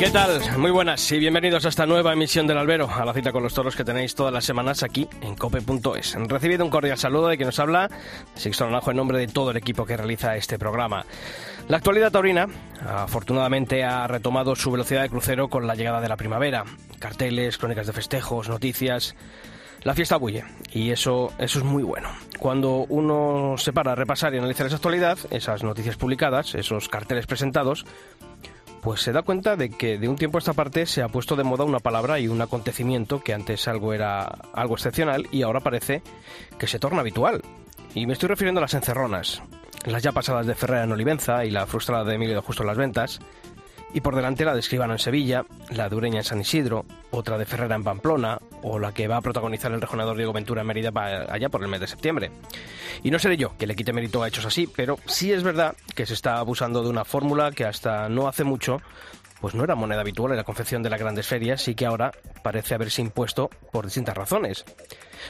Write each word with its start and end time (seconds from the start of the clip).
¿Qué 0.00 0.08
tal? 0.08 0.40
Muy 0.56 0.70
buenas 0.70 1.12
y 1.12 1.18
bienvenidos 1.18 1.66
a 1.66 1.68
esta 1.68 1.84
nueva 1.84 2.14
emisión 2.14 2.46
del 2.46 2.56
Albero, 2.56 2.88
a 2.90 3.04
la 3.04 3.12
cita 3.12 3.32
con 3.32 3.42
los 3.42 3.52
toros 3.52 3.76
que 3.76 3.84
tenéis 3.84 4.14
todas 4.14 4.32
las 4.32 4.46
semanas 4.46 4.82
aquí 4.82 5.06
en 5.20 5.36
cope.es. 5.36 6.16
Recibido 6.26 6.64
un 6.64 6.70
cordial 6.70 6.96
saludo 6.96 7.28
de 7.28 7.36
quien 7.36 7.48
nos 7.48 7.58
habla, 7.58 7.90
Sixto 8.34 8.64
Naranjo, 8.64 8.92
en 8.92 8.96
nombre 8.96 9.18
de 9.18 9.26
todo 9.26 9.50
el 9.50 9.58
equipo 9.58 9.84
que 9.84 9.98
realiza 9.98 10.36
este 10.36 10.58
programa. 10.58 11.04
La 11.68 11.76
actualidad 11.76 12.10
taurina, 12.10 12.46
afortunadamente, 12.82 13.84
ha 13.84 14.06
retomado 14.06 14.56
su 14.56 14.70
velocidad 14.70 15.02
de 15.02 15.10
crucero 15.10 15.48
con 15.48 15.66
la 15.66 15.74
llegada 15.74 16.00
de 16.00 16.08
la 16.08 16.16
primavera. 16.16 16.64
Carteles, 16.98 17.58
crónicas 17.58 17.86
de 17.86 17.92
festejos, 17.92 18.48
noticias. 18.48 19.14
La 19.82 19.94
fiesta 19.94 20.16
bulle 20.16 20.44
y 20.72 20.92
eso, 20.92 21.30
eso 21.38 21.58
es 21.58 21.64
muy 21.66 21.82
bueno. 21.82 22.08
Cuando 22.38 22.86
uno 22.88 23.56
se 23.58 23.74
para 23.74 23.92
a 23.92 23.96
repasar 23.96 24.34
y 24.34 24.38
analizar 24.38 24.66
esa 24.66 24.76
actualidad, 24.76 25.18
esas 25.30 25.62
noticias 25.62 25.96
publicadas, 25.96 26.54
esos 26.54 26.88
carteles 26.88 27.26
presentados, 27.26 27.84
pues 28.80 29.02
se 29.02 29.12
da 29.12 29.22
cuenta 29.22 29.56
de 29.56 29.70
que 29.70 29.98
de 29.98 30.08
un 30.08 30.16
tiempo 30.16 30.38
a 30.38 30.40
esta 30.40 30.52
parte 30.52 30.86
se 30.86 31.02
ha 31.02 31.08
puesto 31.08 31.36
de 31.36 31.44
moda 31.44 31.64
una 31.64 31.80
palabra 31.80 32.18
y 32.18 32.28
un 32.28 32.40
acontecimiento 32.40 33.22
que 33.22 33.34
antes 33.34 33.68
algo 33.68 33.92
era 33.92 34.24
algo 34.54 34.74
excepcional 34.74 35.28
y 35.30 35.42
ahora 35.42 35.60
parece 35.60 36.02
que 36.58 36.66
se 36.66 36.78
torna 36.78 37.00
habitual. 37.00 37.42
Y 37.94 38.06
me 38.06 38.12
estoy 38.12 38.28
refiriendo 38.28 38.60
a 38.60 38.62
las 38.62 38.74
encerronas, 38.74 39.42
las 39.84 40.02
ya 40.02 40.12
pasadas 40.12 40.46
de 40.46 40.54
Ferrera 40.54 40.84
en 40.84 40.92
Olivenza 40.92 41.44
y 41.44 41.50
la 41.50 41.66
frustrada 41.66 42.04
de 42.04 42.14
Emilio 42.14 42.36
de 42.36 42.40
Justo 42.40 42.62
en 42.62 42.68
las 42.68 42.78
ventas, 42.78 43.20
y 43.92 44.00
por 44.00 44.14
delante 44.14 44.44
la 44.44 44.54
de 44.54 44.60
Escribano 44.60 44.92
en 44.92 44.98
Sevilla, 44.98 45.44
la 45.70 45.88
de 45.88 45.96
Ureña 45.96 46.18
en 46.18 46.24
San 46.24 46.40
Isidro, 46.40 46.84
otra 47.10 47.38
de 47.38 47.44
Ferrera 47.44 47.74
en 47.74 47.84
Pamplona, 47.84 48.38
o 48.62 48.78
la 48.78 48.92
que 48.92 49.08
va 49.08 49.16
a 49.16 49.20
protagonizar 49.20 49.72
el 49.72 49.80
rejonador 49.80 50.16
Diego 50.16 50.32
Ventura 50.32 50.60
en 50.60 50.66
Mérida 50.66 50.92
allá 51.28 51.48
por 51.48 51.62
el 51.62 51.68
mes 51.68 51.80
de 51.80 51.86
septiembre. 51.86 52.30
Y 53.02 53.10
no 53.10 53.18
seré 53.18 53.36
yo 53.36 53.56
que 53.56 53.66
le 53.66 53.74
quite 53.74 53.92
mérito 53.92 54.22
a 54.22 54.28
hechos 54.28 54.46
así, 54.46 54.66
pero 54.66 54.98
sí 55.06 55.32
es 55.32 55.42
verdad 55.42 55.74
que 55.94 56.06
se 56.06 56.14
está 56.14 56.38
abusando 56.38 56.82
de 56.82 56.90
una 56.90 57.04
fórmula 57.04 57.50
que 57.52 57.64
hasta 57.64 58.08
no 58.08 58.28
hace 58.28 58.44
mucho 58.44 58.80
pues 59.40 59.54
no 59.54 59.64
era 59.64 59.74
moneda 59.74 60.02
habitual 60.02 60.32
en 60.32 60.36
la 60.36 60.44
confección 60.44 60.82
de 60.82 60.90
las 60.90 61.00
grandes 61.00 61.26
ferias 61.26 61.66
y 61.68 61.74
que 61.74 61.86
ahora 61.86 62.12
parece 62.42 62.74
haberse 62.74 63.00
impuesto 63.00 63.48
por 63.72 63.86
distintas 63.86 64.16
razones. 64.16 64.64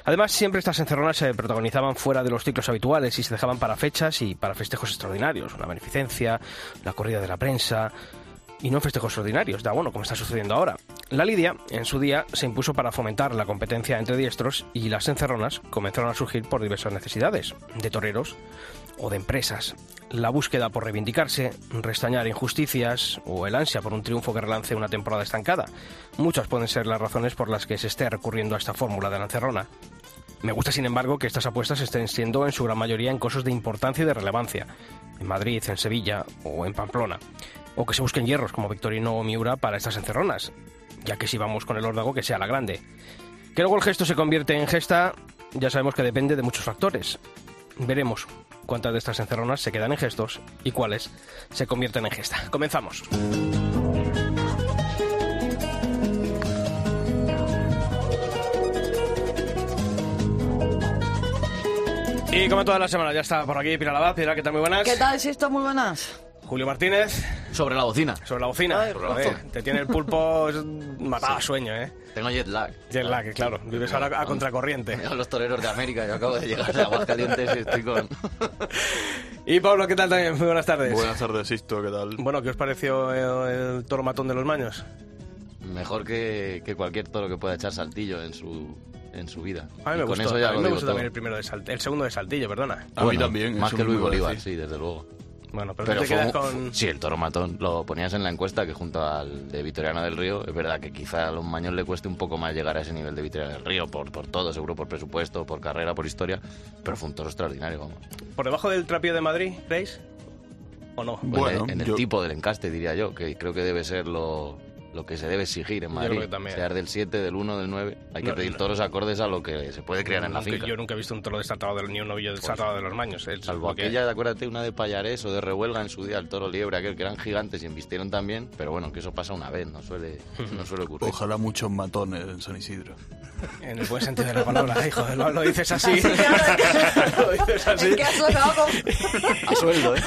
Además, 0.05 0.33
siempre 0.33 0.58
estas 0.58 0.78
encerronas 0.78 1.16
se 1.16 1.34
protagonizaban 1.34 1.97
fuera 1.97 2.22
de 2.22 2.31
los 2.31 2.44
ciclos 2.44 2.69
habituales 2.69 3.19
y 3.19 3.22
se 3.22 3.34
dejaban 3.34 3.58
para 3.58 3.77
fechas 3.77 4.20
y 4.22 4.34
para 4.34 4.55
festejos 4.55 4.91
extraordinarios, 4.91 5.55
una 5.55 5.66
beneficencia, 5.66 6.41
la 6.84 6.92
corrida 6.92 7.20
de 7.20 7.28
la 7.28 7.36
prensa, 7.36 7.92
y 8.62 8.70
no 8.70 8.80
festejos 8.80 9.16
ordinarios, 9.19 9.62
da 9.62 9.72
bueno, 9.72 9.92
como 9.92 10.03
está 10.03 10.14
sucediendo 10.14 10.55
ahora. 10.55 10.77
La 11.11 11.25
lidia, 11.25 11.56
en 11.70 11.84
su 11.84 11.98
día, 11.98 12.27
se 12.33 12.47
impuso 12.47 12.75
para 12.75 12.92
fomentar 12.92 13.34
la 13.34 13.47
competencia 13.47 13.98
entre 13.98 14.16
diestros 14.16 14.66
y 14.72 14.89
las 14.89 15.08
encerronas 15.08 15.61
comenzaron 15.70 16.11
a 16.11 16.14
surgir 16.14 16.42
por 16.42 16.62
diversas 16.62 16.92
necesidades, 16.92 17.55
de 17.75 17.91
toreros 17.91 18.36
o 18.98 19.11
de 19.11 19.16
empresas. 19.16 19.75
La 20.11 20.31
búsqueda 20.31 20.70
por 20.70 20.84
reivindicarse, 20.84 21.53
restañar 21.70 22.27
injusticias 22.27 23.20
o 23.25 23.47
el 23.47 23.55
ansia 23.55 23.81
por 23.81 23.94
un 23.94 24.03
triunfo 24.03 24.34
que 24.34 24.41
relance 24.41 24.75
una 24.75 24.88
temporada 24.88 25.22
estancada. 25.22 25.66
Muchas 26.19 26.48
pueden 26.48 26.69
ser 26.69 26.86
las 26.86 27.00
razones 27.00 27.34
por 27.34 27.48
las 27.48 27.66
que 27.66 27.78
se 27.78 27.86
esté 27.86 28.11
recurriendo 28.11 28.55
a 28.55 28.58
esta 28.58 28.75
fórmula 28.75 29.08
de 29.08 29.19
la 29.19 29.25
encerrona. 29.25 29.66
Me 30.42 30.53
gusta, 30.53 30.72
sin 30.72 30.86
embargo, 30.86 31.19
que 31.19 31.27
estas 31.27 31.47
apuestas 31.47 31.81
estén 31.81 32.09
siendo 32.09 32.47
en 32.47 32.53
su 32.53 32.65
gran 32.65 32.78
mayoría 32.78 33.10
en 33.10 33.19
cosas 33.19 33.44
de 33.44 33.53
importancia 33.53 34.03
y 34.03 34.06
de 34.06 34.15
relevancia, 34.15 34.66
en 35.19 35.27
Madrid, 35.27 35.62
en 35.69 35.77
Sevilla 35.77 36.25
o 36.44 36.65
en 36.65 36.72
Pamplona 36.72 37.19
o 37.76 37.86
que 37.86 37.94
se 37.94 38.03
busquen 38.03 38.26
hierros 38.26 38.53
como 38.53 38.69
Victorino 38.69 39.16
o 39.16 39.25
Miura 39.25 39.56
para 39.56 39.76
estas 39.76 39.97
encerronas, 39.97 40.53
ya 41.04 41.16
que 41.16 41.26
si 41.26 41.38
vamos 41.38 41.64
con 41.64 41.76
el 41.76 41.84
órdago 41.84 42.14
que 42.14 42.22
sea 42.22 42.38
la 42.38 42.47
grande. 42.47 42.81
Que 43.54 43.62
luego 43.62 43.76
el 43.76 43.82
gesto 43.82 44.04
se 44.04 44.14
convierte 44.14 44.54
en 44.54 44.66
gesta, 44.66 45.14
ya 45.53 45.70
sabemos 45.70 45.94
que 45.94 46.03
depende 46.03 46.36
de 46.36 46.42
muchos 46.42 46.64
factores. 46.64 47.19
Veremos 47.78 48.26
cuántas 48.66 48.92
de 48.92 48.98
estas 48.98 49.20
encerronas 49.20 49.60
se 49.60 49.72
quedan 49.72 49.92
en 49.92 49.98
gestos 49.98 50.41
y 50.64 50.72
cuáles 50.72 51.10
se 51.50 51.66
convierten 51.66 52.06
en 52.06 52.12
gesta. 52.12 52.36
Comenzamos. 52.50 53.03
Y 62.32 62.48
como 62.48 62.64
todas 62.64 62.78
las 62.78 62.91
semanas 62.91 63.12
ya 63.12 63.20
está 63.20 63.44
por 63.44 63.59
aquí 63.59 63.76
Pilar 63.76 63.97
Abad. 63.97 64.14
Pilar, 64.14 64.36
¿qué 64.36 64.42
tal? 64.42 64.53
Muy 64.53 64.60
buenas. 64.60 64.84
¿Qué 64.84 64.97
tal, 64.97 65.19
Sisto? 65.19 65.50
Muy 65.50 65.62
buenas. 65.62 66.20
Julio 66.50 66.66
Martínez. 66.66 67.25
Sobre 67.53 67.77
la 67.77 67.84
bocina. 67.84 68.16
Sobre 68.27 68.41
la 68.41 68.49
bocina. 68.49 68.81
Ay, 68.81 68.93
Joder, 68.93 69.37
te 69.53 69.62
tiene 69.62 69.78
el 69.78 69.87
pulpo 69.87 70.49
matado 70.99 71.37
a 71.37 71.41
sueño, 71.41 71.72
¿eh? 71.77 71.93
Tengo 72.12 72.28
jet 72.28 72.49
lag. 72.49 72.72
Jet 72.91 73.05
lag, 73.05 73.33
claro. 73.34 73.61
Vives 73.66 73.93
ahora 73.94 74.21
a 74.21 74.27
contracorriente. 74.27 74.97
Mira 74.97 75.15
los 75.15 75.28
toreros 75.28 75.62
de 75.62 75.69
América. 75.69 76.05
Yo 76.09 76.15
acabo 76.15 76.41
de 76.41 76.49
llegar 76.49 76.72
de 76.72 76.83
Aguascalientes 76.83 77.50
y 77.55 77.59
estoy 77.60 77.83
con... 77.84 78.09
Y 79.47 79.60
Pablo, 79.60 79.87
¿qué 79.87 79.94
tal 79.94 80.09
también? 80.10 80.37
Muy 80.37 80.47
buenas 80.47 80.66
tardes. 80.66 80.93
Buenas 80.93 81.19
tardes, 81.21 81.47
Sisto, 81.47 81.81
¿qué 81.83 81.91
tal? 81.91 82.16
Bueno, 82.19 82.43
¿qué 82.43 82.50
os 82.50 82.56
pareció 82.56 83.15
el, 83.15 83.77
el 83.78 83.84
toro 83.84 84.03
matón 84.03 84.27
de 84.27 84.34
los 84.34 84.44
maños? 84.44 84.84
Mejor 85.72 86.05
que, 86.05 86.62
que 86.65 86.75
cualquier 86.75 87.06
toro 87.09 87.28
que 87.28 87.37
pueda 87.39 87.55
echar 87.55 87.72
saltillo 87.72 88.21
en 88.22 88.34
su, 88.34 88.77
en 89.15 89.28
su 89.28 89.41
vida. 89.43 89.69
A 89.84 89.93
mí 89.93 89.99
me 89.99 90.03
Y 90.03 90.06
con 90.06 90.09
gustó, 90.09 90.22
eso 90.25 90.39
ya 90.39 90.49
a 90.49 90.50
mí 90.50 90.56
lo 90.59 90.62
me 90.65 90.69
gustó 90.71 90.87
también 90.87 91.06
el, 91.06 91.12
primero 91.12 91.37
de 91.37 91.43
Salt- 91.44 91.69
el 91.69 91.81
segundo 91.81 92.05
de 92.06 92.10
Saltillo, 92.10 92.49
perdona. 92.49 92.87
A 92.97 93.05
mí 93.05 93.16
también, 93.16 93.56
Más 93.59 93.72
que 93.72 93.84
Luis 93.84 94.00
Bolívar, 94.00 94.39
sí, 94.41 94.56
desde 94.56 94.77
luego. 94.77 95.06
Bueno, 95.53 95.75
pero, 95.75 95.87
Pero 95.87 96.00
te 96.03 96.06
quedas 96.09 96.27
un- 96.27 96.33
con... 96.33 96.75
Sí, 96.75 96.87
el 96.87 96.99
toro 97.00 97.16
matón. 97.16 97.56
Lo 97.61 97.84
ponías 97.84 98.12
en 98.15 98.22
la 98.22 98.31
encuesta 98.31 98.65
que 98.66 98.72
junto 98.72 99.05
al 99.05 99.50
de 99.50 99.62
Vitoriano 99.62 100.00
del 100.03 100.16
Río, 100.16 100.47
es 100.47 100.55
verdad 100.55 100.78
que 100.81 100.93
quizá 100.93 101.28
a 101.28 101.33
los 101.33 101.44
maños 101.44 101.75
le 101.75 101.84
cueste 101.84 102.09
un 102.09 102.16
poco 102.16 102.38
más 102.38 102.55
llegar 102.55 102.77
a 102.77 102.83
ese 102.83 102.93
nivel 102.93 103.15
de 103.15 103.22
Vitoriano 103.22 103.55
del 103.55 103.65
Río, 103.65 103.87
por, 103.89 104.10
por 104.12 104.27
todo, 104.27 104.53
seguro 104.53 104.75
por 104.77 104.87
presupuesto, 104.89 105.44
por 105.44 105.60
carrera, 105.60 105.94
por 105.94 106.06
historia, 106.06 106.41
pero 106.84 106.97
fue 106.97 107.09
un 107.09 107.15
toro 107.15 107.28
extraordinario, 107.28 107.81
vamos. 107.81 107.97
¿Por 108.37 108.44
debajo 108.44 108.71
del 108.71 108.87
trapío 108.87 109.12
de 109.15 109.21
Madrid, 109.21 109.53
creéis? 109.66 110.00
¿O 110.97 111.05
no? 111.05 111.19
Bueno, 111.22 111.65
en 111.69 111.81
el 111.81 111.87
yo- 111.87 111.94
tipo 111.94 112.22
del 112.22 112.33
encaste, 112.33 112.71
diría 112.71 112.94
yo, 112.94 113.15
que 113.15 113.37
creo 113.37 113.53
que 113.55 113.62
debe 113.62 113.84
ser 113.84 114.06
lo, 114.06 114.59
lo 114.95 115.06
que 115.06 115.17
se 115.17 115.28
debe 115.28 115.45
exigir 115.45 115.84
en 115.84 115.91
Yo 115.91 115.95
Madrid. 115.95 116.11
creo 116.11 116.21
que 116.23 116.28
también. 116.28 116.56
Sea 116.56 116.69
del 116.69 116.89
7, 116.89 117.19
del 117.19 117.34
1, 117.37 117.59
del 117.59 117.71
9. 117.71 117.99
Hay 118.15 118.23
que 118.23 118.28
No, 118.31 118.34
pedir 118.34 118.51
no. 118.53 118.56
toros 118.56 118.81
acordes 118.81 119.21
a 119.21 119.27
lo 119.28 119.43
que 119.43 119.73
se 119.73 119.83
puede 119.83 120.03
crear 120.05 120.25
en 120.25 120.33
la 120.33 120.41
Nunca- 120.41 120.51
finca. 120.53 120.67
Yo 120.67 120.77
nunca 120.77 120.95
he 120.95 120.97
visto 120.97 121.15
un 121.15 121.23
toro 121.23 121.39
desatado 121.39 121.77
de, 121.77 121.89
ni 121.89 122.01
un 122.01 122.09
novillo 122.09 122.34
desatado 122.34 122.75
de 122.75 122.83
los 122.83 122.93
maños. 122.95 123.27
Es 123.28 123.45
Salvo 123.45 123.69
lo 123.69 123.75
que- 123.75 123.83
aquella, 123.83 124.09
acuérdate, 124.11 124.47
una 124.49 124.62
de 124.62 124.73
Payarés 124.73 125.25
o 125.25 125.33
de 125.33 125.41
Rehuelga 125.41 125.81
en 125.81 125.89
su 125.89 126.05
día, 126.05 126.19
el 126.19 126.28
toro 126.28 126.49
liebre, 126.49 126.77
aquel 126.77 126.97
que 126.97 127.03
eran 127.03 127.17
gigantes 127.19 127.62
y 127.62 127.67
embistieron 127.67 128.11
también, 128.11 128.49
pero 128.56 128.73
bueno, 128.73 128.93
que 128.93 128.99
eso 129.01 129.12
pasa 129.12 129.33
una 129.33 129.49
vez, 129.51 129.67
no 129.69 129.81
suele, 129.83 130.19
no 130.56 130.67
suele 130.67 130.84
ocurrir. 130.84 131.09
Ojalá 131.11 131.37
muchos 131.37 131.71
matones 131.71 132.22
en 132.25 132.41
San 132.41 132.57
Isidro. 132.57 132.95
En 133.62 133.78
el 133.78 133.87
buen 133.87 134.03
sentido 134.03 134.28
de 134.28 134.34
la 134.34 134.45
palabra. 134.45 134.87
Hijo, 134.87 135.03
lo, 135.17 135.31
lo 135.31 135.41
dices 135.43 135.71
así. 135.72 135.93
lo 137.19 137.33
dices 137.33 137.67
así. 137.69 137.87
¿En 137.87 137.97
qué 137.97 138.03
has 138.03 138.15
sonado 138.15 138.53
con- 138.55 139.49
A 139.49 139.55
sueldo, 139.57 139.97
¿eh? 139.97 140.01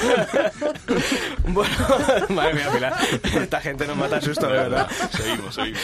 Bueno, 1.48 1.74
madre 2.28 2.54
mía, 2.54 2.68
Pilar. 2.72 2.94
Esta 3.42 3.60
gente 3.60 3.86
nos 3.86 3.96
mata 3.96 4.16
a 4.16 4.20
susto, 4.20 4.46
de 4.46 4.52
verdad. 4.52 4.73
¿Verdad? 4.74 5.10
Seguimos, 5.10 5.54
seguimos. 5.54 5.80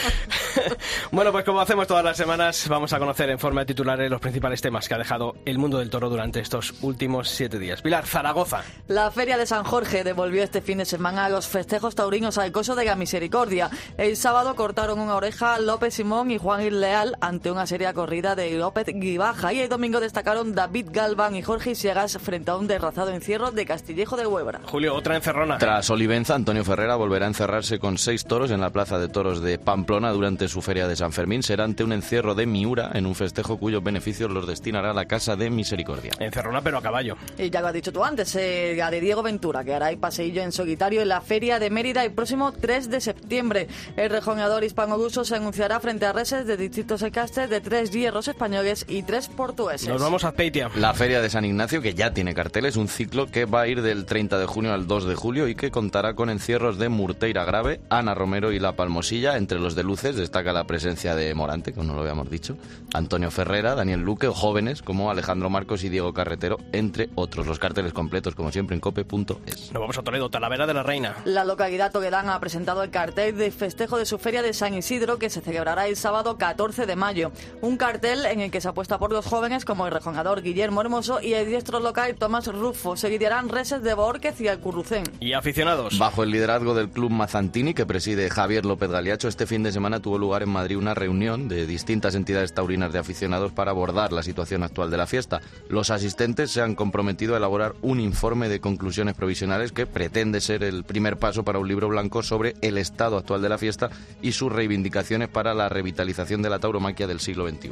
Bueno, 1.11 1.31
pues 1.31 1.43
como 1.43 1.59
hacemos 1.59 1.87
todas 1.87 2.03
las 2.03 2.17
semanas, 2.17 2.67
vamos 2.69 2.93
a 2.93 2.99
conocer 2.99 3.29
en 3.29 3.39
forma 3.39 3.61
de 3.61 3.65
titulares 3.67 4.09
los 4.09 4.21
principales 4.21 4.61
temas 4.61 4.87
que 4.87 4.93
ha 4.93 4.97
dejado 4.97 5.35
el 5.45 5.57
mundo 5.57 5.79
del 5.79 5.89
toro 5.89 6.09
durante 6.09 6.39
estos 6.39 6.73
últimos 6.81 7.29
siete 7.29 7.59
días. 7.59 7.81
Pilar, 7.81 8.05
Zaragoza. 8.05 8.63
La 8.87 9.11
Feria 9.11 9.37
de 9.37 9.45
San 9.45 9.63
Jorge 9.63 10.03
devolvió 10.03 10.43
este 10.43 10.61
fin 10.61 10.77
de 10.77 10.85
semana 10.85 11.25
a 11.25 11.29
los 11.29 11.47
festejos 11.47 11.95
taurinos 11.95 12.37
al 12.37 12.51
coso 12.51 12.75
de 12.75 12.85
la 12.85 12.95
misericordia. 12.95 13.69
El 13.97 14.15
sábado 14.15 14.55
cortaron 14.55 14.99
una 14.99 15.15
oreja 15.15 15.59
López 15.59 15.93
Simón 15.93 16.31
y 16.31 16.37
Juan 16.37 16.79
Leal 16.79 17.17
ante 17.21 17.51
una 17.51 17.65
seria 17.65 17.93
corrida 17.93 18.35
de 18.35 18.51
López 18.51 18.87
Guibaja. 18.87 19.53
Y 19.53 19.59
el 19.59 19.69
domingo 19.69 19.99
destacaron 19.99 20.53
David 20.53 20.87
Galván 20.91 21.35
y 21.35 21.41
Jorge 21.41 21.75
Siegas 21.75 22.17
frente 22.17 22.51
a 22.51 22.55
un 22.55 22.67
derrazado 22.67 23.11
encierro 23.11 23.51
de 23.51 23.65
Castillejo 23.65 24.17
de 24.17 24.27
Huebra. 24.27 24.61
Julio, 24.65 24.95
otra 24.95 25.15
encerrona. 25.15 25.57
Tras 25.57 25.89
Olivenza, 25.89 26.35
Antonio 26.35 26.63
Ferrera 26.63 26.95
volverá 26.95 27.25
a 27.25 27.29
encerrarse 27.29 27.79
con 27.79 27.97
seis 27.97 28.25
toros 28.25 28.51
en 28.51 28.61
la 28.61 28.69
Plaza 28.69 28.99
de 28.99 29.09
Toros 29.09 29.41
de 29.41 29.57
Pamplona 29.57 30.11
durante 30.11 30.40
su 30.47 30.61
feria 30.61 30.87
de 30.87 30.95
San 30.95 31.11
Fermín 31.11 31.43
será 31.43 31.63
ante 31.63 31.83
un 31.83 31.93
encierro 31.93 32.35
de 32.35 32.45
Miura 32.45 32.91
en 32.93 33.05
un 33.05 33.15
festejo 33.15 33.57
cuyos 33.57 33.83
beneficios 33.83 34.31
los 34.31 34.47
destinará 34.47 34.91
a 34.91 34.93
la 34.93 35.05
Casa 35.05 35.35
de 35.35 35.49
Misericordia. 35.49 36.11
Encerrona, 36.19 36.61
pero 36.61 36.77
a 36.77 36.81
caballo. 36.81 37.17
Y 37.37 37.49
ya 37.49 37.61
lo 37.61 37.67
has 37.67 37.73
dicho 37.73 37.91
tú 37.91 38.03
antes, 38.03 38.35
eh, 38.35 38.73
la 38.77 38.91
de 38.91 39.01
Diego 39.01 39.23
Ventura, 39.23 39.63
que 39.63 39.73
hará 39.73 39.89
el 39.89 39.97
paseillo 39.97 40.41
en 40.41 40.51
solitario 40.51 41.01
en 41.01 41.09
la 41.09 41.21
Feria 41.21 41.59
de 41.59 41.69
Mérida 41.69 42.03
el 42.03 42.11
próximo 42.11 42.51
3 42.51 42.89
de 42.89 43.01
septiembre. 43.01 43.67
El 43.95 44.09
rejoneador 44.09 44.63
hispano-ruso 44.63 45.25
se 45.25 45.35
anunciará 45.35 45.79
frente 45.79 46.05
a 46.05 46.13
reses 46.13 46.45
de 46.45 46.57
distintos 46.57 47.01
ecastes 47.01 47.49
de 47.49 47.61
tres 47.61 47.91
hierros 47.91 48.27
españoles 48.27 48.85
y 48.87 49.03
tres 49.03 49.27
portugueses. 49.27 49.87
Nos 49.87 50.01
vamos 50.01 50.23
a 50.23 50.33
Peitia. 50.33 50.69
La 50.75 50.93
Feria 50.93 51.21
de 51.21 51.29
San 51.29 51.45
Ignacio, 51.45 51.81
que 51.81 51.93
ya 51.93 52.13
tiene 52.13 52.33
carteles, 52.33 52.75
un 52.75 52.87
ciclo 52.87 53.27
que 53.27 53.45
va 53.45 53.61
a 53.61 53.67
ir 53.67 53.81
del 53.81 54.05
30 54.05 54.39
de 54.39 54.45
junio 54.45 54.73
al 54.73 54.87
2 54.87 55.05
de 55.05 55.15
julio 55.15 55.47
y 55.47 55.55
que 55.55 55.71
contará 55.71 56.13
con 56.13 56.29
encierros 56.29 56.77
de 56.77 56.89
Murteira 56.89 57.43
Grave, 57.45 57.81
Ana 57.89 58.13
Romero 58.13 58.51
y 58.51 58.59
La 58.59 58.75
Palmosilla. 58.75 59.37
Entre 59.37 59.59
los 59.59 59.75
de 59.75 59.83
luces 59.83 60.15
destaca 60.31 60.53
la 60.53 60.63
presencia 60.63 61.13
de 61.13 61.35
Morante, 61.35 61.73
como 61.73 61.87
no 61.87 61.93
lo 61.93 62.01
habíamos 62.03 62.29
dicho, 62.29 62.55
Antonio 62.93 63.29
Ferrera, 63.31 63.75
Daniel 63.75 63.99
Luque 63.99 64.27
o 64.27 64.33
jóvenes 64.33 64.81
como 64.81 65.11
Alejandro 65.11 65.49
Marcos 65.49 65.83
y 65.83 65.89
Diego 65.89 66.13
Carretero, 66.13 66.57
entre 66.71 67.09
otros. 67.15 67.47
Los 67.47 67.59
carteles 67.59 67.91
completos, 67.91 68.33
como 68.33 68.49
siempre, 68.49 68.73
en 68.73 68.79
cope.es. 68.79 69.73
Nos 69.73 69.81
vamos 69.81 69.97
a 69.97 70.03
Toledo, 70.03 70.29
Talavera 70.29 70.65
de 70.65 70.73
la 70.73 70.83
Reina. 70.83 71.17
La 71.25 71.43
localidad 71.43 71.91
toledana 71.91 72.33
ha 72.33 72.39
presentado 72.39 72.81
el 72.81 72.91
cartel 72.91 73.35
de 73.35 73.51
festejo 73.51 73.97
de 73.97 74.05
su 74.05 74.19
feria 74.19 74.41
de 74.41 74.53
San 74.53 74.73
Isidro 74.73 75.19
que 75.19 75.29
se 75.29 75.41
celebrará 75.41 75.87
el 75.87 75.97
sábado 75.97 76.37
14 76.37 76.85
de 76.85 76.95
mayo. 76.95 77.33
Un 77.59 77.75
cartel 77.75 78.25
en 78.25 78.39
el 78.39 78.51
que 78.51 78.61
se 78.61 78.69
apuesta 78.69 78.97
por 78.99 79.11
los 79.11 79.25
jóvenes 79.25 79.65
como 79.65 79.85
el 79.85 79.91
rejonador 79.91 80.41
Guillermo 80.41 80.79
Hermoso 80.79 81.19
y 81.21 81.33
el 81.33 81.45
diestro 81.45 81.81
local 81.81 82.15
Tomás 82.15 82.47
Rufo. 82.47 82.95
Seguirán 82.95 83.49
reses 83.49 83.83
de 83.83 83.93
Borquez 83.95 84.39
y 84.39 84.47
Alcurrucén. 84.47 85.03
Y 85.19 85.33
aficionados. 85.33 85.99
Bajo 85.99 86.23
el 86.23 86.31
liderazgo 86.31 86.73
del 86.73 86.89
club 86.89 87.11
Mazantini, 87.11 87.73
que 87.73 87.85
preside 87.85 88.29
Javier 88.29 88.65
López 88.65 88.89
Galiacho, 88.89 89.27
este 89.27 89.45
fin 89.45 89.63
de 89.63 89.73
semana 89.73 89.99
tuvo 89.99 90.20
lugar 90.21 90.43
en 90.43 90.49
Madrid 90.49 90.77
una 90.77 90.93
reunión 90.93 91.49
de 91.49 91.67
distintas 91.67 92.15
entidades 92.15 92.53
taurinas 92.53 92.93
de 92.93 92.99
aficionados 92.99 93.51
para 93.51 93.71
abordar 93.71 94.13
la 94.13 94.23
situación 94.23 94.63
actual 94.63 94.89
de 94.89 94.97
la 94.97 95.07
fiesta. 95.07 95.41
Los 95.67 95.89
asistentes 95.89 96.51
se 96.51 96.61
han 96.61 96.75
comprometido 96.75 97.33
a 97.33 97.37
elaborar 97.37 97.73
un 97.81 97.99
informe 97.99 98.47
de 98.47 98.61
conclusiones 98.61 99.15
provisionales 99.15 99.73
que 99.73 99.85
pretende 99.85 100.39
ser 100.39 100.63
el 100.63 100.85
primer 100.85 101.17
paso 101.17 101.43
para 101.43 101.59
un 101.59 101.67
libro 101.67 101.89
blanco 101.89 102.23
sobre 102.23 102.55
el 102.61 102.77
estado 102.77 103.17
actual 103.17 103.41
de 103.41 103.49
la 103.49 103.57
fiesta 103.57 103.89
y 104.21 104.31
sus 104.31 104.51
reivindicaciones 104.51 105.27
para 105.27 105.53
la 105.53 105.67
revitalización 105.67 106.41
de 106.41 106.49
la 106.49 106.59
tauromaquia 106.59 107.07
del 107.07 107.19
siglo 107.19 107.49
XXI. 107.49 107.71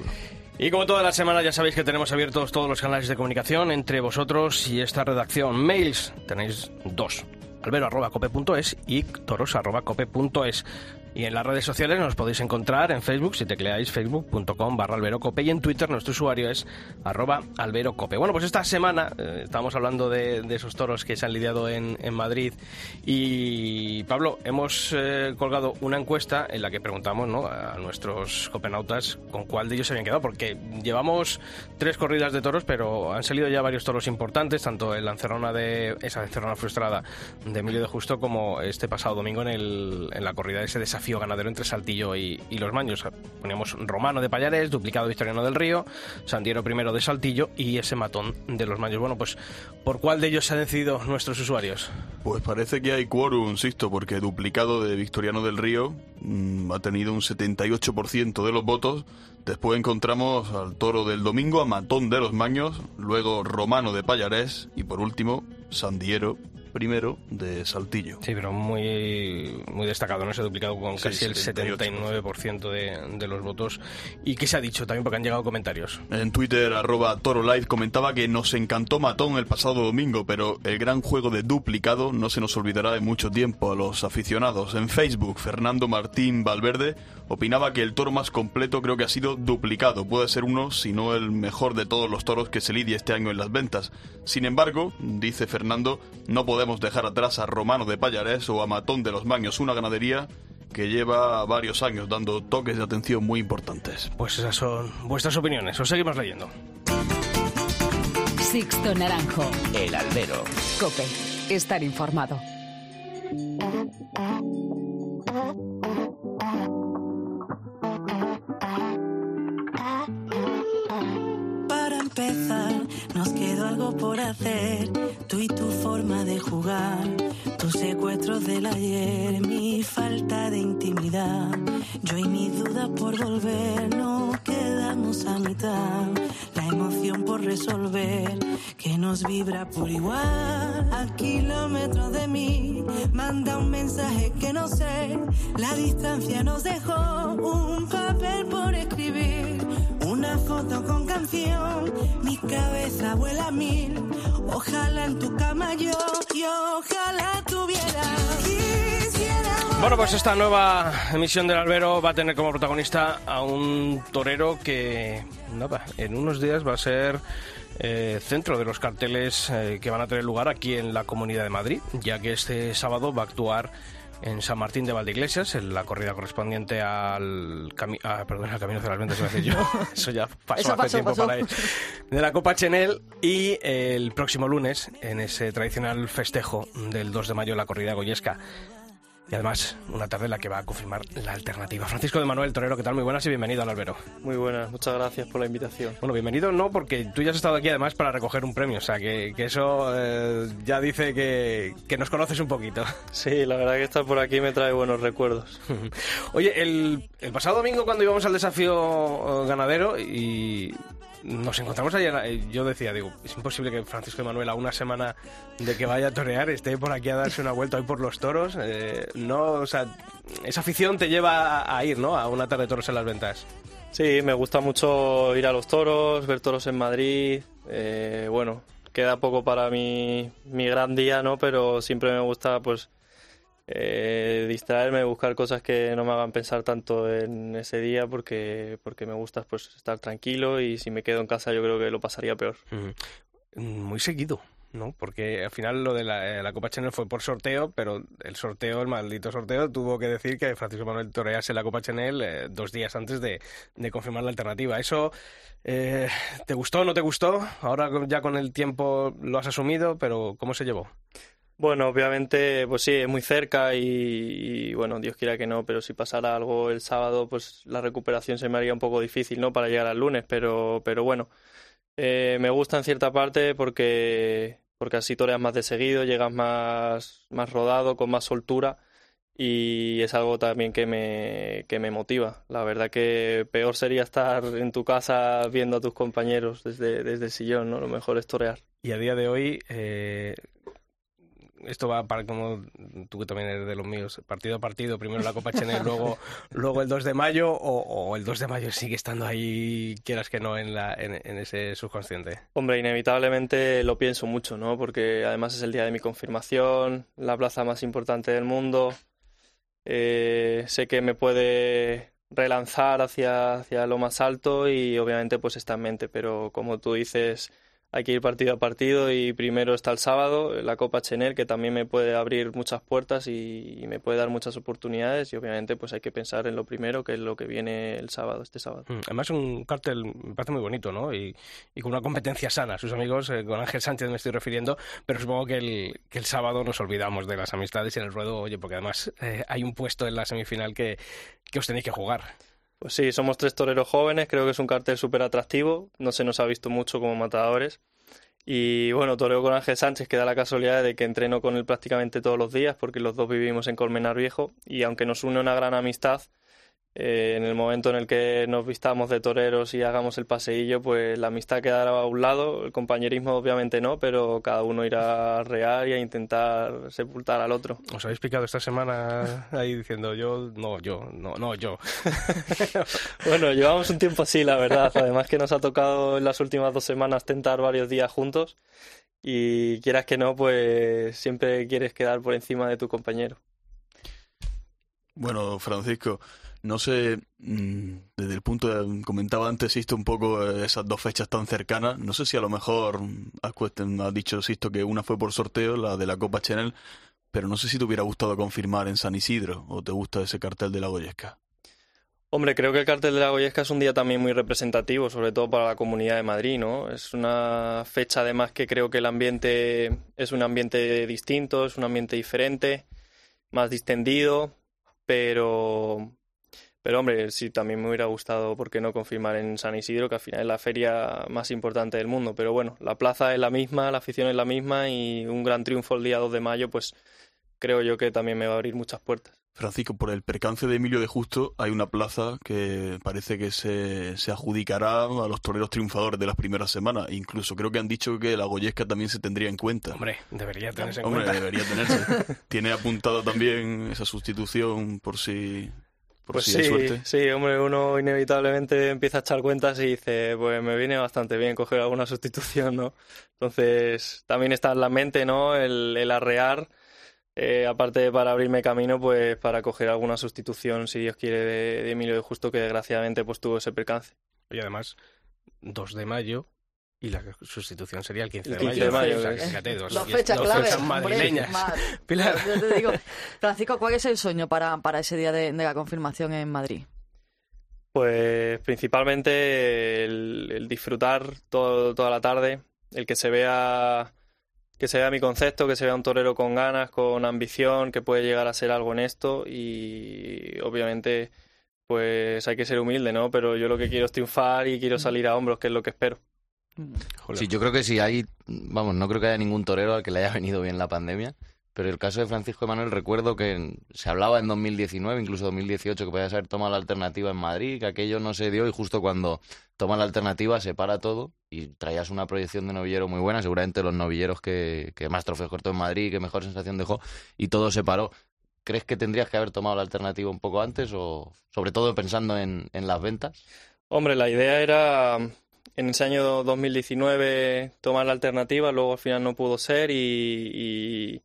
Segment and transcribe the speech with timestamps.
[0.62, 3.72] Y como toda la semana ya sabéis que tenemos abiertos todos los canales de comunicación
[3.72, 5.56] entre vosotros y esta redacción.
[5.56, 7.24] Mails tenéis dos.
[7.63, 10.66] albero.cope.es y toros.cope.es.
[11.19, 15.44] Y en las redes sociales nos podéis encontrar en Facebook, si tecleáis facebook.com barra alberocope
[15.44, 16.66] y en Twitter nuestro usuario es
[17.04, 18.16] arroba alberocope.
[18.16, 21.98] Bueno, pues esta semana eh, estamos hablando de, esos toros que se han lidiado en,
[22.01, 22.54] en Madrid
[23.06, 27.48] y Pablo, hemos eh, colgado una encuesta en la que preguntamos ¿no?
[27.48, 31.42] a nuestros copenautas con cuál de ellos se habían quedado, porque llevamos
[31.77, 35.51] tres corridas de toros, pero han salido ya varios toros importantes, tanto en la encerrona
[35.51, 37.04] de esa encerrona frustrada
[37.45, 40.80] de Emilio de Justo como este pasado domingo en, el, en la corrida de ese
[40.80, 43.04] desafío ganadero entre Saltillo y, Los Maños.
[43.42, 45.86] Poníamos Romano de Payares, duplicado Victoriano del Río,
[46.26, 49.00] Sandiero primero de Saltillo y ese matón de Los Maños.
[49.00, 49.38] Bueno, pues,
[49.84, 51.90] ¿por cuál de ellos se han decidido nuestros usuarios?
[52.24, 57.14] Pues parece que hay quórum, insisto, porque duplicado de Victoriano del Río mmm, ha tenido
[57.14, 59.06] un 78% de los votos.
[59.46, 64.68] Después encontramos al toro del domingo, a Matón de los Maños, luego Romano de Payarés
[64.76, 66.38] y por último Sandiero
[66.74, 68.19] primero de Saltillo.
[68.21, 70.33] Sí, pero muy, muy destacado, ¿no?
[70.33, 73.80] Se ha duplicado con casi el 79% de, de, los votos.
[74.24, 75.04] ¿Y qué se ha dicho también?
[75.04, 76.00] Porque han llegado comentarios.
[76.12, 80.77] En Twitter, arroba Toro Live comentaba que nos encantó Matón el pasado domingo, pero el
[80.77, 84.75] gran juego de duplicado no se nos olvidará de mucho tiempo a los aficionados.
[84.75, 86.95] En Facebook, Fernando Martín Valverde
[87.27, 90.06] opinaba que el toro más completo creo que ha sido duplicado.
[90.06, 93.13] Puede ser uno, si no el mejor de todos los toros que se lidia este
[93.13, 93.92] año en las ventas.
[94.25, 99.02] Sin embargo, dice Fernando, no podemos dejar atrás a Romano de Payarés o a Matón
[99.02, 100.28] de los Maños, una ganadería
[100.74, 104.12] que lleva varios años dando toques de atención muy importantes.
[104.18, 105.80] Pues esas son vuestras opiniones.
[105.80, 106.50] Os seguimos leyendo.
[108.40, 109.50] Sixto Naranjo.
[109.74, 110.44] El albero.
[110.80, 111.06] Cope.
[111.50, 112.40] Estar informado.
[122.00, 122.74] empezar,
[123.14, 124.90] nos quedó algo por hacer.
[125.30, 127.08] Tú y tu forma de jugar,
[127.60, 131.52] tus secuestros del ayer, mi falta de intimidad.
[132.02, 136.08] Yo y mi duda por volver, no quedamos a mitad.
[136.56, 138.40] La emoción por resolver,
[138.76, 140.90] que nos vibra por igual.
[140.92, 142.84] A kilómetros de mí,
[143.14, 145.20] manda un mensaje que no sé.
[145.58, 149.60] La distancia nos dejó un papel por escribir,
[150.19, 151.94] una foto con canción
[152.24, 153.98] mi cabeza vuela a mil.
[154.48, 155.94] Ojalá en tu cama yo,
[156.36, 158.04] y ojalá tuviera.
[158.44, 164.03] Quisiera bueno, pues esta nueva emisión del Albero va a tener como protagonista a un
[164.12, 167.22] torero que, nada, en unos días va a ser
[167.79, 171.44] eh, centro de los carteles eh, que van a tener lugar aquí en la Comunidad
[171.44, 173.72] de Madrid, ya que este sábado va a actuar
[174.22, 178.80] en San Martín de Valdeiglesias, en la corrida correspondiente al, cami ah, perdón, al Camino
[178.82, 179.70] de las Ventas, iba a decir yo.
[179.94, 181.26] Eso ya pasó Eso hace pasó, tiempo pasó.
[181.26, 181.48] para él.
[182.10, 187.34] De la Copa Chenel y el próximo lunes, en ese tradicional festejo del 2 de
[187.34, 188.38] mayo, la corrida goyesca.
[189.31, 191.86] Y además, una tarde en la que va a confirmar la alternativa.
[191.86, 192.95] Francisco de Manuel Torero, ¿qué tal?
[192.95, 193.95] Muy buenas y bienvenido al Albero.
[194.24, 195.95] Muy buenas, muchas gracias por la invitación.
[196.01, 198.81] Bueno, bienvenido no, porque tú ya has estado aquí además para recoger un premio, o
[198.81, 202.83] sea, que, que eso eh, ya dice que, que, nos conoces un poquito.
[203.12, 205.62] Sí, la verdad que estar por aquí me trae buenos recuerdos.
[206.33, 210.74] Oye, el, el pasado domingo cuando íbamos al desafío ganadero y
[211.24, 215.16] nos encontramos ayer, yo decía, digo, es imposible que Francisco Manuel a una semana
[215.58, 218.20] de que vaya a torear esté por aquí a darse una vuelta hoy por los
[218.20, 218.58] toros.
[218.60, 219.86] Eh, no, o sea,
[220.44, 222.18] esa afición te lleva a ir, ¿no?
[222.18, 223.46] A una tarde de toros en las ventas.
[223.92, 227.42] Sí, me gusta mucho ir a los toros, ver toros en Madrid.
[227.70, 228.62] Eh, bueno,
[228.94, 231.38] queda poco para mi, mi gran día, ¿no?
[231.38, 232.90] Pero siempre me gusta, pues,
[233.72, 239.06] eh, distraerme, buscar cosas que no me hagan pensar tanto en ese día porque, porque
[239.06, 242.00] me gusta pues estar tranquilo y si me quedo en casa yo creo que lo
[242.00, 242.56] pasaría peor.
[242.72, 244.42] Mm, Muy seguido,
[244.74, 244.96] ¿no?
[244.98, 248.82] Porque al final lo de la, eh, Copa Chanel fue por sorteo, pero el sorteo,
[248.82, 252.72] el maldito sorteo, tuvo que decir que Francisco Manuel torease la Copa Chanel eh, dos
[252.72, 253.40] días antes de,
[253.76, 254.80] de confirmar la alternativa.
[254.80, 255.12] ¿Eso
[255.64, 256.08] eh,
[256.48, 257.48] te gustó o no te gustó?
[257.62, 260.90] Ahora ya con el tiempo lo has asumido, pero ¿cómo se llevó?
[261.62, 265.92] Bueno, obviamente, pues sí, es muy cerca y, bueno, Dios quiera que no, pero si
[265.92, 269.51] pasara algo el sábado, pues la recuperación se me haría un poco difícil, ¿no?
[269.51, 271.28] Para llegar al lunes, pero, pero bueno,
[271.98, 277.28] eh, me gusta en cierta parte porque, porque así toreas más de seguido, llegas más,
[277.30, 278.78] más rodado, con más soltura
[279.42, 282.44] y es algo también que me, que me motiva.
[282.50, 287.25] La verdad que peor sería estar en tu casa viendo a tus compañeros desde, desde
[287.25, 287.80] el sillón, ¿no?
[287.80, 288.60] Lo mejor es torear.
[288.82, 290.36] Y a día de hoy, eh,
[291.66, 292.63] esto va para como
[293.10, 296.18] tú que también eres de los míos, partido a partido, primero la Copa Chanel, luego,
[296.51, 300.30] luego el 2 de mayo, o, o, el 2 de mayo sigue estando ahí, quieras
[300.30, 302.39] que no, en, la, en, en, ese subconsciente.
[302.54, 304.78] Hombre, inevitablemente lo pienso mucho, ¿no?
[304.78, 308.94] Porque además es el día de mi confirmación, la plaza más importante del mundo.
[309.86, 315.74] Eh, sé que me puede relanzar hacia, hacia lo más alto y obviamente pues está
[315.75, 317.51] en mente, pero como tú dices
[317.91, 321.46] hay que ir partido a partido y primero está el sábado, la Copa Chener, que
[321.46, 325.93] también me puede abrir muchas puertas y, me puede dar muchas oportunidades y obviamente pues
[325.93, 328.86] hay que pensar en lo primero, que es lo que viene el sábado, este sábado.
[329.08, 331.12] Además un cartel me parece muy bonito, ¿no?
[331.12, 331.36] Y,
[331.74, 334.77] y con una competencia sana, sus amigos, eh, con Ángel Sánchez me estoy refiriendo,
[335.08, 338.13] pero supongo que el, que el sábado nos olvidamos de las amistades y en el
[338.13, 341.00] ruedo, oye, porque además eh, hay un puesto en la semifinal que,
[341.50, 342.22] que os tenéis que jugar.
[342.79, 346.24] Pues sí, somos tres toreros jóvenes, creo que es un cartel súper atractivo, no se
[346.24, 347.81] nos ha visto mucho como matadores.
[348.45, 351.65] Y bueno, toreo con Ángel Sánchez, que da la casualidad de que entreno con él
[351.65, 355.41] prácticamente todos los días, porque los dos vivimos en Colmenar Viejo, y aunque nos une
[355.41, 356.21] una gran amistad,
[356.96, 360.81] eh, en el momento en el que nos vistamos de toreros y hagamos el paseillo,
[360.81, 365.38] pues la amistad quedará a un lado, el compañerismo obviamente no, pero cada uno irá
[365.38, 367.77] a rear y a intentar sepultar al otro.
[367.93, 371.77] ¿Os habéis picado esta semana ahí diciendo yo, no, yo, no, no, yo?
[373.25, 374.91] bueno, llevamos un tiempo así, la verdad.
[374.96, 378.58] Además que nos ha tocado en las últimas dos semanas tentar varios días juntos
[379.22, 383.38] y quieras que no, pues siempre quieres quedar por encima de tu compañero.
[385.15, 386.19] Bueno, Francisco,
[386.62, 391.01] no sé, mm, desde el punto de, comentaba antes Sisto un poco eh, esas dos
[391.01, 393.01] fechas tan cercanas, no sé si a lo mejor
[393.42, 396.74] has, has dicho Sisto que una fue por sorteo, la de la Copa Chanel,
[397.32, 400.39] pero no sé si te hubiera gustado confirmar en San Isidro o te gusta ese
[400.39, 401.38] cartel de la Goyesca.
[402.32, 405.32] Hombre, creo que el cartel de la Goyesca es un día también muy representativo, sobre
[405.32, 406.92] todo para la comunidad de Madrid, ¿no?
[406.92, 411.86] Es una fecha además que creo que el ambiente es un ambiente distinto, es un
[411.86, 412.86] ambiente diferente,
[413.50, 414.56] más distendido,
[415.08, 416.12] pero
[416.89, 420.15] pero hombre, sí, también me hubiera gustado, ¿por qué no confirmar en San Isidro, que
[420.15, 422.34] al final es la feria más importante del mundo?
[422.34, 425.63] Pero bueno, la plaza es la misma, la afición es la misma y un gran
[425.63, 426.96] triunfo el día 2 de mayo, pues
[427.60, 429.36] creo yo que también me va a abrir muchas puertas.
[429.53, 434.17] Francisco, por el percance de Emilio de Justo hay una plaza que parece que se,
[434.17, 437.05] se adjudicará a los toreros triunfadores de las primeras semanas.
[437.12, 439.93] Incluso creo que han dicho que la Goyesca también se tendría en cuenta.
[439.93, 441.39] Hombre, debería tenerse en Hombre, cuenta.
[441.39, 442.36] debería tenerse.
[442.48, 445.69] Tiene apuntado también esa sustitución por si
[446.31, 447.03] por pues si sí, hay suerte.
[447.03, 451.55] sí, hombre, uno inevitablemente empieza a echar cuentas y dice, pues me viene bastante bien
[451.55, 452.93] coger alguna sustitución, ¿no?
[453.33, 455.55] Entonces, también está en la mente, ¿no?
[455.55, 456.69] El, el arrear,
[457.36, 461.83] eh, aparte de para abrirme camino, pues para coger alguna sustitución, si Dios quiere, de,
[461.83, 464.13] de Emilio de Justo, que desgraciadamente pues tuvo ese percance.
[464.51, 464.98] Y además,
[465.62, 466.48] 2 de mayo
[467.01, 468.86] y la sustitución sería el 15 de El 15 mayo.
[468.86, 469.44] de mayo, O sea, es.
[469.50, 470.63] fíjate, dos, Dos fechas dos clave.
[470.65, 471.48] fechas hombre.
[472.06, 472.36] Pilar.
[472.46, 472.91] Yo te digo,
[473.39, 476.84] Francisco, ¿cuál es el sueño para, para ese día de, de la confirmación en Madrid?
[477.91, 482.62] Pues principalmente el, el disfrutar todo, toda la tarde,
[482.94, 484.13] el que se vea
[484.77, 488.01] que se vea mi concepto, que se vea un torero con ganas, con ambición, que
[488.01, 491.32] puede llegar a ser algo en esto y obviamente
[491.88, 493.29] pues hay que ser humilde, ¿no?
[493.32, 495.82] Pero yo lo que quiero es triunfar y quiero salir a hombros, que es lo
[495.84, 496.20] que espero.
[497.33, 500.12] Sí, yo creo que si hay, vamos, no creo que haya ningún torero al que
[500.12, 501.36] le haya venido bien la pandemia,
[501.74, 506.12] pero el caso de Francisco Emanuel recuerdo que se hablaba en 2019, incluso 2018, que
[506.12, 509.41] podía haber tomado la alternativa en Madrid, que aquello no se dio y justo cuando
[509.77, 513.83] toma la alternativa se para todo y traías una proyección de novillero muy buena, seguramente
[513.83, 517.00] los novilleros que, que más trofeos cortó en Madrid, que mejor sensación dejó
[517.38, 518.12] y todo se paró.
[518.69, 522.38] ¿crees que tendrías que haber tomado la alternativa un poco antes o sobre todo pensando
[522.38, 523.43] en, en las ventas?
[523.88, 525.17] Hombre, la idea era
[525.76, 531.22] en ese año 2019 tomar la alternativa, luego al final no pudo ser y,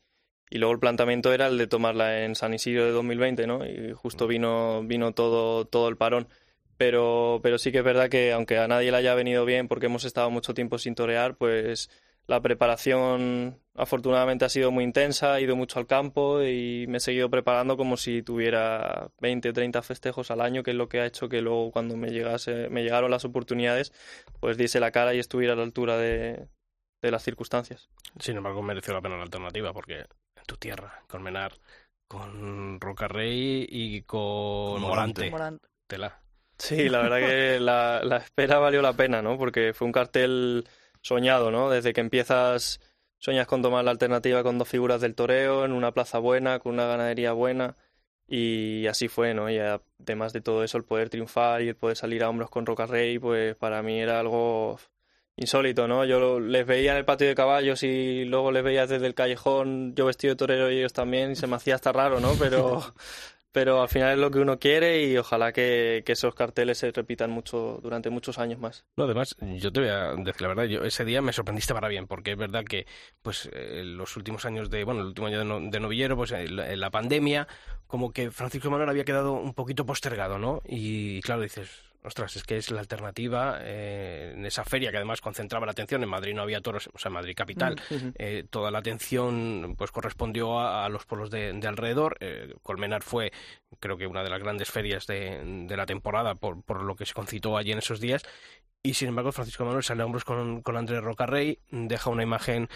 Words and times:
y, 0.50 0.58
luego 0.58 0.72
el 0.72 0.78
planteamiento 0.78 1.32
era 1.32 1.48
el 1.48 1.58
de 1.58 1.66
tomarla 1.66 2.24
en 2.24 2.34
San 2.36 2.54
Isidro 2.54 2.84
de 2.84 2.92
2020, 2.92 3.46
¿no? 3.46 3.66
Y 3.66 3.92
justo 3.92 4.26
vino, 4.26 4.82
vino 4.84 5.12
todo, 5.12 5.64
todo 5.66 5.88
el 5.88 5.96
parón. 5.96 6.28
Pero, 6.76 7.40
pero 7.42 7.58
sí 7.58 7.72
que 7.72 7.78
es 7.78 7.84
verdad 7.84 8.08
que 8.08 8.32
aunque 8.32 8.58
a 8.58 8.68
nadie 8.68 8.90
le 8.90 8.96
haya 8.98 9.14
venido 9.14 9.44
bien 9.44 9.68
porque 9.68 9.86
hemos 9.86 10.04
estado 10.04 10.30
mucho 10.30 10.54
tiempo 10.54 10.78
sin 10.78 10.94
torear, 10.94 11.36
pues 11.36 11.90
la 12.26 12.40
preparación 12.40 13.60
afortunadamente 13.76 14.44
ha 14.44 14.48
sido 14.48 14.70
muy 14.70 14.84
intensa, 14.84 15.38
he 15.38 15.42
ido 15.42 15.56
mucho 15.56 15.78
al 15.78 15.86
campo 15.86 16.42
y 16.42 16.86
me 16.88 16.98
he 16.98 17.00
seguido 17.00 17.28
preparando 17.28 17.76
como 17.76 17.96
si 17.96 18.22
tuviera 18.22 19.10
20 19.20 19.48
o 19.48 19.52
30 19.52 19.82
festejos 19.82 20.30
al 20.30 20.40
año, 20.40 20.62
que 20.62 20.70
es 20.70 20.76
lo 20.76 20.88
que 20.88 21.00
ha 21.00 21.06
hecho 21.06 21.28
que 21.28 21.40
luego 21.40 21.72
cuando 21.72 21.96
me 21.96 22.10
llegase 22.10 22.68
me 22.70 22.82
llegaron 22.82 23.10
las 23.10 23.24
oportunidades, 23.24 23.92
pues 24.40 24.56
diese 24.56 24.80
la 24.80 24.92
cara 24.92 25.14
y 25.14 25.18
estuviera 25.18 25.54
a 25.54 25.56
la 25.56 25.64
altura 25.64 25.96
de, 25.98 26.48
las 27.02 27.22
circunstancias. 27.22 27.90
Sin 28.18 28.38
embargo, 28.38 28.62
mereció 28.62 28.94
la 28.94 29.02
pena 29.02 29.16
la 29.16 29.24
alternativa 29.24 29.74
porque 29.74 29.98
en 29.98 30.44
tu 30.46 30.56
tierra, 30.56 31.02
con 31.06 31.22
Menar, 31.22 31.52
con 32.08 32.80
Rocarrey 32.80 33.66
y 33.68 34.02
con, 34.02 34.80
Morante. 34.80 35.30
Tela. 35.86 36.22
Sí, 36.56 36.88
la 36.88 37.02
verdad 37.02 37.18
que 37.18 37.60
la, 37.60 38.00
la 38.04 38.16
espera 38.18 38.58
valió 38.58 38.80
la 38.80 38.94
pena, 38.94 39.20
¿no? 39.20 39.36
Porque 39.36 39.74
fue 39.74 39.86
un 39.86 39.92
cartel 39.92 40.66
soñado, 41.02 41.50
¿no? 41.50 41.68
Desde 41.68 41.92
que 41.92 42.00
empiezas, 42.00 42.80
sueñas 43.24 43.46
con 43.46 43.62
tomar 43.62 43.84
la 43.86 43.90
alternativa 43.90 44.42
con 44.42 44.58
dos 44.58 44.68
figuras 44.68 45.00
del 45.00 45.14
toreo, 45.14 45.64
en 45.64 45.72
una 45.72 45.92
plaza 45.92 46.18
buena, 46.18 46.58
con 46.58 46.74
una 46.74 46.86
ganadería 46.86 47.32
buena, 47.32 47.74
y 48.28 48.86
así 48.86 49.08
fue, 49.08 49.32
¿no? 49.32 49.50
Y 49.50 49.58
además 49.58 50.34
de 50.34 50.42
todo 50.42 50.62
eso, 50.62 50.76
el 50.76 50.84
poder 50.84 51.08
triunfar 51.08 51.62
y 51.62 51.68
el 51.68 51.76
poder 51.76 51.96
salir 51.96 52.22
a 52.22 52.28
hombros 52.28 52.50
con 52.50 52.66
Roca 52.66 52.84
Rey, 52.86 53.18
pues 53.18 53.56
para 53.56 53.82
mí 53.82 53.98
era 53.98 54.20
algo 54.20 54.78
insólito, 55.36 55.88
¿no? 55.88 56.04
Yo 56.04 56.38
les 56.38 56.66
veía 56.66 56.92
en 56.92 56.98
el 56.98 57.06
patio 57.06 57.26
de 57.26 57.34
caballos 57.34 57.82
y 57.82 58.26
luego 58.26 58.52
les 58.52 58.62
veía 58.62 58.86
desde 58.86 59.06
el 59.06 59.14
callejón, 59.14 59.94
yo 59.94 60.04
vestido 60.04 60.34
de 60.34 60.36
torero 60.36 60.70
y 60.70 60.78
ellos 60.78 60.92
también, 60.92 61.32
y 61.32 61.36
se 61.36 61.46
me 61.46 61.56
hacía 61.56 61.76
hasta 61.76 61.92
raro, 61.92 62.20
¿no? 62.20 62.32
Pero 62.38 62.82
pero 63.54 63.80
al 63.80 63.88
final 63.88 64.14
es 64.14 64.18
lo 64.18 64.32
que 64.32 64.40
uno 64.40 64.58
quiere 64.58 65.04
y 65.04 65.16
ojalá 65.16 65.52
que, 65.52 66.02
esos 66.04 66.34
carteles 66.34 66.78
se 66.78 66.90
repitan 66.90 67.30
mucho 67.30 67.78
durante 67.80 68.10
muchos 68.10 68.40
años 68.40 68.58
más. 68.58 68.84
No, 68.96 69.04
además, 69.04 69.36
yo 69.40 69.72
te 69.72 69.78
voy 69.78 69.90
a 69.90 70.12
decir 70.16 70.42
la 70.42 70.48
verdad, 70.48 70.64
yo 70.64 70.82
ese 70.82 71.04
día 71.04 71.22
me 71.22 71.32
sorprendiste 71.32 71.72
para 71.72 71.86
bien, 71.86 72.08
porque 72.08 72.32
es 72.32 72.36
verdad 72.36 72.64
que 72.64 72.84
pues 73.22 73.48
eh, 73.52 73.84
los 73.84 74.16
últimos 74.16 74.44
años 74.44 74.70
de, 74.70 74.82
bueno, 74.82 75.02
el 75.02 75.06
último 75.06 75.28
año 75.28 75.60
de, 75.70 75.78
novillero, 75.78 76.16
pues 76.16 76.32
en 76.32 76.80
la, 76.80 76.90
pandemia, 76.90 77.46
como 77.86 78.12
que 78.12 78.32
Francisco 78.32 78.70
Manuel 78.70 78.90
había 78.90 79.04
quedado 79.04 79.34
un 79.34 79.54
poquito 79.54 79.86
postergado, 79.86 80.36
¿no? 80.36 80.60
Y 80.66 81.20
claro, 81.20 81.42
dices, 81.42 81.93
ostras, 82.04 82.36
es 82.36 82.44
que 82.44 82.56
es 82.58 82.70
la 82.70 82.80
alternativa 82.80 83.58
eh, 83.62 84.32
en 84.34 84.44
esa 84.44 84.62
feria 84.64 84.90
que 84.90 84.98
además 84.98 85.20
concentraba 85.20 85.64
la 85.64 85.72
atención. 85.72 86.02
En 86.02 86.08
Madrid 86.08 86.34
no 86.34 86.42
había 86.42 86.60
toros, 86.60 86.90
o 86.92 86.98
sea, 86.98 87.08
en 87.08 87.14
Madrid 87.14 87.34
capital, 87.34 87.76
mm, 87.90 88.08
eh, 88.16 88.44
toda 88.48 88.70
la 88.70 88.78
atención 88.78 89.74
pues 89.76 89.90
correspondió 89.90 90.60
a, 90.60 90.88
los 90.90 91.06
pueblos 91.06 91.30
de, 91.30 91.58
alrededor. 91.66 92.16
Eh, 92.20 92.54
Colmenar 92.62 93.02
fue, 93.02 93.32
creo 93.80 93.96
que 93.96 94.06
una 94.06 94.22
de 94.22 94.30
las 94.30 94.40
grandes 94.40 94.70
ferias 94.70 95.06
de, 95.06 95.66
la 95.68 95.86
temporada 95.86 96.34
por, 96.34 96.62
por, 96.62 96.82
lo 96.82 96.94
que 96.94 97.06
se 97.06 97.14
concitó 97.14 97.56
allí 97.56 97.72
en 97.72 97.78
esos 97.78 98.00
días. 98.00 98.22
Y 98.82 98.92
sin 98.92 99.08
embargo, 99.08 99.32
Francisco 99.32 99.64
Manuel 99.64 99.82
sale 99.82 100.02
a 100.02 100.04
hombros 100.04 100.26
con, 100.26 100.60
con 100.60 100.76
Andrés 100.76 101.02
Rocarrey, 101.02 101.58
deja 101.70 102.10
una 102.10 102.22
imagen 102.22 102.68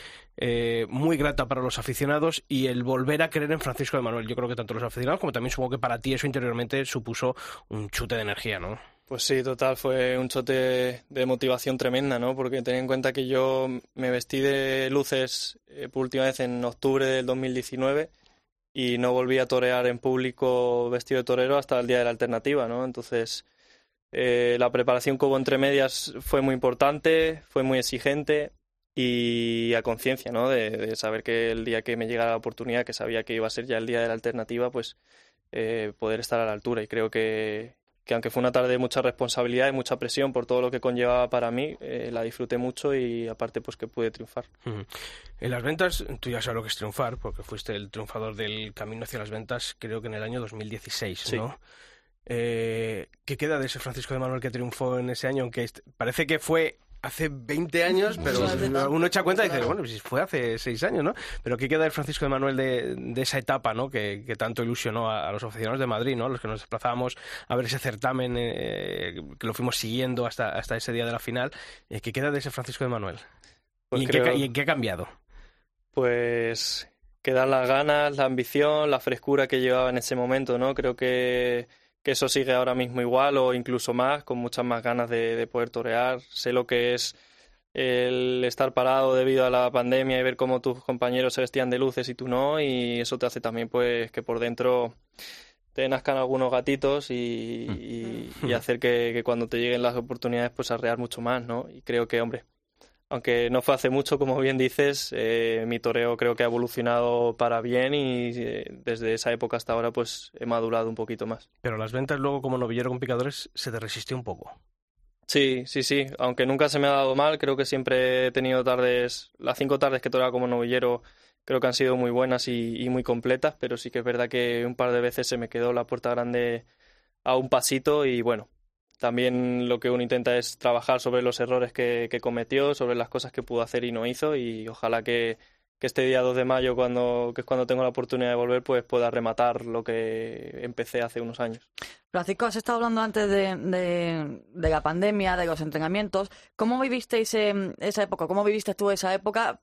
muy 0.89 1.19
grata 1.19 1.49
para 1.49 1.61
los 1.61 1.79
aficionados 1.79 2.45
y 2.49 2.69
el 2.69 2.83
volver 2.83 3.21
a 3.21 3.29
creer 3.29 3.53
en 3.53 3.61
Francisco 3.61 3.99
de 3.99 4.05
Manuel. 4.05 4.27
Yo 4.27 4.37
creo 4.37 4.49
que 4.49 4.57
tanto 4.57 4.73
los 4.73 4.85
aficionados 4.85 5.21
como 5.21 5.33
también 5.33 5.51
supongo 5.51 5.73
que 5.73 5.79
para 5.79 6.01
ti 6.01 6.15
eso 6.15 6.27
interiormente 6.27 6.83
supuso 6.87 7.37
un 7.69 7.91
chute 7.91 8.15
de 8.15 8.23
energía, 8.23 8.59
¿no? 8.59 8.79
Pues 9.09 9.23
sí, 9.23 9.43
total, 9.43 9.79
fue 9.79 10.19
un 10.19 10.29
chote 10.29 11.03
de 11.09 11.27
motivación 11.27 11.79
tremenda, 11.79 12.19
¿no? 12.19 12.37
Porque 12.37 12.61
ten 12.61 12.75
en 12.75 12.87
cuenta 12.87 13.11
que 13.15 13.27
yo 13.27 13.67
me 13.95 14.11
vestí 14.11 14.41
de 14.41 14.91
luces 14.91 15.59
eh, 15.69 15.89
por 15.89 16.03
última 16.03 16.25
vez 16.25 16.41
en 16.41 16.63
octubre 16.63 17.07
del 17.07 17.25
2019 17.25 18.11
y 18.75 18.99
no 18.99 19.13
volví 19.13 19.39
a 19.39 19.47
torear 19.47 19.87
en 19.87 19.99
público 19.99 20.91
vestido 20.91 21.21
de 21.21 21.25
torero 21.25 21.57
hasta 21.57 21.81
el 21.81 21.87
día 21.87 21.99
de 21.99 22.05
la 22.05 22.11
alternativa, 22.11 22.69
¿no? 22.69 22.85
Entonces, 22.85 23.47
eh, 24.13 24.57
la 24.61 24.71
preparación 24.73 25.19
que 25.19 25.27
hubo 25.27 25.39
entre 25.39 25.59
medias 25.59 26.15
fue 26.21 26.43
muy 26.43 26.55
importante, 26.55 27.43
fue 27.49 27.63
muy 27.63 27.79
exigente 27.79 28.53
y 28.95 29.75
a 29.75 29.83
conciencia, 29.83 30.33
¿no? 30.33 30.51
De, 30.51 30.97
saber 30.97 31.23
que 31.23 31.51
el 31.53 31.65
día 31.65 31.83
que 31.83 31.97
me 31.97 32.09
llegara 32.09 32.33
la 32.33 32.37
oportunidad, 32.37 32.85
que 32.85 32.93
sabía 32.93 33.25
que 33.25 33.35
iba 33.35 33.47
a 33.47 33.51
ser 33.51 33.67
ya 33.67 33.79
el 33.79 33.87
día 33.87 34.01
de 34.03 34.09
la 34.09 34.15
alternativa, 34.15 34.71
pues 34.71 34.97
eh, 35.53 35.93
poder 35.99 36.21
estar 36.21 36.41
a 36.41 36.47
la 36.47 36.53
altura. 36.53 36.83
Y 36.83 36.89
creo 36.89 37.11
que, 37.11 37.75
que 38.09 38.15
aunque 38.15 38.31
fue 38.31 38.41
una 38.41 38.53
tarde 38.53 38.71
de 38.71 38.79
mucha 38.79 39.03
responsabilidad 39.03 39.69
y 39.69 39.73
mucha 39.73 39.99
presión 39.99 40.33
por 40.33 40.47
todo 40.47 40.63
lo 40.63 40.71
que 40.71 40.81
conllevaba 40.81 41.29
para 41.29 41.51
mí, 41.51 41.77
eh, 41.83 42.09
la 42.11 42.23
disfruté 42.23 42.57
mucho 42.57 42.95
y 42.95 43.29
aparte 43.29 43.61
pues 43.61 43.77
que 43.77 43.87
pude 43.87 44.11
triunfar. 44.11 44.47
En 44.65 45.51
las 45.51 45.63
ventas, 45.63 46.03
tú 46.19 46.31
ya 46.31 46.41
sabes 46.41 46.55
lo 46.55 46.63
que 46.63 46.69
es 46.69 46.77
triunfar, 46.77 47.19
porque 47.19 47.43
fuiste 47.43 47.77
el 47.77 47.91
triunfador 47.91 48.35
del 48.35 48.73
camino 48.73 49.05
hacia 49.05 49.19
las 49.19 49.29
ventas 49.29 49.77
creo 49.79 50.01
que 50.01 50.07
en 50.07 50.15
el 50.15 50.23
año 50.23 50.41
2016, 50.41 51.35
¿no? 51.35 51.61
Eh, 52.25 53.09
¿Qué 53.27 53.37
queda 53.37 53.59
de 53.59 53.67
ese 53.67 53.79
Francisco 53.79 54.15
de 54.15 54.21
Manuel 54.21 54.41
que 54.41 54.51
triunfó 54.51 54.99
en 54.99 55.11
ese 55.11 55.27
año? 55.27 55.43
Aunque 55.43 55.69
parece 55.99 56.27
que 56.27 56.39
fue 56.39 56.79
hace 57.03 57.29
20 57.29 57.85
años, 57.85 58.19
pero 58.23 58.41
uno 58.91 59.07
echa 59.07 59.23
cuenta 59.23 59.45
y 59.45 59.49
dice, 59.49 59.63
bueno, 59.65 59.83
pues 59.83 60.03
fue 60.03 60.21
hace 60.21 60.59
6 60.59 60.83
años, 60.85 61.05
¿no? 61.05 61.15
Pero 61.43 61.57
¿qué 61.57 61.69
queda 61.69 61.85
el 61.87 61.93
Francisco 61.93 62.25
de 62.25 62.29
Manuel 62.31 62.57
de, 62.57 63.23
esa 63.23 63.39
etapa, 63.39 63.75
¿no? 63.75 63.89
Que, 63.89 64.25
tanto 64.37 64.63
ilusionó 64.63 65.11
a, 65.11 65.31
los 65.33 65.43
aficionados 65.43 65.81
de 65.81 65.87
Madrid, 65.87 66.17
¿no? 66.17 66.29
Los 66.29 66.41
que 66.41 66.49
nos 66.49 66.61
desplazábamos 66.61 67.17
a 67.47 67.57
ver 67.57 67.67
ese 67.67 67.79
certamen, 67.79 68.35
eh, 68.37 69.21
que 69.39 69.47
lo 69.47 69.55
fuimos 69.55 69.77
siguiendo 69.77 70.27
hasta, 70.27 70.51
hasta 70.51 70.77
ese 70.77 70.93
día 70.93 71.07
de 71.07 71.13
la 71.13 71.19
final. 71.19 71.51
Eh, 71.89 72.01
¿Qué 72.01 72.13
queda 72.13 72.31
de 72.31 72.39
ese 72.39 72.51
Francisco 72.51 72.85
de 72.85 72.91
Manuel? 72.91 73.19
Pues 73.89 74.03
¿Y, 74.03 74.05
en 74.05 74.53
qué, 74.53 74.61
ha 74.61 74.67
cambiado? 74.67 75.09
Pues 75.93 76.89
quedan 77.23 77.51
las 77.51 77.69
ganas, 77.69 78.17
la 78.17 78.25
ambición, 78.25 78.91
la 78.91 79.01
frescura 79.01 79.47
que 79.47 79.61
llevaba 79.61 79.91
en 79.91 79.99
ese 79.99 80.17
momento, 80.17 80.59
¿no? 80.59 80.75
Creo 80.75 80.97
que 80.97 81.69
que 82.03 82.13
eso 82.13 82.29
sigue 82.29 82.53
ahora 82.53 82.75
mismo 82.75 83.01
igual 83.01 83.37
o 83.37 83.55
incluso 83.55 83.95
más, 83.95 84.25
con 84.25 84.39
muchas 84.39 84.65
más 84.65 84.83
ganas 84.83 85.11
de, 85.11 85.47
poder 85.47 85.71
torear. 85.71 86.21
Sé 86.31 86.53
lo 86.53 86.67
que 86.67 86.95
es 86.95 87.17
el 87.75 88.43
estar 88.45 88.73
parado 88.75 89.15
debido 89.15 89.45
a 89.45 89.51
la 89.51 89.71
pandemia 89.71 90.19
y 90.19 90.23
ver 90.23 90.37
cómo 90.37 90.61
tus 90.61 90.83
compañeros 90.85 91.35
se 91.35 91.43
vestían 91.43 91.71
de 91.71 91.79
luces 91.79 92.09
y 92.09 92.15
tú 92.15 92.29
no, 92.29 92.61
y 92.61 93.01
eso 93.01 93.19
te 93.19 93.27
hace 93.27 93.41
también 93.41 93.69
pues 93.69 94.11
que 94.11 94.23
por 94.23 94.41
dentro 94.41 94.95
te 95.73 95.89
nazcan 95.89 96.17
algunos 96.17 96.51
gatitos 96.51 97.11
y, 97.11 98.31
mm. 98.43 98.53
hacer 98.55 98.81
que, 98.81 99.13
que, 99.15 99.23
cuando 99.23 99.49
te 99.49 99.59
lleguen 99.59 99.83
las 99.83 99.95
oportunidades 99.97 100.51
pues 100.51 100.71
arrear 100.71 100.99
mucho 100.99 101.21
más, 101.21 101.45
¿no? 101.45 101.69
Y 101.71 101.83
creo 101.83 102.09
que, 102.09 102.21
hombre, 102.21 102.45
aunque 103.11 103.49
no 103.51 103.63
fue 103.63 103.75
hace 103.75 103.91
mucho, 103.91 104.19
como 104.19 104.39
bien 104.39 104.59
dices, 104.59 105.15
eh, 105.17 105.65
mi 105.67 105.79
toreo 105.79 106.17
creo 106.17 106.37
que 106.37 106.43
ha 106.43 106.47
evolucionado 106.47 107.37
para 107.37 107.61
bien 107.61 107.95
y 107.95 108.33
eh, 108.35 108.67
desde 108.85 109.15
esa 109.15 109.33
época 109.33 109.57
hasta 109.57 109.73
ahora 109.73 109.93
pues 109.93 110.31
he 110.39 110.47
madurado 110.47 110.89
un 110.89 110.95
poquito 110.95 111.27
más. 111.27 111.49
Pero 111.63 111.77
las 111.77 111.93
ventas 111.93 112.19
luego 112.19 112.43
como 112.43 112.59
novillero 112.59 112.91
con 112.91 113.01
picadores 113.01 113.51
se 113.55 113.71
te 113.71 113.81
resistió 113.81 114.17
un 114.17 114.25
poco. 114.25 114.61
Sí, 115.27 115.65
sí, 115.67 115.83
sí. 115.83 116.07
Aunque 116.19 116.47
nunca 116.47 116.69
se 116.69 116.79
me 116.79 116.87
ha 116.87 116.93
dado 116.93 117.15
mal, 117.15 117.39
creo 117.39 117.57
que 117.57 117.67
siempre 117.67 118.29
he 118.29 118.31
tenido 118.33 118.65
tardes, 118.65 119.31
las 119.39 119.59
cinco 119.59 119.79
tardes 119.79 120.01
que 120.01 120.11
toreaba 120.11 120.33
como 120.33 120.47
novillero 120.47 121.03
creo 121.49 121.61
que 121.61 121.67
han 121.67 121.73
sido 121.73 121.97
muy 121.97 122.11
buenas 122.11 122.47
y, 122.47 122.87
muy 122.91 123.03
completas, 123.03 123.57
pero 123.59 123.79
sí 123.79 123.91
que 123.91 124.01
es 124.01 124.05
verdad 124.05 124.29
que 124.29 124.67
un 124.67 124.75
par 124.75 124.93
de 124.93 125.01
veces 125.01 125.27
se 125.27 125.39
me 125.39 125.49
quedó 125.49 125.73
la 125.73 125.87
puerta 125.87 126.11
grande 126.11 126.67
a 127.25 127.37
un 127.37 127.49
pasito 127.49 128.05
y 128.05 128.21
bueno, 128.21 128.51
también 128.99 129.69
lo 129.69 129.81
que 129.81 129.91
uno 129.91 130.03
intenta 130.03 130.37
es 130.37 130.59
trabajar 130.59 131.01
sobre 131.01 131.23
los 131.23 131.41
errores 131.41 131.73
que, 131.73 132.19
cometió, 132.21 132.75
sobre 132.75 132.95
las 132.95 133.09
cosas 133.09 133.33
que 133.33 133.43
pudo 133.43 133.63
hacer 133.63 133.85
y 133.85 133.93
no 133.93 134.07
hizo 134.07 134.37
y 134.37 134.69
ojalá 134.69 135.03
que, 135.03 135.39
este 135.81 136.03
día 136.03 136.23
2 136.23 136.37
de 136.37 136.45
mayo, 136.45 136.75
cuando, 136.75 137.31
que 137.33 137.43
es 137.43 137.45
cuando 137.45 137.65
tengo 137.65 137.85
la 137.85 137.91
oportunidad 137.91 138.31
de 138.31 138.35
volver, 138.35 138.65
pues 138.65 138.83
pueda 138.83 139.13
rematar 139.13 139.65
lo 139.65 139.85
que 139.85 140.59
empecé 140.63 141.03
hace 141.03 141.21
unos 141.21 141.39
años. 141.39 141.69
Francisco, 142.11 142.47
has 142.47 142.57
estado 142.57 142.77
hablando 142.77 143.01
antes 143.01 143.31
de, 143.31 143.55
de, 143.57 144.69
la 144.69 144.83
pandemia, 144.83 145.37
de 145.37 145.47
los 145.47 145.61
entrenamientos. 145.61 146.31
¿Cómo 146.57 146.81
vivisteis 146.81 147.33
esa 147.33 148.03
época? 148.03 148.27
¿Cómo 148.27 148.43
viviste 148.43 148.75
tú 148.75 148.91
esa 148.91 149.15
época? 149.15 149.61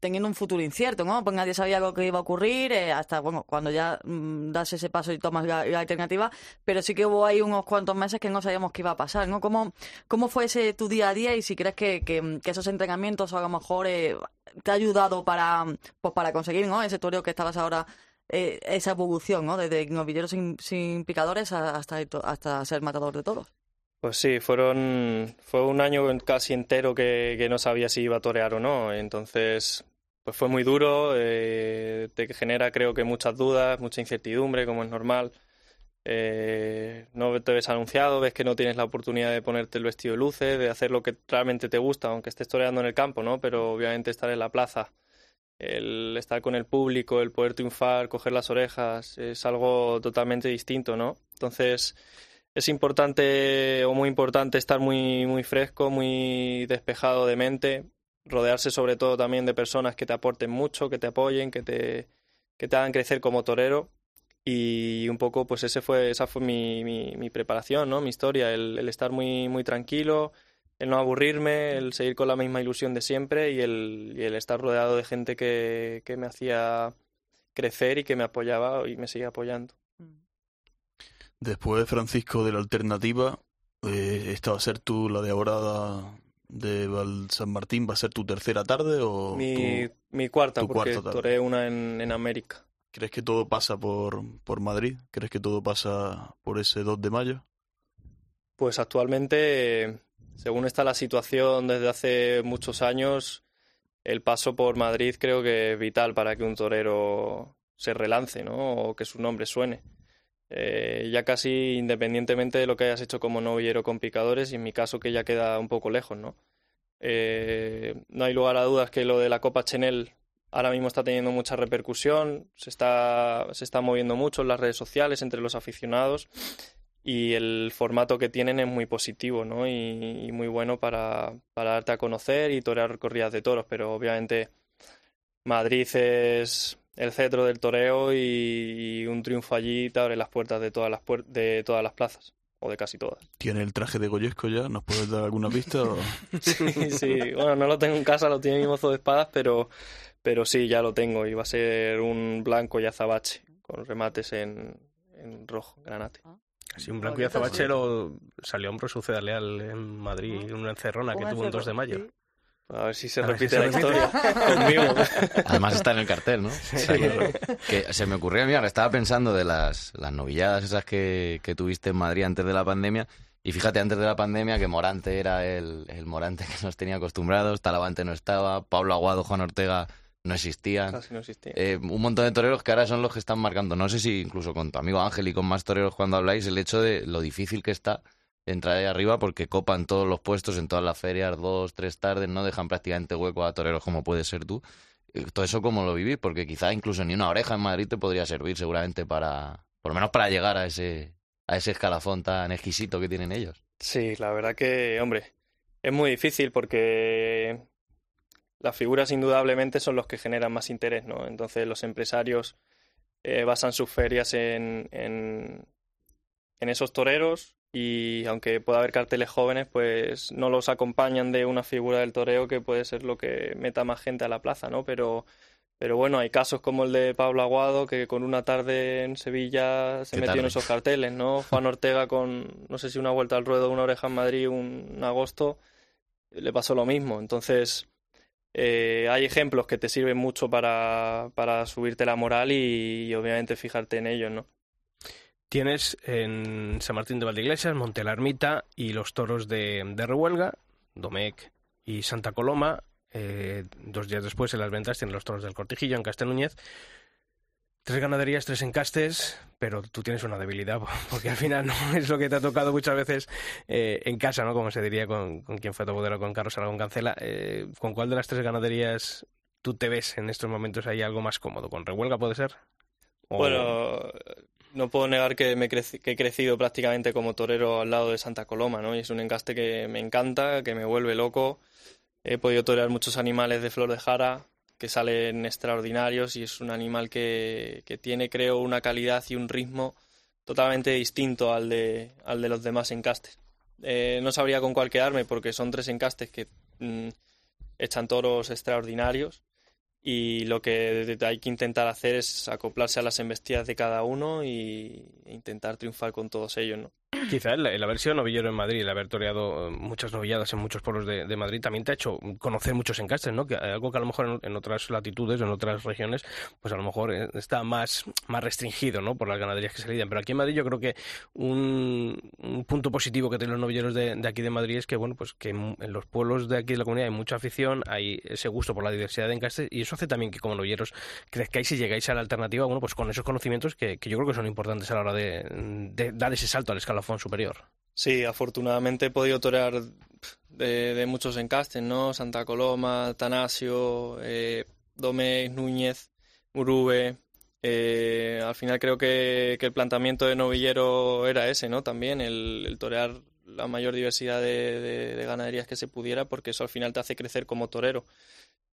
Mm, 0.00 0.10
teniendo 0.10 0.28
un 0.28 0.34
futuro 0.34 0.62
incierto, 0.62 1.04
¿no? 1.04 1.22
Pues 1.22 1.36
nadie 1.36 1.54
sabía 1.54 1.80
lo 1.80 1.94
que 1.94 2.06
iba 2.06 2.18
a 2.18 2.22
ocurrir, 2.22 2.72
eh, 2.72 2.92
hasta, 2.92 3.20
bueno, 3.20 3.44
cuando 3.44 3.70
ya 3.70 3.98
mm, 4.04 4.50
das 4.52 4.72
ese 4.72 4.90
paso 4.90 5.12
y 5.12 5.18
tomas 5.18 5.46
la, 5.46 5.60
alternativa, 5.78 6.30
pero 6.64 6.82
sí 6.82 6.94
que 6.94 7.06
hubo 7.06 7.24
ahí 7.26 7.40
unos 7.40 7.64
cuantos 7.64 7.94
meses 7.96 8.20
que 8.20 8.30
no 8.30 8.42
sabíamos 8.42 8.72
qué 8.72 8.82
iba 8.82 8.92
a 8.92 8.96
pasar, 8.96 9.28
¿no? 9.28 9.40
¿Cómo, 9.40 9.72
cómo 10.08 10.28
fue 10.28 10.46
ese 10.46 10.72
tu 10.74 10.88
día 10.88 11.10
a 11.10 11.14
día 11.14 11.36
y 11.36 11.42
si 11.42 11.56
crees 11.56 11.74
que, 11.74 12.02
que, 12.02 12.40
esos 12.44 12.66
entrenamientos 12.66 13.32
a 13.32 13.40
lo 13.40 13.48
mejor 13.48 13.86
eh, 13.86 14.16
te 14.62 14.70
ha 14.70 14.74
ayudado 14.74 15.24
para, 15.24 15.64
pues 16.00 16.14
para 16.14 16.32
conseguir. 16.32 16.66
Ese 16.84 16.98
toreo 16.98 17.22
que 17.22 17.30
estabas 17.30 17.56
ahora 17.56 17.86
eh, 18.28 18.58
esa 18.62 18.92
evolución, 18.92 19.46
¿no? 19.46 19.56
Desde 19.56 19.86
novillero 19.86 20.28
sin, 20.28 20.56
sin 20.60 21.04
picadores 21.04 21.52
hasta, 21.52 21.98
hasta 22.24 22.64
ser 22.64 22.82
matador 22.82 23.16
de 23.16 23.22
toros. 23.22 23.52
Pues 24.00 24.16
sí, 24.16 24.40
fueron 24.40 25.36
fue 25.40 25.62
un 25.64 25.80
año 25.80 26.06
casi 26.24 26.54
entero 26.54 26.94
que, 26.94 27.34
que, 27.36 27.50
no 27.50 27.58
sabía 27.58 27.90
si 27.90 28.00
iba 28.00 28.16
a 28.16 28.20
torear 28.20 28.54
o 28.54 28.60
no. 28.60 28.94
Entonces, 28.94 29.84
pues 30.24 30.36
fue 30.36 30.48
muy 30.48 30.62
duro, 30.62 31.12
eh, 31.16 32.08
te 32.14 32.32
genera 32.34 32.70
creo 32.70 32.94
que 32.94 33.04
muchas 33.04 33.36
dudas, 33.36 33.80
mucha 33.80 34.00
incertidumbre, 34.00 34.66
como 34.66 34.84
es 34.84 34.90
normal. 34.90 35.32
Eh, 36.04 37.08
no 37.12 37.42
te 37.42 37.52
ves 37.52 37.68
anunciado, 37.68 38.20
ves 38.20 38.32
que 38.32 38.44
no 38.44 38.56
tienes 38.56 38.76
la 38.76 38.84
oportunidad 38.84 39.32
de 39.32 39.42
ponerte 39.42 39.78
el 39.78 39.84
vestido 39.84 40.14
de 40.14 40.18
luces, 40.18 40.58
de 40.58 40.70
hacer 40.70 40.90
lo 40.90 41.02
que 41.02 41.16
realmente 41.28 41.68
te 41.68 41.78
gusta, 41.78 42.08
aunque 42.08 42.30
estés 42.30 42.48
toreando 42.48 42.80
en 42.80 42.86
el 42.86 42.94
campo, 42.94 43.22
¿no? 43.22 43.40
Pero 43.40 43.72
obviamente 43.72 44.10
estar 44.10 44.30
en 44.30 44.38
la 44.38 44.50
plaza, 44.50 44.92
el 45.58 46.16
estar 46.18 46.42
con 46.42 46.54
el 46.54 46.66
público, 46.66 47.22
el 47.22 47.32
poder 47.32 47.54
triunfar, 47.54 48.08
coger 48.08 48.32
las 48.32 48.50
orejas, 48.50 49.18
es 49.18 49.44
algo 49.46 50.00
totalmente 50.00 50.48
distinto, 50.48 50.96
¿no? 50.96 51.16
Entonces 51.34 51.96
es 52.54 52.68
importante 52.68 53.84
o 53.84 53.94
muy 53.94 54.08
importante 54.08 54.58
estar 54.58 54.80
muy, 54.80 55.26
muy 55.26 55.44
fresco, 55.44 55.90
muy 55.90 56.66
despejado 56.66 57.26
de 57.26 57.36
mente, 57.36 57.84
rodearse 58.24 58.70
sobre 58.70 58.96
todo 58.96 59.16
también 59.16 59.46
de 59.46 59.54
personas 59.54 59.96
que 59.96 60.06
te 60.06 60.12
aporten 60.12 60.50
mucho, 60.50 60.90
que 60.90 60.98
te 60.98 61.08
apoyen, 61.08 61.50
que 61.50 61.62
te, 61.62 62.08
que 62.56 62.68
te 62.68 62.76
hagan 62.76 62.92
crecer 62.92 63.20
como 63.20 63.44
torero 63.44 63.90
y 64.44 65.08
un 65.08 65.18
poco, 65.18 65.46
pues 65.46 65.64
ese 65.64 65.82
fue, 65.82 66.10
esa 66.10 66.26
fue 66.26 66.42
mi, 66.42 66.84
mi, 66.84 67.30
preparación, 67.30 67.90
¿no? 67.90 68.00
Mi 68.00 68.08
historia, 68.08 68.52
el, 68.52 68.88
estar 68.88 69.12
muy, 69.12 69.48
muy 69.48 69.64
tranquilo, 69.64 70.32
el 70.78 70.88
no 70.90 70.98
aburrirme, 70.98 71.76
el 71.76 71.92
seguir 71.92 72.14
con 72.14 72.28
la 72.28 72.36
misma 72.36 72.60
ilusión 72.60 72.94
de 72.94 73.02
siempre 73.02 73.52
y 73.52 73.60
el, 73.60 74.14
y 74.16 74.22
el 74.22 74.34
estar 74.34 74.60
rodeado 74.60 74.96
de 74.96 75.04
gente 75.04 75.36
que, 75.36 76.02
que 76.04 76.16
me 76.16 76.26
hacía 76.26 76.94
crecer 77.54 77.98
y 77.98 78.04
que 78.04 78.16
me 78.16 78.24
apoyaba 78.24 78.88
y 78.88 78.96
me 78.96 79.08
sigue 79.08 79.26
apoyando. 79.26 79.74
Después, 81.40 81.88
Francisco, 81.88 82.44
de 82.44 82.52
la 82.52 82.58
alternativa, 82.58 83.38
eh, 83.82 84.30
¿esta 84.32 84.50
va 84.52 84.58
a 84.58 84.60
ser 84.60 84.78
tú 84.78 85.08
la 85.08 85.22
de 85.22 85.30
ahora 85.30 86.19
de 86.50 86.86
Val 86.86 87.30
San 87.30 87.50
Martín? 87.50 87.86
¿Va 87.88 87.94
a 87.94 87.96
ser 87.96 88.10
tu 88.10 88.24
tercera 88.24 88.64
tarde 88.64 89.00
o 89.02 89.36
mi, 89.36 89.88
mi 90.10 90.28
cuarta, 90.28 90.66
porque 90.66 90.96
toré 90.96 91.38
una 91.38 91.66
en, 91.66 92.00
en 92.00 92.12
América. 92.12 92.66
¿Crees 92.92 93.10
que 93.10 93.22
todo 93.22 93.48
pasa 93.48 93.76
por, 93.76 94.22
por 94.42 94.60
Madrid? 94.60 94.98
¿Crees 95.10 95.30
que 95.30 95.40
todo 95.40 95.62
pasa 95.62 96.34
por 96.42 96.58
ese 96.58 96.82
2 96.82 97.00
de 97.00 97.10
mayo? 97.10 97.44
Pues 98.56 98.78
actualmente, 98.78 100.00
según 100.34 100.66
está 100.66 100.82
la 100.82 100.94
situación 100.94 101.68
desde 101.68 101.88
hace 101.88 102.42
muchos 102.44 102.82
años, 102.82 103.44
el 104.02 104.22
paso 104.22 104.56
por 104.56 104.76
Madrid 104.76 105.14
creo 105.18 105.42
que 105.42 105.72
es 105.72 105.78
vital 105.78 106.14
para 106.14 106.36
que 106.36 106.42
un 106.42 106.56
torero 106.56 107.56
se 107.76 107.94
relance, 107.94 108.42
¿no? 108.42 108.74
O 108.74 108.96
que 108.96 109.04
su 109.04 109.22
nombre 109.22 109.46
suene. 109.46 109.82
Eh, 110.50 111.08
ya 111.12 111.24
casi 111.24 111.76
independientemente 111.78 112.58
de 112.58 112.66
lo 112.66 112.76
que 112.76 112.84
hayas 112.84 113.00
hecho 113.00 113.20
como 113.20 113.40
novillero 113.40 113.82
con 113.84 114.00
picadores, 114.00 114.52
y 114.52 114.56
en 114.56 114.64
mi 114.64 114.72
caso 114.72 115.00
que 115.00 115.12
ya 115.12 115.24
queda 115.24 115.58
un 115.58 115.68
poco 115.68 115.90
lejos, 115.90 116.18
¿no? 116.18 116.36
Eh, 117.00 118.02
no 118.08 118.24
hay 118.24 118.34
lugar 118.34 118.56
a 118.56 118.64
dudas 118.64 118.90
que 118.90 119.04
lo 119.04 119.18
de 119.18 119.28
la 119.28 119.40
Copa 119.40 119.64
Chenel 119.64 120.12
ahora 120.50 120.70
mismo 120.70 120.88
está 120.88 121.04
teniendo 121.04 121.30
mucha 121.30 121.56
repercusión, 121.56 122.48
se 122.56 122.70
está, 122.70 123.46
se 123.52 123.64
está 123.64 123.80
moviendo 123.80 124.16
mucho 124.16 124.42
en 124.42 124.48
las 124.48 124.60
redes 124.60 124.76
sociales 124.76 125.22
entre 125.22 125.40
los 125.40 125.54
aficionados 125.54 126.28
y 127.02 127.34
el 127.34 127.72
formato 127.74 128.18
que 128.18 128.28
tienen 128.28 128.60
es 128.60 128.66
muy 128.66 128.86
positivo 128.86 129.44
¿no? 129.44 129.66
y, 129.66 130.30
muy 130.32 130.48
bueno 130.48 130.78
para, 130.78 131.34
para, 131.54 131.72
darte 131.72 131.92
a 131.92 131.98
conocer 131.98 132.50
y 132.50 132.60
torear 132.60 132.98
corridas 132.98 133.32
de 133.32 133.42
toros, 133.42 133.66
pero 133.68 133.94
obviamente 133.94 134.48
Madrid 135.44 135.88
es 135.94 136.79
el 137.00 137.12
cetro 137.12 137.46
del 137.46 137.58
toreo 137.60 138.12
y, 138.12 139.06
un 139.06 139.22
triunfo 139.22 139.54
allí 139.54 139.88
te 139.88 140.00
abre 140.00 140.16
las 140.16 140.28
puertas 140.28 140.60
de 140.60 140.70
todas 140.70 140.90
las, 140.90 141.00
de 141.26 141.64
todas 141.64 141.82
las 141.82 141.94
plazas 141.94 142.34
o 142.58 142.70
de 142.70 142.76
casi 142.76 142.98
todas. 142.98 143.18
¿Tiene 143.38 143.62
el 143.62 143.72
traje 143.72 143.98
de 143.98 144.06
Goyesco 144.06 144.48
ya? 144.48 144.68
¿Nos 144.68 144.84
puedes 144.84 145.08
dar 145.08 145.24
alguna 145.24 145.48
pista? 145.48 145.82
sí, 146.42 146.90
sí, 146.90 147.32
bueno, 147.32 147.56
no 147.56 147.66
lo 147.66 147.78
tengo 147.78 147.96
en 147.96 148.04
casa, 148.04 148.28
lo 148.28 148.38
tiene 148.38 148.58
mi 148.58 148.66
mozo 148.66 148.90
de 148.90 148.96
espadas, 148.96 149.28
pero 149.32 149.70
pero 150.22 150.44
sí, 150.44 150.68
ya 150.68 150.82
lo 150.82 150.92
tengo 150.92 151.26
y 151.26 151.32
va 151.32 151.40
a 151.42 151.46
ser 151.46 152.02
un 152.02 152.42
blanco 152.44 152.78
y 152.78 152.84
azabache 152.84 153.42
con 153.62 153.86
remates 153.86 154.34
en, 154.34 154.78
en 155.14 155.48
rojo, 155.48 155.80
granate. 155.82 156.20
Ah. 156.24 156.36
Sí, 156.76 156.90
un 156.90 157.00
blanco 157.00 157.22
y 157.22 157.24
azabache 157.24 157.66
lo 157.66 158.20
salió 158.42 158.68
a 158.68 158.72
un 158.72 158.88
suceda 158.88 159.22
leal 159.22 159.58
en 159.62 159.96
Madrid, 159.96 160.42
en 160.42 160.54
una 160.54 160.70
encerrona 160.70 161.16
que 161.16 161.24
tuvo 161.24 161.44
un 161.44 161.50
2 161.50 161.64
de 161.64 161.72
mayo. 161.72 162.06
A 162.72 162.84
ver 162.84 162.94
si 162.94 163.08
se 163.08 163.22
repite 163.22 163.58
la 163.58 163.66
historia 163.66 164.10
conmigo. 164.10 164.82
Además 165.46 165.74
está 165.74 165.92
en 165.92 165.98
el 165.98 166.06
cartel, 166.06 166.42
¿no? 166.42 166.50
que 167.68 167.92
se 167.92 168.06
me 168.06 168.14
ocurrió, 168.14 168.46
mira, 168.46 168.64
estaba 168.64 168.90
pensando 168.90 169.32
de 169.32 169.44
las, 169.44 169.92
las 169.94 170.12
novilladas 170.12 170.64
esas 170.64 170.84
que, 170.84 171.40
que 171.42 171.54
tuviste 171.54 171.90
en 171.90 171.96
Madrid 171.96 172.24
antes 172.24 172.44
de 172.44 172.52
la 172.52 172.64
pandemia. 172.64 173.08
Y 173.42 173.52
fíjate, 173.52 173.80
antes 173.80 173.98
de 173.98 174.04
la 174.04 174.16
pandemia, 174.16 174.58
que 174.58 174.68
Morante 174.68 175.18
era 175.18 175.46
el, 175.46 175.86
el 175.88 176.06
Morante 176.06 176.44
que 176.44 176.64
nos 176.64 176.76
tenía 176.76 176.96
acostumbrados, 176.96 177.60
Talavante 177.60 178.04
no 178.04 178.12
estaba, 178.12 178.62
Pablo 178.62 178.94
Aguado, 178.94 179.24
Juan 179.24 179.40
Ortega 179.40 179.88
no 180.22 180.34
existían. 180.34 180.94
Eh, 181.44 181.78
un 181.80 182.02
montón 182.02 182.26
de 182.26 182.32
toreros 182.32 182.62
que 182.62 182.72
ahora 182.72 182.86
son 182.86 183.02
los 183.02 183.12
que 183.12 183.18
están 183.18 183.38
marcando. 183.38 183.76
No 183.76 183.88
sé 183.88 183.98
si 183.98 184.20
incluso 184.20 184.52
con 184.52 184.70
tu 184.70 184.78
amigo 184.78 185.00
Ángel 185.00 185.28
y 185.28 185.32
con 185.32 185.46
más 185.46 185.64
toreros 185.64 185.94
cuando 185.94 186.18
habláis, 186.18 186.46
el 186.46 186.58
hecho 186.58 186.82
de 186.82 187.06
lo 187.06 187.20
difícil 187.20 187.62
que 187.62 187.70
está 187.70 188.02
entrar 188.46 188.76
ahí 188.76 188.84
arriba 188.84 189.18
porque 189.18 189.48
copan 189.48 189.86
todos 189.86 190.06
los 190.06 190.20
puestos 190.20 190.58
en 190.58 190.68
todas 190.68 190.84
las 190.84 190.98
ferias, 190.98 191.36
dos, 191.38 191.74
tres 191.74 191.98
tardes, 191.98 192.28
no 192.28 192.44
dejan 192.44 192.68
prácticamente 192.68 193.14
hueco 193.14 193.44
a 193.44 193.52
toreros 193.52 193.82
como 193.84 194.02
puede 194.02 194.24
ser 194.24 194.44
tú. 194.44 194.62
Eh, 195.12 195.24
todo 195.32 195.44
eso 195.44 195.62
cómo 195.62 195.84
lo 195.84 195.94
vivís, 195.94 196.18
porque 196.18 196.46
quizá 196.46 196.72
incluso 196.72 197.04
ni 197.04 197.14
una 197.14 197.28
oreja 197.28 197.54
en 197.54 197.60
Madrid 197.60 197.88
te 197.88 197.98
podría 197.98 198.26
servir 198.26 198.56
seguramente 198.56 199.06
para, 199.06 199.66
por 199.82 199.90
lo 199.90 199.94
menos 199.94 200.10
para 200.10 200.30
llegar 200.30 200.56
a 200.56 200.66
ese, 200.66 201.12
a 201.46 201.56
ese 201.56 201.72
escalafón 201.72 202.22
tan 202.22 202.52
exquisito 202.52 203.00
que 203.00 203.08
tienen 203.08 203.32
ellos. 203.32 203.62
Sí, 203.78 204.14
la 204.16 204.30
verdad 204.32 204.54
que, 204.54 205.00
hombre, 205.00 205.32
es 205.82 205.92
muy 205.92 206.10
difícil 206.10 206.52
porque 206.52 207.60
las 208.60 208.76
figuras 208.76 209.10
indudablemente 209.10 209.80
son 209.80 209.96
los 209.96 210.06
que 210.06 210.18
generan 210.18 210.52
más 210.52 210.70
interés, 210.70 211.04
¿no? 211.04 211.26
Entonces 211.26 211.66
los 211.66 211.82
empresarios 211.82 212.56
eh, 213.22 213.44
basan 213.44 213.72
sus 213.72 213.90
ferias 213.90 214.34
en, 214.34 214.88
en, 214.92 215.66
esos 216.68 216.92
toreros 216.92 217.56
y 217.72 218.24
aunque 218.26 218.60
pueda 218.60 218.80
haber 218.80 218.92
carteles 218.92 219.28
jóvenes, 219.30 219.66
pues 219.66 220.32
no 220.32 220.50
los 220.50 220.68
acompañan 220.68 221.32
de 221.32 221.46
una 221.46 221.62
figura 221.62 222.00
del 222.00 222.12
toreo 222.12 222.48
que 222.48 222.60
puede 222.60 222.84
ser 222.84 223.04
lo 223.04 223.16
que 223.16 223.54
meta 223.56 223.84
más 223.84 224.00
gente 224.00 224.24
a 224.24 224.28
la 224.28 224.42
plaza, 224.42 224.68
¿no? 224.68 224.84
Pero, 224.84 225.24
pero 225.78 225.96
bueno, 225.96 226.18
hay 226.18 226.30
casos 226.30 226.60
como 226.60 226.84
el 226.84 226.92
de 226.92 227.14
Pablo 227.14 227.42
Aguado, 227.42 227.86
que 227.86 228.06
con 228.06 228.24
una 228.24 228.44
tarde 228.44 229.04
en 229.04 229.16
Sevilla 229.16 230.04
se 230.04 230.18
metió 230.18 230.40
en 230.40 230.46
esos 230.46 230.66
carteles, 230.66 231.12
¿no? 231.12 231.42
Juan 231.50 231.66
Ortega 231.66 232.08
con, 232.08 232.66
no 232.68 232.78
sé 232.78 232.90
si 232.90 232.98
una 232.98 233.10
vuelta 233.10 233.36
al 233.36 233.44
ruedo, 233.44 233.70
una 233.70 233.84
oreja 233.84 234.08
en 234.08 234.14
Madrid, 234.14 234.48
un 234.48 235.00
agosto, 235.02 235.58
le 236.30 236.52
pasó 236.52 236.74
lo 236.74 236.86
mismo. 236.86 237.20
Entonces, 237.20 237.88
eh, 238.52 239.08
hay 239.10 239.24
ejemplos 239.24 239.66
que 239.66 239.78
te 239.78 239.88
sirven 239.88 240.16
mucho 240.16 240.50
para, 240.50 241.30
para 241.34 241.66
subirte 241.66 242.04
la 242.04 242.16
moral 242.16 242.50
y, 242.52 243.14
obviamente 243.14 243.56
fijarte 243.56 243.98
en 243.98 244.06
ellos, 244.06 244.30
¿no? 244.30 244.46
Tienes 245.50 245.96
en 246.04 246.78
San 246.80 246.94
Martín 246.94 247.18
de 247.18 247.26
Valdeiglesias, 247.26 247.74
Monte 247.74 248.04
la 248.04 248.16
y 248.76 248.92
los 248.92 249.14
toros 249.14 249.48
de, 249.48 249.82
de 249.96 250.06
Rehuelga, 250.06 250.54
Domecq 250.94 251.50
y 251.84 252.04
Santa 252.04 252.30
Coloma. 252.30 252.84
Eh, 253.10 253.64
dos 253.84 254.06
días 254.06 254.22
después 254.22 254.54
en 254.54 254.60
las 254.60 254.70
ventas 254.70 254.98
tienen 254.98 255.12
los 255.12 255.24
toros 255.24 255.42
del 255.42 255.54
Cortijillo 255.54 255.96
en 255.96 256.04
Castelúñez. 256.04 256.54
Tres 257.82 258.00
ganaderías, 258.00 258.44
tres 258.44 258.62
encastes, 258.62 259.40
pero 259.58 259.82
tú 259.82 260.04
tienes 260.04 260.22
una 260.22 260.38
debilidad, 260.38 260.82
porque 261.10 261.30
al 261.30 261.36
final 261.36 261.66
no 261.66 261.74
es 261.96 262.08
lo 262.08 262.16
que 262.16 262.28
te 262.28 262.36
ha 262.36 262.40
tocado 262.40 262.70
muchas 262.70 262.94
veces 262.94 263.28
eh, 263.66 264.02
en 264.04 264.18
casa, 264.18 264.44
¿no? 264.44 264.54
Como 264.54 264.70
se 264.70 264.80
diría 264.80 265.08
con, 265.08 265.40
con 265.40 265.58
quien 265.58 265.74
fue 265.74 265.84
tu 265.84 265.94
modelo, 265.94 266.20
con 266.20 266.32
Carlos 266.32 266.56
Aragón 266.58 266.78
Cancela. 266.78 267.16
Eh, 267.18 267.66
¿Con 267.80 267.92
cuál 267.92 268.08
de 268.08 268.14
las 268.14 268.28
tres 268.28 268.42
ganaderías 268.42 269.26
tú 269.62 269.74
te 269.74 269.88
ves 269.88 270.16
en 270.16 270.30
estos 270.30 270.48
momentos 270.48 270.86
ahí 270.86 271.02
algo 271.02 271.20
más 271.20 271.40
cómodo? 271.40 271.68
¿Con 271.68 271.84
Rehuelga 271.84 272.18
puede 272.18 272.36
ser? 272.36 272.54
Bueno, 273.28 274.12
no 274.74 274.88
puedo 274.88 275.08
negar 275.08 275.36
que, 275.36 275.52
he 275.52 276.16
crecido 276.16 276.58
prácticamente 276.58 277.12
como 277.12 277.34
torero 277.34 277.80
al 277.80 277.90
lado 277.90 278.10
de 278.10 278.18
Santa 278.18 278.44
Coloma, 278.44 278.82
¿no? 278.82 278.94
Es 278.94 279.10
un 279.10 279.20
encaste 279.20 279.54
que 279.54 279.88
me 279.88 279.98
encanta, 279.98 280.62
que 280.62 280.74
me 280.74 280.84
vuelve 280.84 281.14
loco. 281.14 281.58
He 282.24 282.38
podido 282.38 282.64
torear 282.64 282.88
muchos 282.88 283.16
animales 283.16 283.62
de 283.62 283.70
flor 283.70 283.90
de 283.90 283.98
jara, 283.98 284.44
que 284.78 284.88
salen 284.88 285.46
extraordinarios 285.46 286.36
y 286.36 286.42
es 286.44 286.60
un 286.60 286.70
animal 286.70 287.10
que, 287.10 287.82
que, 287.84 287.98
tiene, 287.98 288.30
creo, 288.30 288.58
una 288.58 288.80
calidad 288.80 289.24
y 289.28 289.36
un 289.36 289.48
ritmo 289.48 289.94
totalmente 290.44 290.90
distinto 290.92 291.52
al 291.52 291.68
de, 291.68 292.12
al 292.24 292.42
de 292.42 292.48
los 292.48 292.62
demás 292.62 292.90
encastes. 292.90 293.38
Eh, 293.82 294.20
no 294.22 294.32
sabría 294.32 294.60
con 294.60 294.74
cuál 294.74 294.90
quedarme 294.90 295.24
porque 295.24 295.52
son 295.52 295.70
tres 295.70 295.88
encastes 295.88 296.30
que 296.30 296.46
mm, 296.78 297.08
echan 297.78 298.08
toros 298.08 298.50
extraordinarios 298.50 299.42
y 300.02 300.44
lo 300.46 300.62
que 300.62 301.16
hay 301.20 301.38
que 301.38 301.48
intentar 301.48 301.86
hacer 301.88 302.16
es 302.16 302.48
acoplarse 302.48 303.00
a 303.00 303.02
las 303.02 303.18
embestidas 303.18 303.66
de 303.66 303.76
cada 303.76 304.02
uno 304.04 304.44
y, 304.44 305.04
e 305.24 305.32
intentar 305.34 305.76
triunfar 305.76 306.12
con 306.12 306.30
todos 306.30 306.56
ellos, 306.56 306.78
¿no? 306.78 306.92
Quizá 307.28 307.54
el, 307.54 307.66
el 307.66 307.82
haber 307.82 307.98
sido 307.98 308.14
novillero 308.14 308.50
en 308.50 308.54
Madrid, 308.54 308.82
el 308.82 308.88
haber 308.88 309.08
toreado 309.08 309.66
eh, 309.66 309.70
muchas 309.72 310.12
novilladas 310.12 310.52
en 310.52 310.60
muchos 310.60 310.80
pueblos 310.80 311.06
de, 311.06 311.36
Madrid, 311.36 311.60
también 311.60 311.82
te 311.82 311.90
ha 311.90 311.94
hecho 311.94 312.20
conocer 312.38 312.72
muchos 312.72 313.00
encastes, 313.00 313.32
¿no? 313.32 313.48
Que 313.48 313.56
algo 313.56 313.90
que 313.90 313.98
a 313.98 314.00
lo 314.00 314.06
mejor 314.06 314.38
en, 314.40 314.56
otras 314.56 314.90
latitudes, 314.90 315.40
en 315.40 315.48
otras 315.48 315.82
regiones, 315.82 316.24
pues 316.60 316.72
a 316.72 316.76
lo 316.76 316.84
mejor 316.84 317.12
eh, 317.12 317.28
está 317.34 317.64
más, 317.64 318.04
más 318.28 318.44
restringido, 318.44 319.00
¿no? 319.00 319.16
Por 319.16 319.26
las 319.26 319.40
ganaderías 319.40 319.74
que 319.74 319.82
se 319.82 319.88
lidian. 319.88 320.08
Pero 320.08 320.20
aquí 320.20 320.32
en 320.32 320.38
Madrid 320.38 320.54
yo 320.54 320.64
creo 320.64 320.78
que 320.78 320.94
un, 321.34 322.16
un 322.38 322.64
punto 322.64 322.92
positivo 322.92 323.28
que 323.28 323.38
tienen 323.38 323.54
los 323.54 323.60
novilleros 323.60 323.92
de, 323.92 324.20
aquí 324.24 324.42
de 324.42 324.50
Madrid 324.50 324.76
es 324.76 324.86
que, 324.86 324.94
bueno, 324.94 325.16
pues 325.16 325.34
que 325.34 325.48
en 325.48 325.76
en 325.80 325.92
los 325.92 326.06
pueblos 326.06 326.48
de 326.48 326.58
aquí 326.58 326.74
de 326.74 326.78
la 326.78 326.84
comunidad 326.84 327.08
hay 327.08 327.14
mucha 327.14 327.36
afición, 327.36 327.82
hay 327.88 328.20
ese 328.22 328.48
gusto 328.48 328.72
por 328.72 328.84
la 328.84 328.92
diversidad 328.92 329.26
de 329.26 329.34
encastes 329.34 329.68
y 329.70 329.80
eso 329.80 329.96
hace 329.96 330.06
también 330.06 330.30
que 330.30 330.38
como 330.38 330.54
novilleros 330.54 330.94
crezcáis 331.28 331.72
y 331.72 331.76
llegáis 331.76 332.08
a 332.08 332.14
la 332.14 332.20
alternativa, 332.20 332.66
bueno, 332.66 332.80
pues 332.80 332.94
con 332.94 333.10
esos 333.10 333.24
conocimientos 333.24 333.74
que, 333.74 333.98
yo 334.00 334.16
creo 334.16 334.28
que 334.28 334.34
son 334.34 334.46
importantes 334.46 334.90
a 334.90 334.94
la 334.94 335.00
hora 335.00 335.12
de, 335.12 335.44
de 335.92 336.12
dar 336.12 336.32
ese 336.32 336.46
salto 336.46 336.72
al 336.72 336.78
escalafón 337.00 337.18
superior. 337.18 337.56
Sí, 337.94 338.24
afortunadamente 338.24 339.06
he 339.06 339.10
podido 339.10 339.40
torear 339.40 339.82
de, 340.48 341.04
muchos 341.06 341.36
encastes, 341.36 341.82
¿no? 341.82 342.14
Santa 342.14 342.44
Coloma, 342.44 343.14
Tanasio, 343.16 344.18
eh, 344.22 344.64
Núñez, 344.96 346.10
Urube. 346.54 347.16
Eh, 347.62 348.42
al 348.44 348.54
final 348.54 348.78
creo 348.78 348.96
que, 348.96 349.58
el 349.60 349.72
planteamiento 349.72 350.26
de 350.26 350.36
novillero 350.36 351.26
era 351.26 351.48
ese, 351.48 351.68
¿no? 351.68 351.82
También 351.82 352.20
el, 352.20 352.76
torear 352.78 353.20
la 353.44 353.66
mayor 353.66 353.94
diversidad 353.94 354.40
de 354.40 355.24
ganaderías 355.26 355.66
que 355.66 355.76
se 355.76 355.88
pudiera, 355.88 356.26
porque 356.26 356.50
eso 356.50 356.62
al 356.62 356.70
final 356.70 356.92
te 356.92 357.00
hace 357.00 357.16
crecer 357.16 357.46
como 357.46 357.68
torero. 357.68 358.04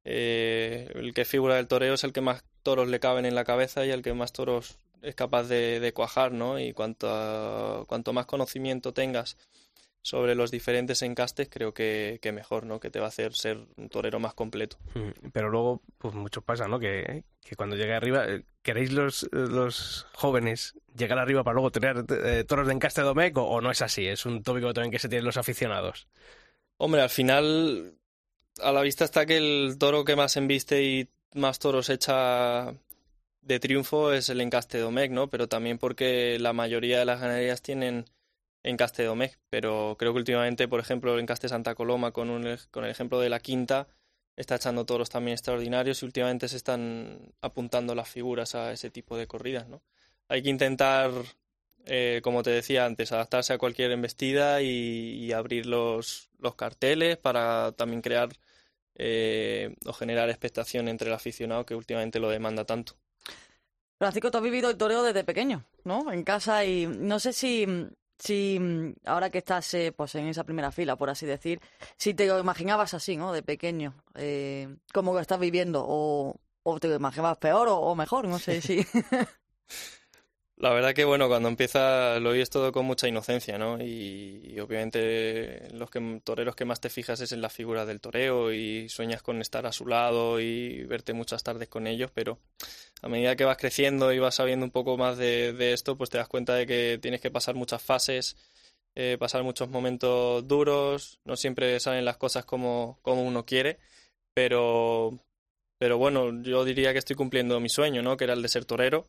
Eh, 0.09 0.89
el 0.95 1.13
que 1.13 1.25
figura 1.25 1.57
del 1.57 1.67
toreo 1.67 1.95
es 1.95 2.05
el 2.05 2.13
que 2.13 2.21
más 2.21 2.45
toros 2.63 2.87
le 2.87 3.01
caben 3.01 3.27
en 3.27 3.35
la 3.35 3.45
cabeza 3.45 3.85
y 3.85 3.91
el 3.91 4.03
que 4.03 4.15
más 4.15 4.33
toros 4.33 4.79
es 5.03 5.15
capaz 5.15 5.45
de, 5.45 5.81
de 5.81 5.93
cuajar, 5.93 6.33
¿no? 6.33 6.59
Y 6.59 6.73
cuanto, 6.73 7.09
a- 7.11 7.85
cuanto 7.87 8.13
más 8.13 8.27
conocimiento 8.27 8.93
tengas 8.93 9.37
sobre 10.03 10.37
los 10.37 10.53
diferentes 10.53 11.03
encastes, 11.03 11.49
creo 11.51 11.75
que, 11.75 12.21
que 12.23 12.31
mejor, 12.31 12.65
¿no? 12.65 12.79
Que 12.79 12.91
te 12.91 13.01
va 13.01 13.07
a 13.07 13.09
hacer 13.09 13.35
ser 13.35 13.59
un 13.77 13.89
torero 13.89 14.21
más 14.21 14.35
completo. 14.35 14.79
Mm, 14.95 15.31
Pero 15.33 15.49
luego, 15.51 15.83
pues 15.99 16.15
mucho 16.15 16.43
pasa, 16.43 16.69
¿no? 16.69 16.79
Que, 16.79 17.25
que 17.45 17.57
cuando 17.57 17.75
llegue 17.75 17.93
arriba, 17.95 18.25
eh, 18.29 18.45
¿queréis 18.63 18.93
los, 18.93 19.29
los 19.33 20.07
jóvenes 20.15 20.75
llegar 20.97 21.19
arriba 21.19 21.43
para 21.43 21.55
luego 21.55 21.73
tener 21.73 22.05
eh, 22.09 22.45
toros 22.45 22.69
de 22.69 22.75
encaste 22.75 23.01
de 23.01 23.07
Domecq 23.09 23.37
o, 23.39 23.43
o 23.49 23.61
no 23.61 23.71
es 23.73 23.83
así? 23.83 24.07
Es 24.07 24.27
un 24.27 24.45
tópico 24.45 24.73
también 24.73 24.93
que 24.93 25.01
se 25.01 25.09
tienen 25.09 25.25
los 25.25 25.39
aficionados. 25.39 26.07
Hombre, 26.79 27.01
al 27.01 27.11
final, 27.11 27.95
a 28.63 28.71
la 28.71 28.83
vista 28.83 29.05
está 29.05 29.27
que 29.27 29.39
el 29.39 29.77
toro 29.77 30.05
que 30.05 30.15
más 30.15 30.37
embiste 30.37 30.85
y 30.85 31.09
más 31.35 31.59
toros 31.59 31.91
echa 31.91 32.75
de 33.47 33.61
triunfo 33.61 34.13
es 34.13 34.29
el 34.29 34.41
encaste 34.41 34.79
Domecq, 34.79 35.13
¿no? 35.13 35.31
Pero 35.31 35.49
también 35.49 35.79
porque 35.79 36.39
la 36.41 36.53
mayoría 36.53 36.99
de 36.99 37.05
las 37.05 37.21
ganaderías 37.21 37.63
tienen 37.63 38.07
encaste 38.63 39.05
Domecq. 39.05 39.39
Pero 39.51 39.97
creo 39.99 40.13
que 40.13 40.19
últimamente, 40.19 40.69
por 40.69 40.81
ejemplo, 40.81 41.15
el 41.15 41.21
encaste 41.21 41.49
Santa 41.49 41.75
Coloma, 41.75 42.13
con, 42.13 42.31
un, 42.31 42.57
con 42.71 42.85
el 42.85 42.91
ejemplo 42.91 43.21
de 43.21 43.31
la 43.31 43.41
quinta, 43.41 43.89
está 44.37 44.57
echando 44.57 44.85
toros 44.87 45.11
también 45.11 45.35
extraordinarios 45.35 46.03
y 46.03 46.07
últimamente 46.07 46.49
se 46.49 46.57
están 46.57 47.33
apuntando 47.41 47.95
las 47.95 48.09
figuras 48.09 48.55
a 48.55 48.73
ese 48.73 48.91
tipo 48.91 49.17
de 49.17 49.27
corridas, 49.27 49.69
¿no? 49.69 49.83
Hay 50.29 50.43
que 50.43 50.51
intentar, 50.51 51.13
eh, 51.87 52.21
como 52.23 52.43
te 52.43 52.51
decía 52.51 52.85
antes, 52.87 53.13
adaptarse 53.13 53.53
a 53.53 53.59
cualquier 53.59 53.93
embestida 53.93 54.61
y, 54.63 54.67
y 55.25 55.33
abrir 55.33 55.67
los, 55.67 56.31
los 56.39 56.57
carteles 56.57 57.17
para 57.17 57.73
también 57.73 58.03
crear 58.03 58.31
eh, 58.97 59.75
o 59.87 59.93
generar 59.93 60.31
expectación 60.31 60.89
entre 60.89 61.09
el 61.09 61.15
aficionado 61.15 61.67
que 61.67 61.75
últimamente 61.75 62.19
lo 62.21 62.31
demanda 62.31 62.65
tanto. 62.65 62.97
Francisco, 63.99 64.31
tú 64.31 64.39
has 64.39 64.45
vivido 64.45 64.69
el 64.69 64.77
toreo 64.77 65.03
desde 65.03 65.25
pequeño, 65.25 65.65
¿no? 65.85 66.13
En 66.13 66.23
casa 66.23 66.65
y 66.65 66.87
no 66.87 67.19
sé 67.19 67.33
si, 67.33 67.67
si 68.19 68.61
ahora 69.05 69.31
que 69.31 69.39
estás 69.39 69.73
eh, 69.75 69.93
pues 69.97 70.15
en 70.17 70.27
esa 70.27 70.45
primera 70.45 70.71
fila, 70.71 70.97
por 70.97 71.09
así 71.09 71.25
decir, 71.25 71.61
si 71.97 72.13
te 72.13 72.27
lo 72.27 72.39
imaginabas 72.39 72.93
así, 72.93 73.17
¿no? 73.17 73.33
De 73.33 73.43
pequeño, 73.43 73.95
eh, 74.15 74.77
cómo 74.93 75.15
lo 75.15 75.21
estás 75.21 75.41
viviendo 75.41 75.85
o, 75.87 76.37
o 76.63 76.81
te 76.81 76.89
lo 76.89 76.97
imaginabas 76.97 77.39
peor 77.39 77.69
o, 77.71 77.95
mejor, 77.95 78.29
no 78.29 78.39
sé 78.39 78.61
si... 78.61 78.85
La 80.59 80.71
verdad 80.71 80.95
que 80.95 81.05
bueno, 81.05 81.29
cuando 81.29 81.51
empieza 81.51 82.19
lo 82.19 82.31
oyes 82.31 82.49
todo 82.49 82.73
con 82.73 82.87
mucha 82.87 83.07
inocencia, 83.07 83.59
¿no? 83.59 83.79
Y, 83.79 84.41
y 84.43 84.59
obviamente 84.59 85.69
los 85.75 85.91
que, 85.91 86.23
toreros 86.25 86.57
que 86.57 86.65
más 86.65 86.81
te 86.81 86.89
fijas 86.89 87.21
es 87.21 87.33
en 87.33 87.43
la 87.43 87.51
figura 87.51 87.85
del 87.85 88.01
toreo 88.01 88.51
y 88.51 88.89
sueñas 88.89 89.23
con 89.23 89.43
estar 89.43 89.67
a 89.67 89.73
su 89.73 89.87
lado 89.87 90.41
y 90.41 90.83
verte 90.85 91.13
muchas 91.13 91.43
tardes 91.43 91.69
con 91.69 91.87
ellos, 91.87 92.11
pero 92.15 92.39
a 93.03 93.09
medida 93.09 93.37
que 93.37 93.45
vas 93.45 93.57
creciendo 93.57 94.13
y 94.13 94.19
vas 94.19 94.37
sabiendo 94.37 94.65
un 94.65 94.73
poco 94.73 94.97
más 94.97 95.19
de, 95.19 95.53
de 95.53 95.73
esto, 95.73 95.97
pues 95.97 96.11
te 96.11 96.19
das 96.19 96.29
cuenta 96.29 96.55
de 96.55 96.67
que 96.67 96.99
tienes 97.01 97.21
que 97.21 97.31
pasar 97.31 97.55
muchas 97.55 97.83
fases, 97.83 98.37
eh, 98.99 99.19
pasar 99.19 99.43
muchos 99.43 99.69
momentos 99.69 100.49
duros, 100.49 101.21
no 101.27 101.37
siempre 101.37 101.79
salen 101.81 102.07
las 102.07 102.17
cosas 102.17 102.47
como, 102.47 102.99
como 103.03 103.23
uno 103.25 103.45
quiere, 103.45 103.79
pero, 104.35 105.19
pero 105.79 105.99
bueno, 105.99 106.43
yo 106.43 106.65
diría 106.65 106.93
que 106.95 106.99
estoy 106.99 107.15
cumpliendo 107.15 107.61
mi 107.61 107.69
sueño, 107.69 108.03
¿no? 108.03 108.17
Que 108.17 108.25
era 108.25 108.33
el 108.33 108.41
de 108.41 108.49
ser 108.49 108.65
torero. 108.65 109.07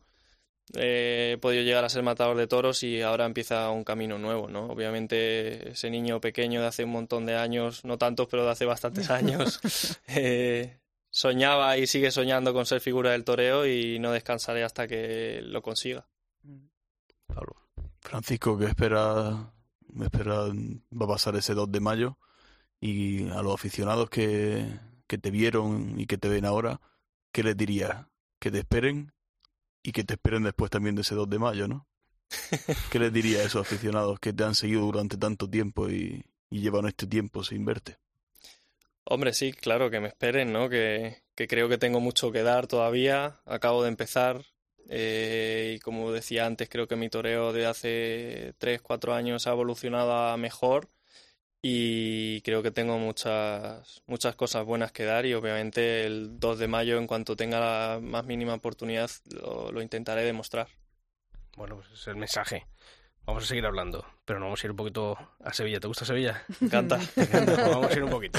Eh, 0.74 1.32
he 1.34 1.38
podido 1.38 1.62
llegar 1.62 1.84
a 1.84 1.88
ser 1.88 2.02
matador 2.02 2.36
de 2.36 2.46
toros 2.46 2.82
y 2.82 3.00
ahora 3.00 3.24
empieza 3.24 3.70
un 3.70 3.84
camino 3.84 4.18
nuevo, 4.18 4.48
¿no? 4.48 4.66
Obviamente 4.66 5.70
ese 5.70 5.88
niño 5.88 6.20
pequeño 6.20 6.60
de 6.60 6.66
hace 6.66 6.84
un 6.84 6.90
montón 6.90 7.24
de 7.24 7.36
años, 7.36 7.86
no 7.86 7.96
tantos, 7.96 8.28
pero 8.30 8.44
de 8.44 8.50
hace 8.50 8.66
bastantes 8.66 9.08
años, 9.10 9.60
eh, 10.08 10.76
soñaba 11.10 11.76
y 11.78 11.86
sigue 11.86 12.10
soñando 12.10 12.52
con 12.52 12.66
ser 12.66 12.80
figura 12.80 13.12
del 13.12 13.24
toreo 13.24 13.66
y 13.66 13.98
no 13.98 14.12
descansaré 14.12 14.64
hasta 14.64 14.86
que 14.86 15.40
lo 15.42 15.62
consiga. 15.62 16.08
Pablo. 17.26 17.56
Francisco, 18.00 18.58
¿qué 18.58 18.66
espera, 18.66 19.52
espera 20.00 20.46
va 20.46 21.04
a 21.04 21.08
pasar 21.08 21.36
ese 21.36 21.54
2 21.54 21.70
de 21.70 21.80
mayo? 21.80 22.18
Y 22.80 23.28
a 23.30 23.42
los 23.42 23.54
aficionados 23.54 24.08
que, 24.08 24.64
que 25.06 25.18
te 25.18 25.30
vieron 25.30 25.98
y 25.98 26.06
que 26.06 26.18
te 26.18 26.28
ven 26.28 26.44
ahora, 26.44 26.80
¿qué 27.32 27.42
les 27.42 27.56
dirías? 27.56 28.06
Que 28.38 28.50
te 28.50 28.60
esperen 28.60 29.12
y 29.82 29.92
que 29.92 30.04
te 30.04 30.14
esperen 30.14 30.44
después 30.44 30.70
también 30.70 30.94
de 30.94 31.02
ese 31.02 31.14
2 31.14 31.28
de 31.28 31.38
mayo, 31.38 31.68
¿no? 31.68 31.86
¿Qué 32.90 32.98
les 32.98 33.12
dirías 33.12 33.42
a 33.42 33.46
esos 33.46 33.62
aficionados 33.62 34.20
que 34.20 34.32
te 34.32 34.44
han 34.44 34.54
seguido 34.54 34.82
durante 34.82 35.16
tanto 35.16 35.48
tiempo 35.48 35.88
y, 35.88 36.24
y 36.50 36.60
llevan 36.60 36.86
este 36.86 37.06
tiempo 37.06 37.42
sin 37.42 37.64
verte? 37.64 37.98
Hombre, 39.10 39.32
sí, 39.32 39.52
claro, 39.52 39.90
que 39.90 40.00
me 40.00 40.08
esperen, 40.08 40.52
¿no? 40.52 40.68
Que, 40.68 41.22
que 41.34 41.48
creo 41.48 41.68
que 41.68 41.78
tengo 41.78 41.98
mucho 42.00 42.30
que 42.30 42.42
dar 42.42 42.66
todavía. 42.66 43.40
Acabo 43.46 43.82
de 43.82 43.88
empezar. 43.88 44.42
eh, 44.90 45.74
y 45.76 45.78
como 45.80 46.12
decía 46.12 46.44
antes, 46.46 46.68
creo 46.68 46.86
que 46.88 46.96
mi 46.96 47.08
toreo 47.08 47.52
de 47.52 47.66
hace 47.66 48.54
3, 48.58 48.80
4 48.82 49.14
años 49.14 49.46
ha 49.46 49.52
evolucionado 49.52 50.12
a 50.12 50.36
mejor. 50.36 50.88
Y 51.62 52.40
creo 52.42 52.62
que 52.62 52.70
tengo 52.70 52.98
muchas, 52.98 54.02
muchas 54.06 54.36
cosas 54.36 54.64
buenas 54.64 54.92
que 54.92 55.04
dar. 55.04 55.24
Y 55.26 55.34
obviamente 55.34 56.04
el 56.06 56.38
2 56.38 56.58
de 56.58 56.68
mayo, 56.68 56.98
en 56.98 57.06
cuanto 57.06 57.34
tenga 57.34 57.58
la 57.60 58.00
más 58.00 58.24
mínima 58.26 58.54
oportunidad, 58.54 59.10
lo, 59.32 59.72
lo 59.72 59.80
intentaré 59.82 60.22
demostrar. 60.24 60.68
Bueno, 61.56 61.76
pues 61.76 61.90
es 61.98 62.06
el 62.08 62.16
mensaje. 62.16 62.66
Vamos 63.24 63.44
a 63.44 63.46
seguir 63.46 63.66
hablando, 63.66 64.06
pero 64.24 64.38
nos 64.38 64.46
vamos 64.46 64.62
a 64.62 64.66
ir 64.66 64.70
un 64.70 64.76
poquito 64.76 65.16
a 65.42 65.52
Sevilla. 65.52 65.80
¿Te 65.80 65.88
gusta 65.88 66.04
Sevilla? 66.04 66.44
Me 66.60 66.66
encanta. 66.66 66.98
Pues 67.14 67.30
vamos 67.56 67.90
a 67.90 67.94
ir 67.94 68.04
un 68.04 68.10
poquito. 68.10 68.38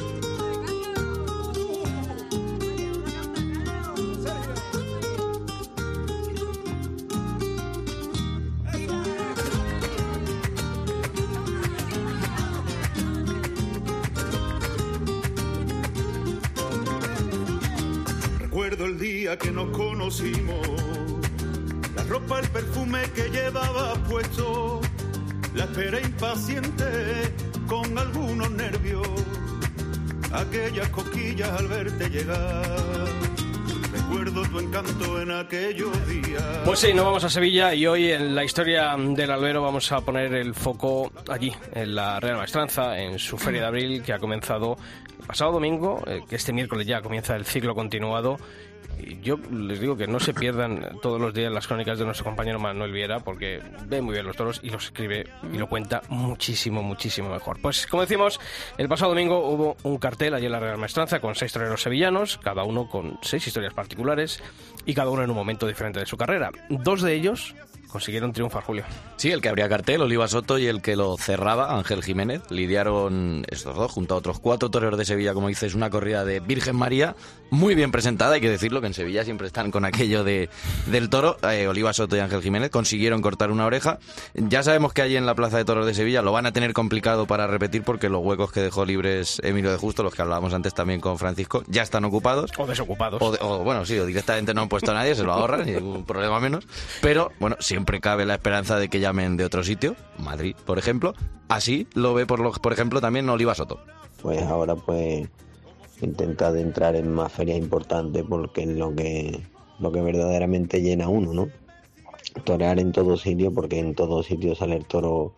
Recuerdo 18.71 18.93
el 18.93 18.99
día 18.99 19.37
que 19.37 19.51
nos 19.51 19.69
conocimos, 19.71 20.65
la 21.93 22.03
ropa, 22.05 22.39
el 22.39 22.47
perfume 22.47 23.01
que 23.13 23.27
llevaba 23.27 23.95
puesto, 24.05 24.79
la 25.53 25.65
espera 25.65 25.99
impaciente 25.99 26.85
con 27.67 27.97
algunos 27.97 28.49
nervios, 28.51 29.05
aquellas 30.31 30.87
coquillas 30.87 31.49
al 31.49 31.67
verte 31.67 32.09
llegar. 32.09 33.20
Tu 34.49 34.59
encanto. 34.59 35.11
Pues 36.65 36.79
sí, 36.79 36.93
nos 36.93 37.05
vamos 37.05 37.23
a 37.23 37.29
Sevilla 37.29 37.73
y 37.73 37.85
hoy 37.85 38.11
en 38.11 38.35
la 38.35 38.43
historia 38.43 38.95
del 38.97 39.31
albero 39.31 39.61
vamos 39.61 39.91
a 39.91 40.01
poner 40.01 40.33
el 40.33 40.53
foco 40.53 41.11
allí, 41.29 41.53
en 41.73 41.95
la 41.95 42.19
Real 42.19 42.37
Maestranza, 42.37 42.97
en 42.99 43.19
su 43.19 43.37
feria 43.37 43.61
de 43.61 43.67
abril 43.67 44.03
que 44.03 44.13
ha 44.13 44.19
comenzado 44.19 44.77
el 45.19 45.25
pasado 45.25 45.51
domingo, 45.51 46.01
eh, 46.07 46.21
que 46.27 46.35
este 46.35 46.53
miércoles 46.53 46.87
ya 46.87 47.01
comienza 47.01 47.35
el 47.35 47.45
ciclo 47.45 47.75
continuado 47.75 48.37
yo 49.21 49.37
les 49.51 49.79
digo 49.79 49.95
que 49.95 50.07
no 50.07 50.19
se 50.19 50.33
pierdan 50.33 50.99
todos 51.01 51.19
los 51.19 51.33
días 51.33 51.51
las 51.51 51.67
crónicas 51.67 51.99
de 51.99 52.05
nuestro 52.05 52.25
compañero 52.25 52.59
Manuel 52.59 52.91
Viera, 52.91 53.19
porque 53.19 53.61
ve 53.87 54.01
muy 54.01 54.13
bien 54.13 54.25
los 54.25 54.35
toros 54.35 54.59
y 54.63 54.69
los 54.69 54.85
escribe 54.85 55.27
y 55.51 55.57
lo 55.57 55.67
cuenta 55.67 56.01
muchísimo, 56.09 56.83
muchísimo 56.83 57.29
mejor. 57.29 57.59
Pues 57.61 57.87
como 57.87 58.01
decimos, 58.01 58.39
el 58.77 58.87
pasado 58.87 59.11
domingo 59.11 59.47
hubo 59.47 59.77
un 59.83 59.97
cartel 59.97 60.33
allí 60.33 60.45
en 60.45 60.51
la 60.51 60.59
Real 60.59 60.77
Maestranza 60.77 61.19
con 61.19 61.35
seis 61.35 61.51
toreros 61.51 61.81
sevillanos, 61.81 62.37
cada 62.37 62.63
uno 62.63 62.89
con 62.89 63.17
seis 63.21 63.45
historias 63.45 63.73
particulares 63.73 64.41
y 64.85 64.93
cada 64.93 65.09
uno 65.09 65.23
en 65.23 65.29
un 65.29 65.35
momento 65.35 65.67
diferente 65.67 65.99
de 65.99 66.05
su 66.05 66.17
carrera. 66.17 66.51
Dos 66.69 67.01
de 67.01 67.13
ellos 67.13 67.55
consiguieron 67.91 68.33
triunfar, 68.33 68.63
Julio. 68.63 68.83
Sí, 69.17 69.31
el 69.31 69.41
que 69.41 69.49
abría 69.49 69.69
cartel, 69.69 70.01
Oliva 70.01 70.27
Soto, 70.27 70.57
y 70.57 70.67
el 70.67 70.81
que 70.81 70.95
lo 70.95 71.17
cerraba, 71.17 71.75
Ángel 71.77 72.03
Jiménez, 72.03 72.41
lidiaron 72.49 73.45
estos 73.49 73.75
dos 73.75 73.91
junto 73.91 74.15
a 74.15 74.17
otros 74.17 74.39
cuatro 74.39 74.69
toreros 74.71 74.97
de 74.97 75.05
Sevilla, 75.05 75.33
como 75.33 75.47
dices, 75.49 75.75
una 75.75 75.89
corrida 75.89 76.25
de 76.25 76.39
Virgen 76.39 76.75
María, 76.75 77.15
muy 77.49 77.75
bien 77.75 77.91
presentada, 77.91 78.35
hay 78.35 78.41
que 78.41 78.49
decirlo, 78.49 78.79
que 78.81 78.87
en 78.87 78.93
Sevilla 78.93 79.23
siempre 79.25 79.45
están 79.47 79.71
con 79.71 79.83
aquello 79.85 80.23
de, 80.23 80.49
del 80.87 81.09
toro. 81.09 81.37
Eh, 81.49 81.67
Oliva 81.67 81.91
Soto 81.93 82.15
y 82.15 82.19
Ángel 82.19 82.41
Jiménez 82.41 82.69
consiguieron 82.69 83.21
cortar 83.21 83.51
una 83.51 83.65
oreja. 83.65 83.99
Ya 84.33 84.63
sabemos 84.63 84.93
que 84.93 85.01
allí 85.01 85.17
en 85.17 85.25
la 85.25 85.35
Plaza 85.35 85.57
de 85.57 85.65
Toros 85.65 85.85
de 85.85 85.93
Sevilla 85.93 86.21
lo 86.21 86.31
van 86.31 86.45
a 86.45 86.53
tener 86.53 86.71
complicado 86.73 87.25
para 87.27 87.47
repetir 87.47 87.83
porque 87.83 88.07
los 88.07 88.23
huecos 88.23 88.51
que 88.53 88.61
dejó 88.61 88.85
libres 88.85 89.41
Emilio 89.43 89.69
de 89.69 89.77
Justo, 89.77 90.01
los 90.01 90.15
que 90.15 90.21
hablábamos 90.21 90.53
antes 90.53 90.73
también 90.73 91.01
con 91.01 91.17
Francisco, 91.17 91.63
ya 91.67 91.81
están 91.83 92.05
ocupados. 92.05 92.51
O 92.57 92.65
desocupados. 92.65 93.21
O, 93.21 93.31
de- 93.33 93.39
o, 93.41 93.59
bueno, 93.59 93.85
sí, 93.85 93.99
o 93.99 94.05
directamente 94.05 94.53
no 94.53 94.61
han 94.61 94.69
puesto 94.69 94.91
a 94.91 94.93
nadie, 94.93 95.13
se 95.15 95.23
lo 95.23 95.33
ahorran, 95.33 95.65
ningún 95.65 96.05
problema 96.05 96.39
menos. 96.39 96.65
Pero, 97.01 97.33
bueno, 97.39 97.57
siempre 97.59 97.80
cabe 97.85 98.25
la 98.25 98.35
esperanza 98.35 98.77
de 98.77 98.89
que 98.89 98.99
llamen 98.99 99.37
de 99.37 99.45
otro 99.45 99.63
sitio, 99.63 99.95
Madrid, 100.17 100.55
por 100.65 100.77
ejemplo. 100.79 101.13
Así 101.47 101.87
lo 101.93 102.13
ve, 102.13 102.25
por, 102.25 102.39
lo, 102.39 102.51
por 102.51 102.73
ejemplo, 102.73 103.01
también 103.01 103.29
Oliva 103.29 103.55
Soto. 103.55 103.79
pues 104.21 104.41
ahora 104.43 104.75
pues 104.75 105.27
intentar 106.01 106.53
de 106.53 106.61
entrar 106.61 106.95
en 106.95 107.11
más 107.11 107.31
ferias 107.31 107.57
importantes 107.57 108.23
porque 108.27 108.63
es 108.63 108.69
lo 108.69 108.95
que 108.95 109.39
lo 109.79 109.91
que 109.91 110.01
verdaderamente 110.01 110.81
llena 110.81 111.09
uno, 111.09 111.33
¿no? 111.33 111.49
Torear 112.43 112.79
en 112.79 112.91
todo 112.91 113.17
sitio 113.17 113.51
porque 113.53 113.79
en 113.79 113.95
todo 113.95 114.23
sitio 114.23 114.55
sale 114.55 114.75
el 114.75 114.85
toro 114.85 115.33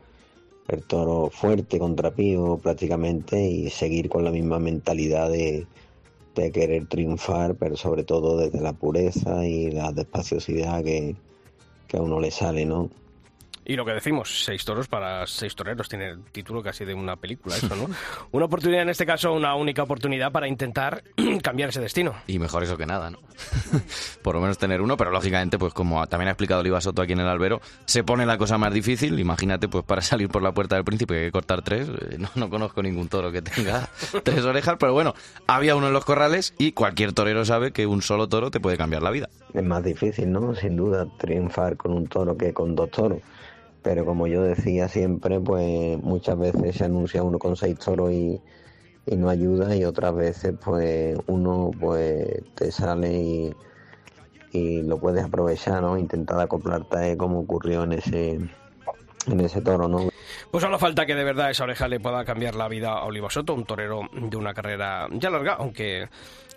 el 0.67 0.84
toro 0.84 1.29
fuerte 1.29 1.79
contra 1.79 2.12
pío 2.12 2.58
prácticamente 2.62 3.41
y 3.41 3.69
seguir 3.69 4.10
con 4.10 4.23
la 4.23 4.32
misma 4.32 4.60
mentalidad 4.60 5.29
de, 5.29 5.65
de 6.36 6.51
querer 6.51 6.88
triunfar, 6.88 7.56
pero 7.56 7.75
sobre 7.75 8.03
todo 8.03 8.38
desde 8.38 8.62
la 8.62 8.73
pureza 8.73 9.45
y 9.45 9.71
la 9.71 9.91
despaciosidad 9.91 10.84
que, 10.84 11.15
que 11.93 11.99
a 11.99 12.01
uno 12.01 12.19
le 12.19 12.32
sale, 12.32 12.65
¿no? 12.65 12.89
Y 13.65 13.76
lo 13.76 13.86
que 13.86 13.93
decimos, 13.93 14.43
seis 14.43 14.65
toros 14.65 14.88
para 14.88 15.26
seis 15.28 15.56
toreros, 15.56 15.88
tiene 15.88 16.10
el 16.10 16.23
título 16.32 16.62
casi 16.62 16.86
de 16.86 16.93
una 16.93 17.15
película, 17.15 17.56
eso, 17.56 17.76
¿no? 17.76 17.88
una 18.32 18.45
oportunidad, 18.45 18.82
en 18.84 18.89
este 18.89 19.06
caso, 19.06 19.32
una 19.34 19.56
única 19.56 19.84
oportunidad 19.84 20.32
para 20.32 20.47
intentar 20.47 21.04
cambiar 21.41 21.69
ese 21.69 21.82
destino. 21.82 22.13
Y 22.28 22.39
mejor 22.39 22.63
eso 22.63 22.78
que 22.78 22.86
nada, 22.86 23.10
¿no? 23.10 23.19
Por 24.21 24.36
lo 24.36 24.41
menos 24.41 24.58
tener 24.58 24.82
uno, 24.82 24.97
pero 24.97 25.12
lógicamente, 25.12 25.58
pues 25.58 25.73
como 25.73 26.06
también 26.08 26.28
ha 26.28 26.32
explicado 26.32 26.62
Oliva 26.62 26.82
Soto 26.82 27.02
aquí 27.02 27.13
en 27.13 27.19
el 27.19 27.28
albero, 27.28 27.62
se 27.86 28.04
pone 28.04 28.26
la 28.26 28.38
cosa 28.38 28.58
más 28.58 28.73
difícil. 28.73 29.19
Imagínate, 29.19 29.67
pues 29.67 29.84
para 29.84 30.02
salir 30.02 30.30
por 30.30 30.41
la 30.41 30.52
puerta 30.52 30.76
del 30.76 30.84
príncipe 30.84 31.17
hay 31.17 31.26
que 31.26 31.32
cortar 31.32 31.62
tres. 31.62 31.89
Eh, 31.89 32.17
No, 32.17 32.30
no 32.36 32.49
conozco 32.49 32.82
ningún 32.82 33.08
toro 33.08 33.32
que 33.32 33.41
tenga 33.41 33.89
tres 34.23 34.43
orejas, 34.45 34.76
pero 34.80 34.93
bueno, 34.93 35.13
había 35.47 35.76
uno 35.76 35.88
en 35.88 35.93
los 35.93 36.06
corrales 36.06 36.54
y 36.58 36.71
cualquier 36.73 37.13
torero 37.13 37.45
sabe 37.45 37.71
que 37.71 37.86
un 37.86 38.02
solo 38.02 38.28
toro 38.28 38.52
te 38.52 38.60
puede 38.60 38.78
cambiar 38.78 39.02
la 39.04 39.12
vida. 39.12 39.30
Es 39.54 39.63
más 39.63 39.84
difícil, 39.84 40.32
¿no? 40.32 40.56
Sin 40.56 40.76
duda, 40.76 41.06
triunfar 41.17 41.78
con 41.78 41.93
un 41.93 42.08
toro 42.08 42.38
que 42.38 42.54
con 42.54 42.76
dos 42.76 42.89
toros. 42.91 43.19
Pero 43.84 44.06
como 44.06 44.28
yo 44.28 44.41
decía 44.41 44.88
siempre, 44.88 45.39
pues 45.39 46.02
muchas 46.02 46.38
veces 46.38 46.78
se 46.78 46.86
anuncia 46.86 47.22
uno 47.24 47.38
con 47.38 47.56
seis 47.56 47.78
toros 47.78 48.12
y, 48.12 48.41
y 49.06 49.15
no 49.17 49.30
ayuda 49.30 49.76
y 49.76 49.86
otras 49.86 50.15
veces 50.15 50.56
pues 50.63 51.17
uno 51.28 51.72
pues 51.80 52.43
te 52.56 52.72
sale 52.72 53.13
y, 53.13 53.54
y 54.52 54.84
lo 54.84 54.98
puedes 55.00 55.26
aprovechar, 55.26 55.82
¿no? 55.82 55.98
Intentar 55.98 56.39
acoplarte 56.39 57.17
como 57.17 57.39
ocurrió 57.41 57.84
en 57.84 57.93
ese 57.93 58.39
en 59.28 59.39
ese 59.39 59.62
toro, 59.62 59.88
¿no? 59.88 60.10
Pues 60.52 60.62
solo 60.62 60.80
falta 60.80 61.06
que 61.06 61.15
de 61.15 61.24
verdad 61.24 61.50
esa 61.52 61.63
oreja 61.63 61.88
le 61.88 62.00
pueda 62.00 62.24
cambiar 62.26 62.56
la 62.56 62.67
vida 62.67 62.89
a 62.89 63.06
Oliva 63.06 63.30
Soto, 63.30 63.54
un 63.54 63.65
torero 63.65 64.02
de 64.13 64.38
una 64.38 64.54
carrera 64.54 65.08
ya 65.12 65.30
larga, 65.30 65.54
aunque 65.54 66.08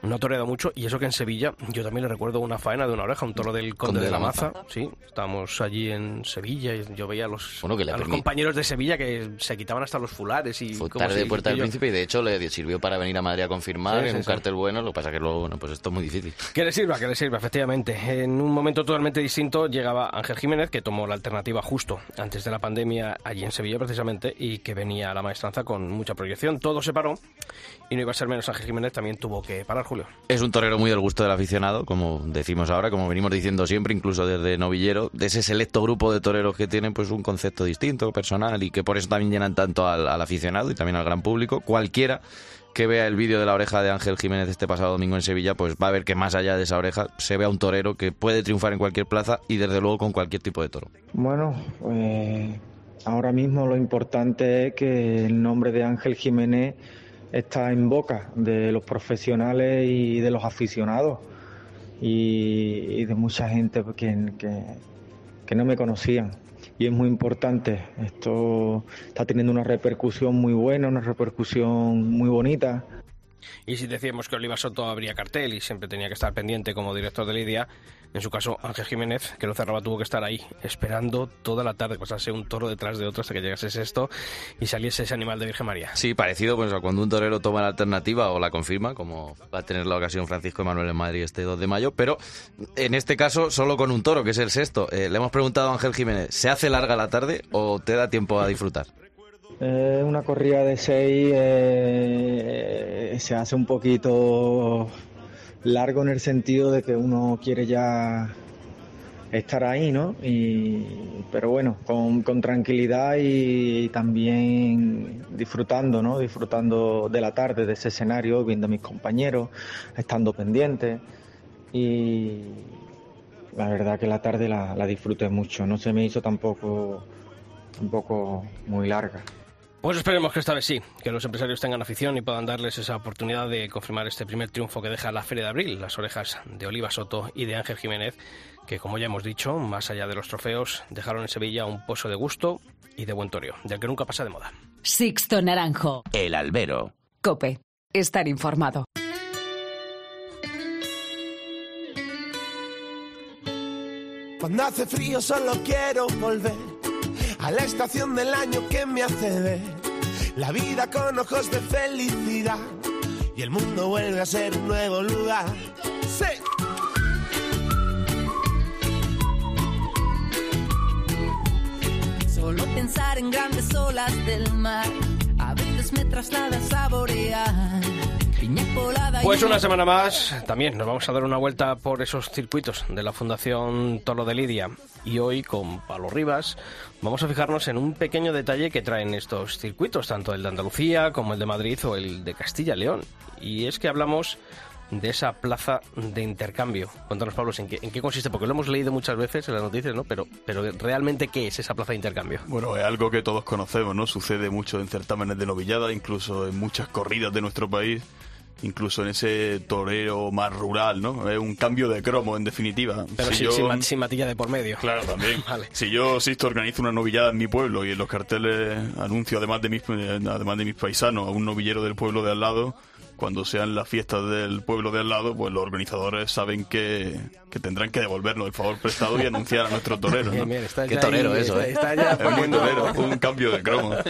no 0.03 0.17
ha 0.17 0.19
toreado 0.19 0.47
mucho. 0.47 0.73
Y 0.75 0.87
eso 0.87 0.99
que 0.99 1.07
en 1.07 1.12
Sevilla, 1.12 1.55
yo 1.69 1.83
también 1.83 2.03
le 2.03 2.09
recuerdo 2.09 2.41
una 2.41 2.59
faena 2.59 2.87
de 2.87 2.93
una 2.93 3.05
oreja, 3.05 3.25
un 3.27 3.35
toro 3.35 3.53
del 3.53 3.75
Conde, 3.75 4.01
de 4.01 4.11
la, 4.11 4.19
Maza. 4.19 4.53
Sí, 4.69 4.89
estábamos 5.07 5.61
allí 5.61 5.91
en 5.91 6.25
Sevilla 6.25 6.75
y 6.75 6.85
yo 6.95 7.07
veía 7.07 7.25
a 7.25 7.29
los, 7.29 7.59
Bueno, 7.62 7.77
que 7.77 7.91
a 7.91 7.97
los 7.97 8.09
compañeros 8.09 8.55
de 8.55 8.65
Sevilla 8.65 8.97
que 8.97 9.31
se 9.39 9.57
quitaban 9.57 9.83
hasta 9.83 9.99
los 9.99 10.11
fulares 10.11 10.61
y... 10.62 10.75
Fue 10.75 10.89
¿cómo 10.89 11.05
tarde 11.05 11.21
de 11.21 11.27
Puerta 11.27 11.51
del? 11.51 11.61
Príncipe 11.61 11.89
y 11.89 11.91
de 11.91 12.03
hecho 12.03 12.23
le 12.23 12.49
sirvió 12.51 12.79
para 12.79 12.99
venir 12.99 13.17
a 13.17 13.23
Madrid 13.23 13.45
a 13.45 13.49
confirmar 13.49 14.01
Sí, 14.01 14.07
en 14.07 14.11
sí, 14.11 14.17
un 14.19 14.23
sí. 14.23 14.29
cartel 14.29 14.55
bueno. 14.55 14.83
Lo 14.83 14.93
que 14.93 14.95
pasa 14.95 15.11
que 15.11 15.19
luego, 15.19 15.41
bueno, 15.41 15.59
pues 15.59 15.73
esto 15.73 15.89
es 15.89 15.95
muy 15.95 16.05
difícil. 16.05 16.33
Que 16.53 16.65
le 16.65 16.73
sirva, 16.73 16.99
que 16.99 17.07
le 17.07 17.15
sirva, 17.15 17.39
efectivamente. 17.39 17.97
En 18.23 18.41
un 18.41 18.53
momento 18.53 18.85
totalmente 18.85 19.21
distinto 19.21 19.67
llegaba 19.67 20.11
Ángel 20.12 20.37
Jiménez, 20.37 20.71
que 20.71 20.83
tomó 20.83 21.07
la 21.07 21.15
alternativa 21.15 21.62
justo 21.62 22.01
antes 22.19 22.45
de 22.45 22.51
la 22.51 22.59
pandemia 22.59 23.17
allí 23.25 23.45
en 23.45 23.53
Sevilla 23.53 23.65
precisamente, 23.74 24.35
y 24.38 24.59
que 24.59 24.74
venía 24.74 25.11
a 25.11 25.14
la 25.14 25.22
maestranza 25.22 25.64
con 25.64 25.90
mucha 25.90 26.14
proyección. 26.14 26.61
Todo 26.61 26.81
se 26.81 26.92
paró 26.92 27.14
y 27.90 27.96
no 27.96 28.02
iba 28.02 28.11
a 28.11 28.14
ser 28.14 28.29
menos 28.29 28.48
Ángel 28.48 28.66
Jiménez, 28.66 28.92
también 28.92 29.16
tuvo 29.16 29.42
que 29.42 29.64
parar 29.64 29.85
Julio. 29.85 30.07
Es 30.29 30.40
un 30.40 30.50
torero 30.50 30.79
muy 30.79 30.90
del 30.90 31.00
gusto 31.00 31.22
del 31.22 31.33
aficionado, 31.33 31.85
como 31.85 32.22
decimos 32.26 32.70
ahora, 32.70 32.90
como 32.90 33.09
venimos 33.09 33.31
diciendo 33.31 33.66
siempre, 33.66 33.94
incluso 33.94 34.26
desde 34.26 34.59
novillero, 34.59 35.11
de 35.12 35.26
ese 35.26 35.42
selecto 35.42 35.83
grupo 35.83 36.12
de 36.12 36.20
toreros 36.20 36.57
que 36.57 36.66
tienen 36.66 36.94
pues 36.94 37.11
un 37.11 37.22
concepto 37.22 37.64
distinto, 37.64 38.12
personal, 38.12 38.62
y 38.62 38.70
que 38.70 38.85
por 38.85 38.96
eso 38.96 39.09
también 39.09 39.31
llenan 39.31 39.55
tanto 39.55 39.87
al, 39.87 40.07
al 40.09 40.20
aficionado 40.20 40.70
y 40.70 40.74
también 40.74 40.96
al 40.96 41.05
gran 41.05 41.22
público. 41.22 41.61
Cualquiera 41.61 42.20
que 42.76 42.87
vea 42.87 43.07
el 43.07 43.16
vídeo 43.16 43.40
de 43.40 43.46
la 43.46 43.55
oreja 43.55 43.83
de 43.83 43.90
Ángel 43.90 44.18
Jiménez 44.18 44.50
este 44.50 44.68
pasado 44.68 44.92
domingo 44.92 45.16
en 45.16 45.22
Sevilla, 45.22 45.55
pues 45.55 45.76
va 45.83 45.88
a 45.88 45.90
ver 45.90 46.05
que 46.05 46.14
más 46.14 46.35
allá 46.35 46.59
de 46.59 46.64
esa 46.64 46.76
oreja 46.76 47.07
se 47.16 47.38
ve 47.38 47.46
a 47.46 47.48
un 47.48 47.59
torero 47.59 47.94
que 47.94 48.12
puede 48.12 48.42
triunfar 48.42 48.74
en 48.74 48.79
cualquier 48.79 49.07
plaza 49.07 49.40
y 49.48 49.57
desde 49.57 49.81
luego 49.81 49.96
con 49.96 50.12
cualquier 50.12 50.42
tipo 50.42 50.61
de 50.61 50.68
toro. 50.68 50.90
Bueno, 51.14 51.55
pues 51.81 52.50
ahora 53.07 53.33
mismo 53.33 53.66
lo 53.66 53.77
importante 53.77 54.66
es 54.66 54.75
que 54.75 55.25
el 55.25 55.40
nombre 55.40 55.73
de 55.73 55.85
Ángel 55.85 56.16
Jiménez 56.16 56.75
está 57.33 57.73
en 57.73 57.88
boca 57.88 58.31
de 58.35 58.73
los 58.73 58.83
profesionales 58.83 59.88
y 59.88 60.21
de 60.21 60.31
los 60.31 60.45
aficionados 60.45 61.21
y, 62.01 63.05
de 63.05 63.14
mucha 63.14 63.49
gente 63.49 63.83
que, 63.97 64.33
que, 64.37 64.64
que 65.47 65.55
no 65.55 65.64
me 65.64 65.77
conocían. 65.77 66.33
Y 66.79 66.87
es 66.87 66.92
muy 66.92 67.09
importante, 67.09 67.85
esto 68.05 68.85
está 69.07 69.25
teniendo 69.25 69.53
una 69.53 69.64
repercusión 69.64 70.35
muy 70.35 70.53
buena, 70.53 70.88
una 70.88 71.01
repercusión 71.01 72.11
muy 72.11 72.29
bonita. 72.29 72.85
Y 73.66 73.77
si 73.77 73.87
decíamos 73.87 74.29
que 74.29 74.37
Oliva 74.37 74.57
Soto 74.57 74.85
abría 74.85 75.14
cartel 75.14 75.55
y 75.55 75.61
siempre 75.61 75.88
tenía 75.88 76.09
que 76.09 76.14
estar 76.14 76.35
pendiente 76.35 76.75
como 76.75 76.95
director 76.95 77.25
de 77.25 77.35
Lidia, 77.35 77.69
en 78.16 78.22
su 78.22 78.31
caso 78.31 78.57
Ángel 78.62 78.87
Jiménez, 78.87 79.35
que 79.38 79.46
lo 79.46 79.55
cerraba, 79.55 79.83
tuvo 79.83 79.98
que 79.98 80.02
estar 80.05 80.24
ahí 80.24 80.40
esperando 80.62 81.29
toda 81.42 81.62
la 81.62 81.74
tarde, 81.74 81.98
pasarse 81.98 82.33
un 82.33 82.48
toro 82.48 82.66
detrás 82.66 82.96
de 82.96 83.07
otro 83.07 83.20
hasta 83.20 83.35
que 83.35 83.42
llegase 83.42 83.66
esto 83.66 84.09
y 84.59 84.66
saliese 84.66 85.02
ese 85.02 85.12
animal 85.12 85.38
de 85.38 85.44
Virgen 85.44 85.66
María. 85.66 85.94
Sí, 85.94 86.14
parecido 86.14 86.57
pues, 86.57 86.72
a 86.72 86.81
cuando 86.81 87.02
un 87.02 87.11
torero 87.11 87.40
toma 87.40 87.61
la 87.61 87.68
alternativa 87.68 88.31
o 88.31 88.40
la 88.40 88.50
confirma, 88.50 88.94
como 88.94 89.37
va 89.55 89.59
a 89.59 89.62
tener 89.62 89.85
la 89.85 89.98
ocasión 89.98 90.26
Francisco 90.26 90.62
Emanuel 90.62 90.88
en 90.88 90.96
Madrid 90.96 91.24
este 91.24 91.42
2 91.42 91.61
de 91.61 91.66
mayo, 91.66 91.92
pero 91.92 92.16
en 92.74 92.94
este 92.94 93.18
caso 93.18 93.50
solo 93.50 93.76
con 93.76 93.90
un 93.90 94.02
toro, 94.02 94.24
que 94.24 94.31
es 94.31 94.38
el 94.38 94.50
sexto. 94.50 94.90
Eh, 94.92 95.11
le 95.11 95.16
hemos 95.18 95.31
preguntado 95.31 95.68
a 95.68 95.74
Ángel 95.74 95.92
Jiménez, 95.94 96.35
¿se 96.35 96.48
hace 96.48 96.70
larga 96.70 96.96
la 96.96 97.09
tarde 97.09 97.42
o 97.52 97.81
te 97.81 97.96
da 97.96 98.09
tiempo 98.09 98.40
a 98.40 98.48
disfrutar? 98.48 98.87
Eh, 99.61 100.02
una 100.02 100.22
corrida 100.22 100.64
de 100.64 100.79
seis 100.79 101.33
eh, 101.35 103.16
se 103.18 103.35
hace 103.35 103.55
un 103.55 103.66
poquito 103.66 104.88
largo 105.64 106.03
en 106.03 106.09
el 106.09 106.21
sentido 106.21 106.71
de 106.71 106.83
que 106.83 106.97
uno 106.97 107.38
quiere 107.42 107.66
ya 107.66 108.35
estar 109.33 109.64
ahí, 109.64 109.92
¿no? 109.92 110.14
Y, 110.23 110.87
pero 111.33 111.51
bueno, 111.51 111.77
con, 111.85 112.23
con 112.23 112.40
tranquilidad 112.40 113.16
y 113.19 113.88
también 113.88 115.25
disfrutando, 115.31 116.03
¿no? 116.03 116.19
Disfrutando 116.19 117.09
de 117.11 117.21
la 117.21 117.33
tarde, 117.33 117.66
de 117.66 117.73
ese 117.73 117.88
escenario, 117.88 118.45
viendo 118.45 118.66
a 118.66 118.71
mis 118.71 118.81
compañeros, 118.81 119.49
estando 119.97 120.33
pendiente. 120.33 121.01
Y 121.73 122.42
la 123.57 123.69
verdad 123.69 123.99
que 123.99 124.07
la 124.07 124.23
tarde 124.23 124.49
la, 124.49 124.75
la 124.75 124.87
disfruté 124.87 125.29
mucho, 125.29 125.66
no 125.66 125.79
se 125.79 125.92
me 125.92 126.05
hizo 126.05 126.23
tampoco, 126.23 127.03
tampoco 127.77 128.45
muy 128.66 128.88
larga. 128.88 129.23
Pues 129.87 129.99
esperemos 129.99 130.33
que 130.33 130.40
esta 130.40 130.53
vez 130.53 130.64
sí, 130.64 130.83
que 131.01 131.12
los 131.12 131.25
empresarios 131.25 131.61
tengan 131.61 131.81
afición 131.81 132.16
y 132.16 132.20
puedan 132.20 132.44
darles 132.44 132.77
esa 132.77 132.96
oportunidad 132.96 133.49
de 133.49 133.68
confirmar 133.68 134.09
este 134.09 134.27
primer 134.27 134.51
triunfo 134.51 134.83
que 134.83 134.88
deja 134.88 135.12
la 135.12 135.22
Feria 135.22 135.44
de 135.44 135.51
Abril, 135.51 135.81
las 135.81 135.96
orejas 135.96 136.40
de 136.44 136.66
Oliva 136.66 136.90
Soto 136.90 137.31
y 137.37 137.44
de 137.44 137.55
Ángel 137.55 137.77
Jiménez, 137.77 138.18
que 138.66 138.81
como 138.81 138.99
ya 138.99 139.07
hemos 139.07 139.22
dicho, 139.22 139.57
más 139.59 139.88
allá 139.88 140.09
de 140.09 140.16
los 140.16 140.27
trofeos, 140.27 140.83
dejaron 140.90 141.22
en 141.22 141.29
Sevilla 141.29 141.66
un 141.66 141.87
pozo 141.87 142.09
de 142.09 142.16
gusto 142.16 142.61
y 142.96 143.05
de 143.05 143.12
buen 143.12 143.31
toreo, 143.31 143.55
del 143.62 143.79
que 143.79 143.87
nunca 143.87 144.05
pasa 144.05 144.25
de 144.25 144.31
moda. 144.31 144.53
Sixto 144.83 145.40
Naranjo. 145.40 146.03
El 146.12 146.35
albero. 146.35 146.92
Cope. 147.22 147.61
Estar 147.92 148.27
informado. 148.27 148.87
Cuando 154.40 154.64
hace 154.64 154.85
frío 154.85 155.20
solo 155.20 155.53
quiero 155.64 156.09
volver 156.18 156.55
a 157.38 157.53
la 157.53 157.62
estación 157.62 158.16
del 158.16 158.35
año 158.35 158.68
que 158.68 158.85
me 158.85 159.05
hace 159.05 159.40
ver 159.40 159.76
la 160.37 160.53
vida 160.53 160.88
con 160.90 161.18
ojos 161.18 161.51
de 161.51 161.61
felicidad 161.61 162.59
y 163.35 163.42
el 163.42 163.51
mundo 163.51 163.88
vuelve 163.88 164.20
a 164.20 164.27
ser 164.27 164.57
nuevo 164.61 165.03
lugar. 165.03 165.46
Sí. 166.03 166.27
Solo 172.29 172.64
pensar 172.75 173.18
en 173.18 173.31
grandes 173.31 173.75
olas 173.75 174.14
del 174.27 174.53
mar, 174.53 174.87
a 175.38 175.55
veces 175.55 175.92
me 175.92 176.05
traslada 176.05 176.59
a 176.59 176.61
saborear 176.61 177.81
pues 179.22 179.42
una 179.42 179.59
semana 179.59 179.85
más, 179.85 180.44
también 180.46 180.77
nos 180.77 180.87
vamos 180.87 181.08
a 181.08 181.13
dar 181.13 181.25
una 181.25 181.37
vuelta 181.37 181.77
por 181.77 182.02
esos 182.02 182.31
circuitos 182.31 182.85
de 182.88 183.02
la 183.02 183.13
Fundación 183.13 184.00
Tolo 184.04 184.25
de 184.25 184.35
Lidia. 184.35 184.71
Y 185.04 185.19
hoy, 185.19 185.42
con 185.42 185.81
Pablo 185.81 186.11
Rivas, 186.11 186.56
vamos 187.00 187.23
a 187.23 187.29
fijarnos 187.29 187.67
en 187.69 187.79
un 187.79 187.94
pequeño 187.94 188.33
detalle 188.33 188.71
que 188.71 188.83
traen 188.83 189.15
estos 189.15 189.58
circuitos, 189.58 190.08
tanto 190.08 190.35
el 190.35 190.42
de 190.42 190.48
Andalucía 190.48 191.13
como 191.13 191.33
el 191.33 191.38
de 191.38 191.46
Madrid 191.46 191.79
o 191.87 191.96
el 191.96 192.25
de 192.25 192.35
Castilla-León. 192.35 193.02
Y 193.40 193.67
es 193.67 193.79
que 193.79 193.88
hablamos 193.88 194.38
de 194.90 195.08
esa 195.08 195.33
plaza 195.33 195.81
de 195.96 196.23
intercambio. 196.23 196.88
Cuéntanos, 197.08 197.35
Pablo, 197.35 197.52
¿en 197.58 197.67
qué, 197.67 197.79
en 197.83 197.90
qué 197.90 198.00
consiste? 198.00 198.31
Porque 198.31 198.46
lo 198.46 198.52
hemos 198.52 198.69
leído 198.69 198.92
muchas 198.92 199.17
veces 199.17 199.48
en 199.48 199.54
las 199.54 199.63
noticias, 199.63 199.94
¿no? 199.94 200.04
Pero, 200.04 200.27
pero 200.44 200.63
realmente, 200.73 201.29
¿qué 201.29 201.48
es 201.48 201.58
esa 201.58 201.75
plaza 201.75 201.92
de 201.92 201.96
intercambio? 201.96 202.40
Bueno, 202.46 202.77
es 202.77 202.85
algo 202.85 203.11
que 203.11 203.23
todos 203.23 203.44
conocemos, 203.44 203.94
¿no? 203.94 204.06
Sucede 204.06 204.50
mucho 204.50 204.81
en 204.81 204.88
certámenes 204.88 205.38
de 205.38 205.46
novillada, 205.46 205.92
incluso 205.92 206.46
en 206.46 206.58
muchas 206.58 206.88
corridas 206.88 207.33
de 207.33 207.40
nuestro 207.40 207.69
país, 207.69 208.02
incluso 208.63 209.02
en 209.02 209.09
ese 209.09 209.61
toreo 209.61 210.31
más 210.33 210.52
rural, 210.52 211.00
¿no? 211.02 211.29
Es 211.31 211.38
un 211.38 211.54
cambio 211.57 211.88
de 211.88 212.02
cromo, 212.02 212.37
en 212.37 212.44
definitiva. 212.44 213.04
Pero 213.17 213.29
Si 213.31 213.37
sin, 213.37 213.44
yo- 213.46 213.52
sin 213.52 213.67
mat- 213.67 213.83
sin 213.83 213.98
matilla 213.98 214.27
de 214.27 214.35
por 214.37 214.48
medio. 214.48 214.77
Claro, 214.79 215.02
también. 215.02 215.42
Vale. 215.48 215.69
Si 215.73 215.90
yo, 215.90 216.19
Sisto, 216.21 216.46
organizo 216.46 216.83
una 216.83 216.92
novillada 216.92 217.31
en 217.31 217.37
mi 217.38 217.48
pueblo 217.48 217.85
y 217.85 217.90
en 217.92 217.98
los 217.98 218.09
carteles 218.09 218.79
anuncio, 218.98 219.38
además 219.38 219.61
de 219.63 219.69
mis, 219.69 219.83
además 219.88 220.57
de 220.59 220.65
mis 220.65 220.75
paisanos, 220.75 221.29
a 221.29 221.31
un 221.31 221.44
novillero 221.44 221.83
del 221.83 221.94
pueblo 221.94 222.23
de 222.23 222.33
al 222.33 222.40
lado, 222.40 222.75
cuando 223.17 223.44
sean 223.46 223.75
las 223.75 223.88
fiestas 223.88 224.29
del 224.29 224.63
pueblo 224.63 224.90
de 224.90 225.00
al 225.00 225.09
lado, 225.09 225.35
pues 225.35 225.50
los 225.52 225.63
organizadores 225.63 226.31
saben 226.31 226.65
que, 226.67 227.19
que 227.50 227.59
tendrán 227.61 227.90
que 227.90 228.00
devolvernos 228.00 228.46
el 228.46 228.52
favor 228.52 228.77
prestado 228.79 229.19
y 229.23 229.25
anunciar 229.27 229.67
a 229.67 229.71
nuestros 229.71 229.98
toreros. 230.00 230.27
¿no? 230.27 230.33
Bien, 230.33 230.48
bien, 230.48 230.65
estás 230.65 230.87
Qué 230.87 230.96
torero 230.98 231.33
ahí, 231.33 231.40
eso, 231.40 231.59
está- 231.61 231.90
¿eh? 231.92 231.94
está 231.94 232.19
ya 232.19 232.29
Es 232.31 232.37
muy 232.37 232.48
torero, 232.50 232.92
un 232.94 233.19
cambio 233.19 233.50
de 233.52 233.63
cromo. 233.63 233.94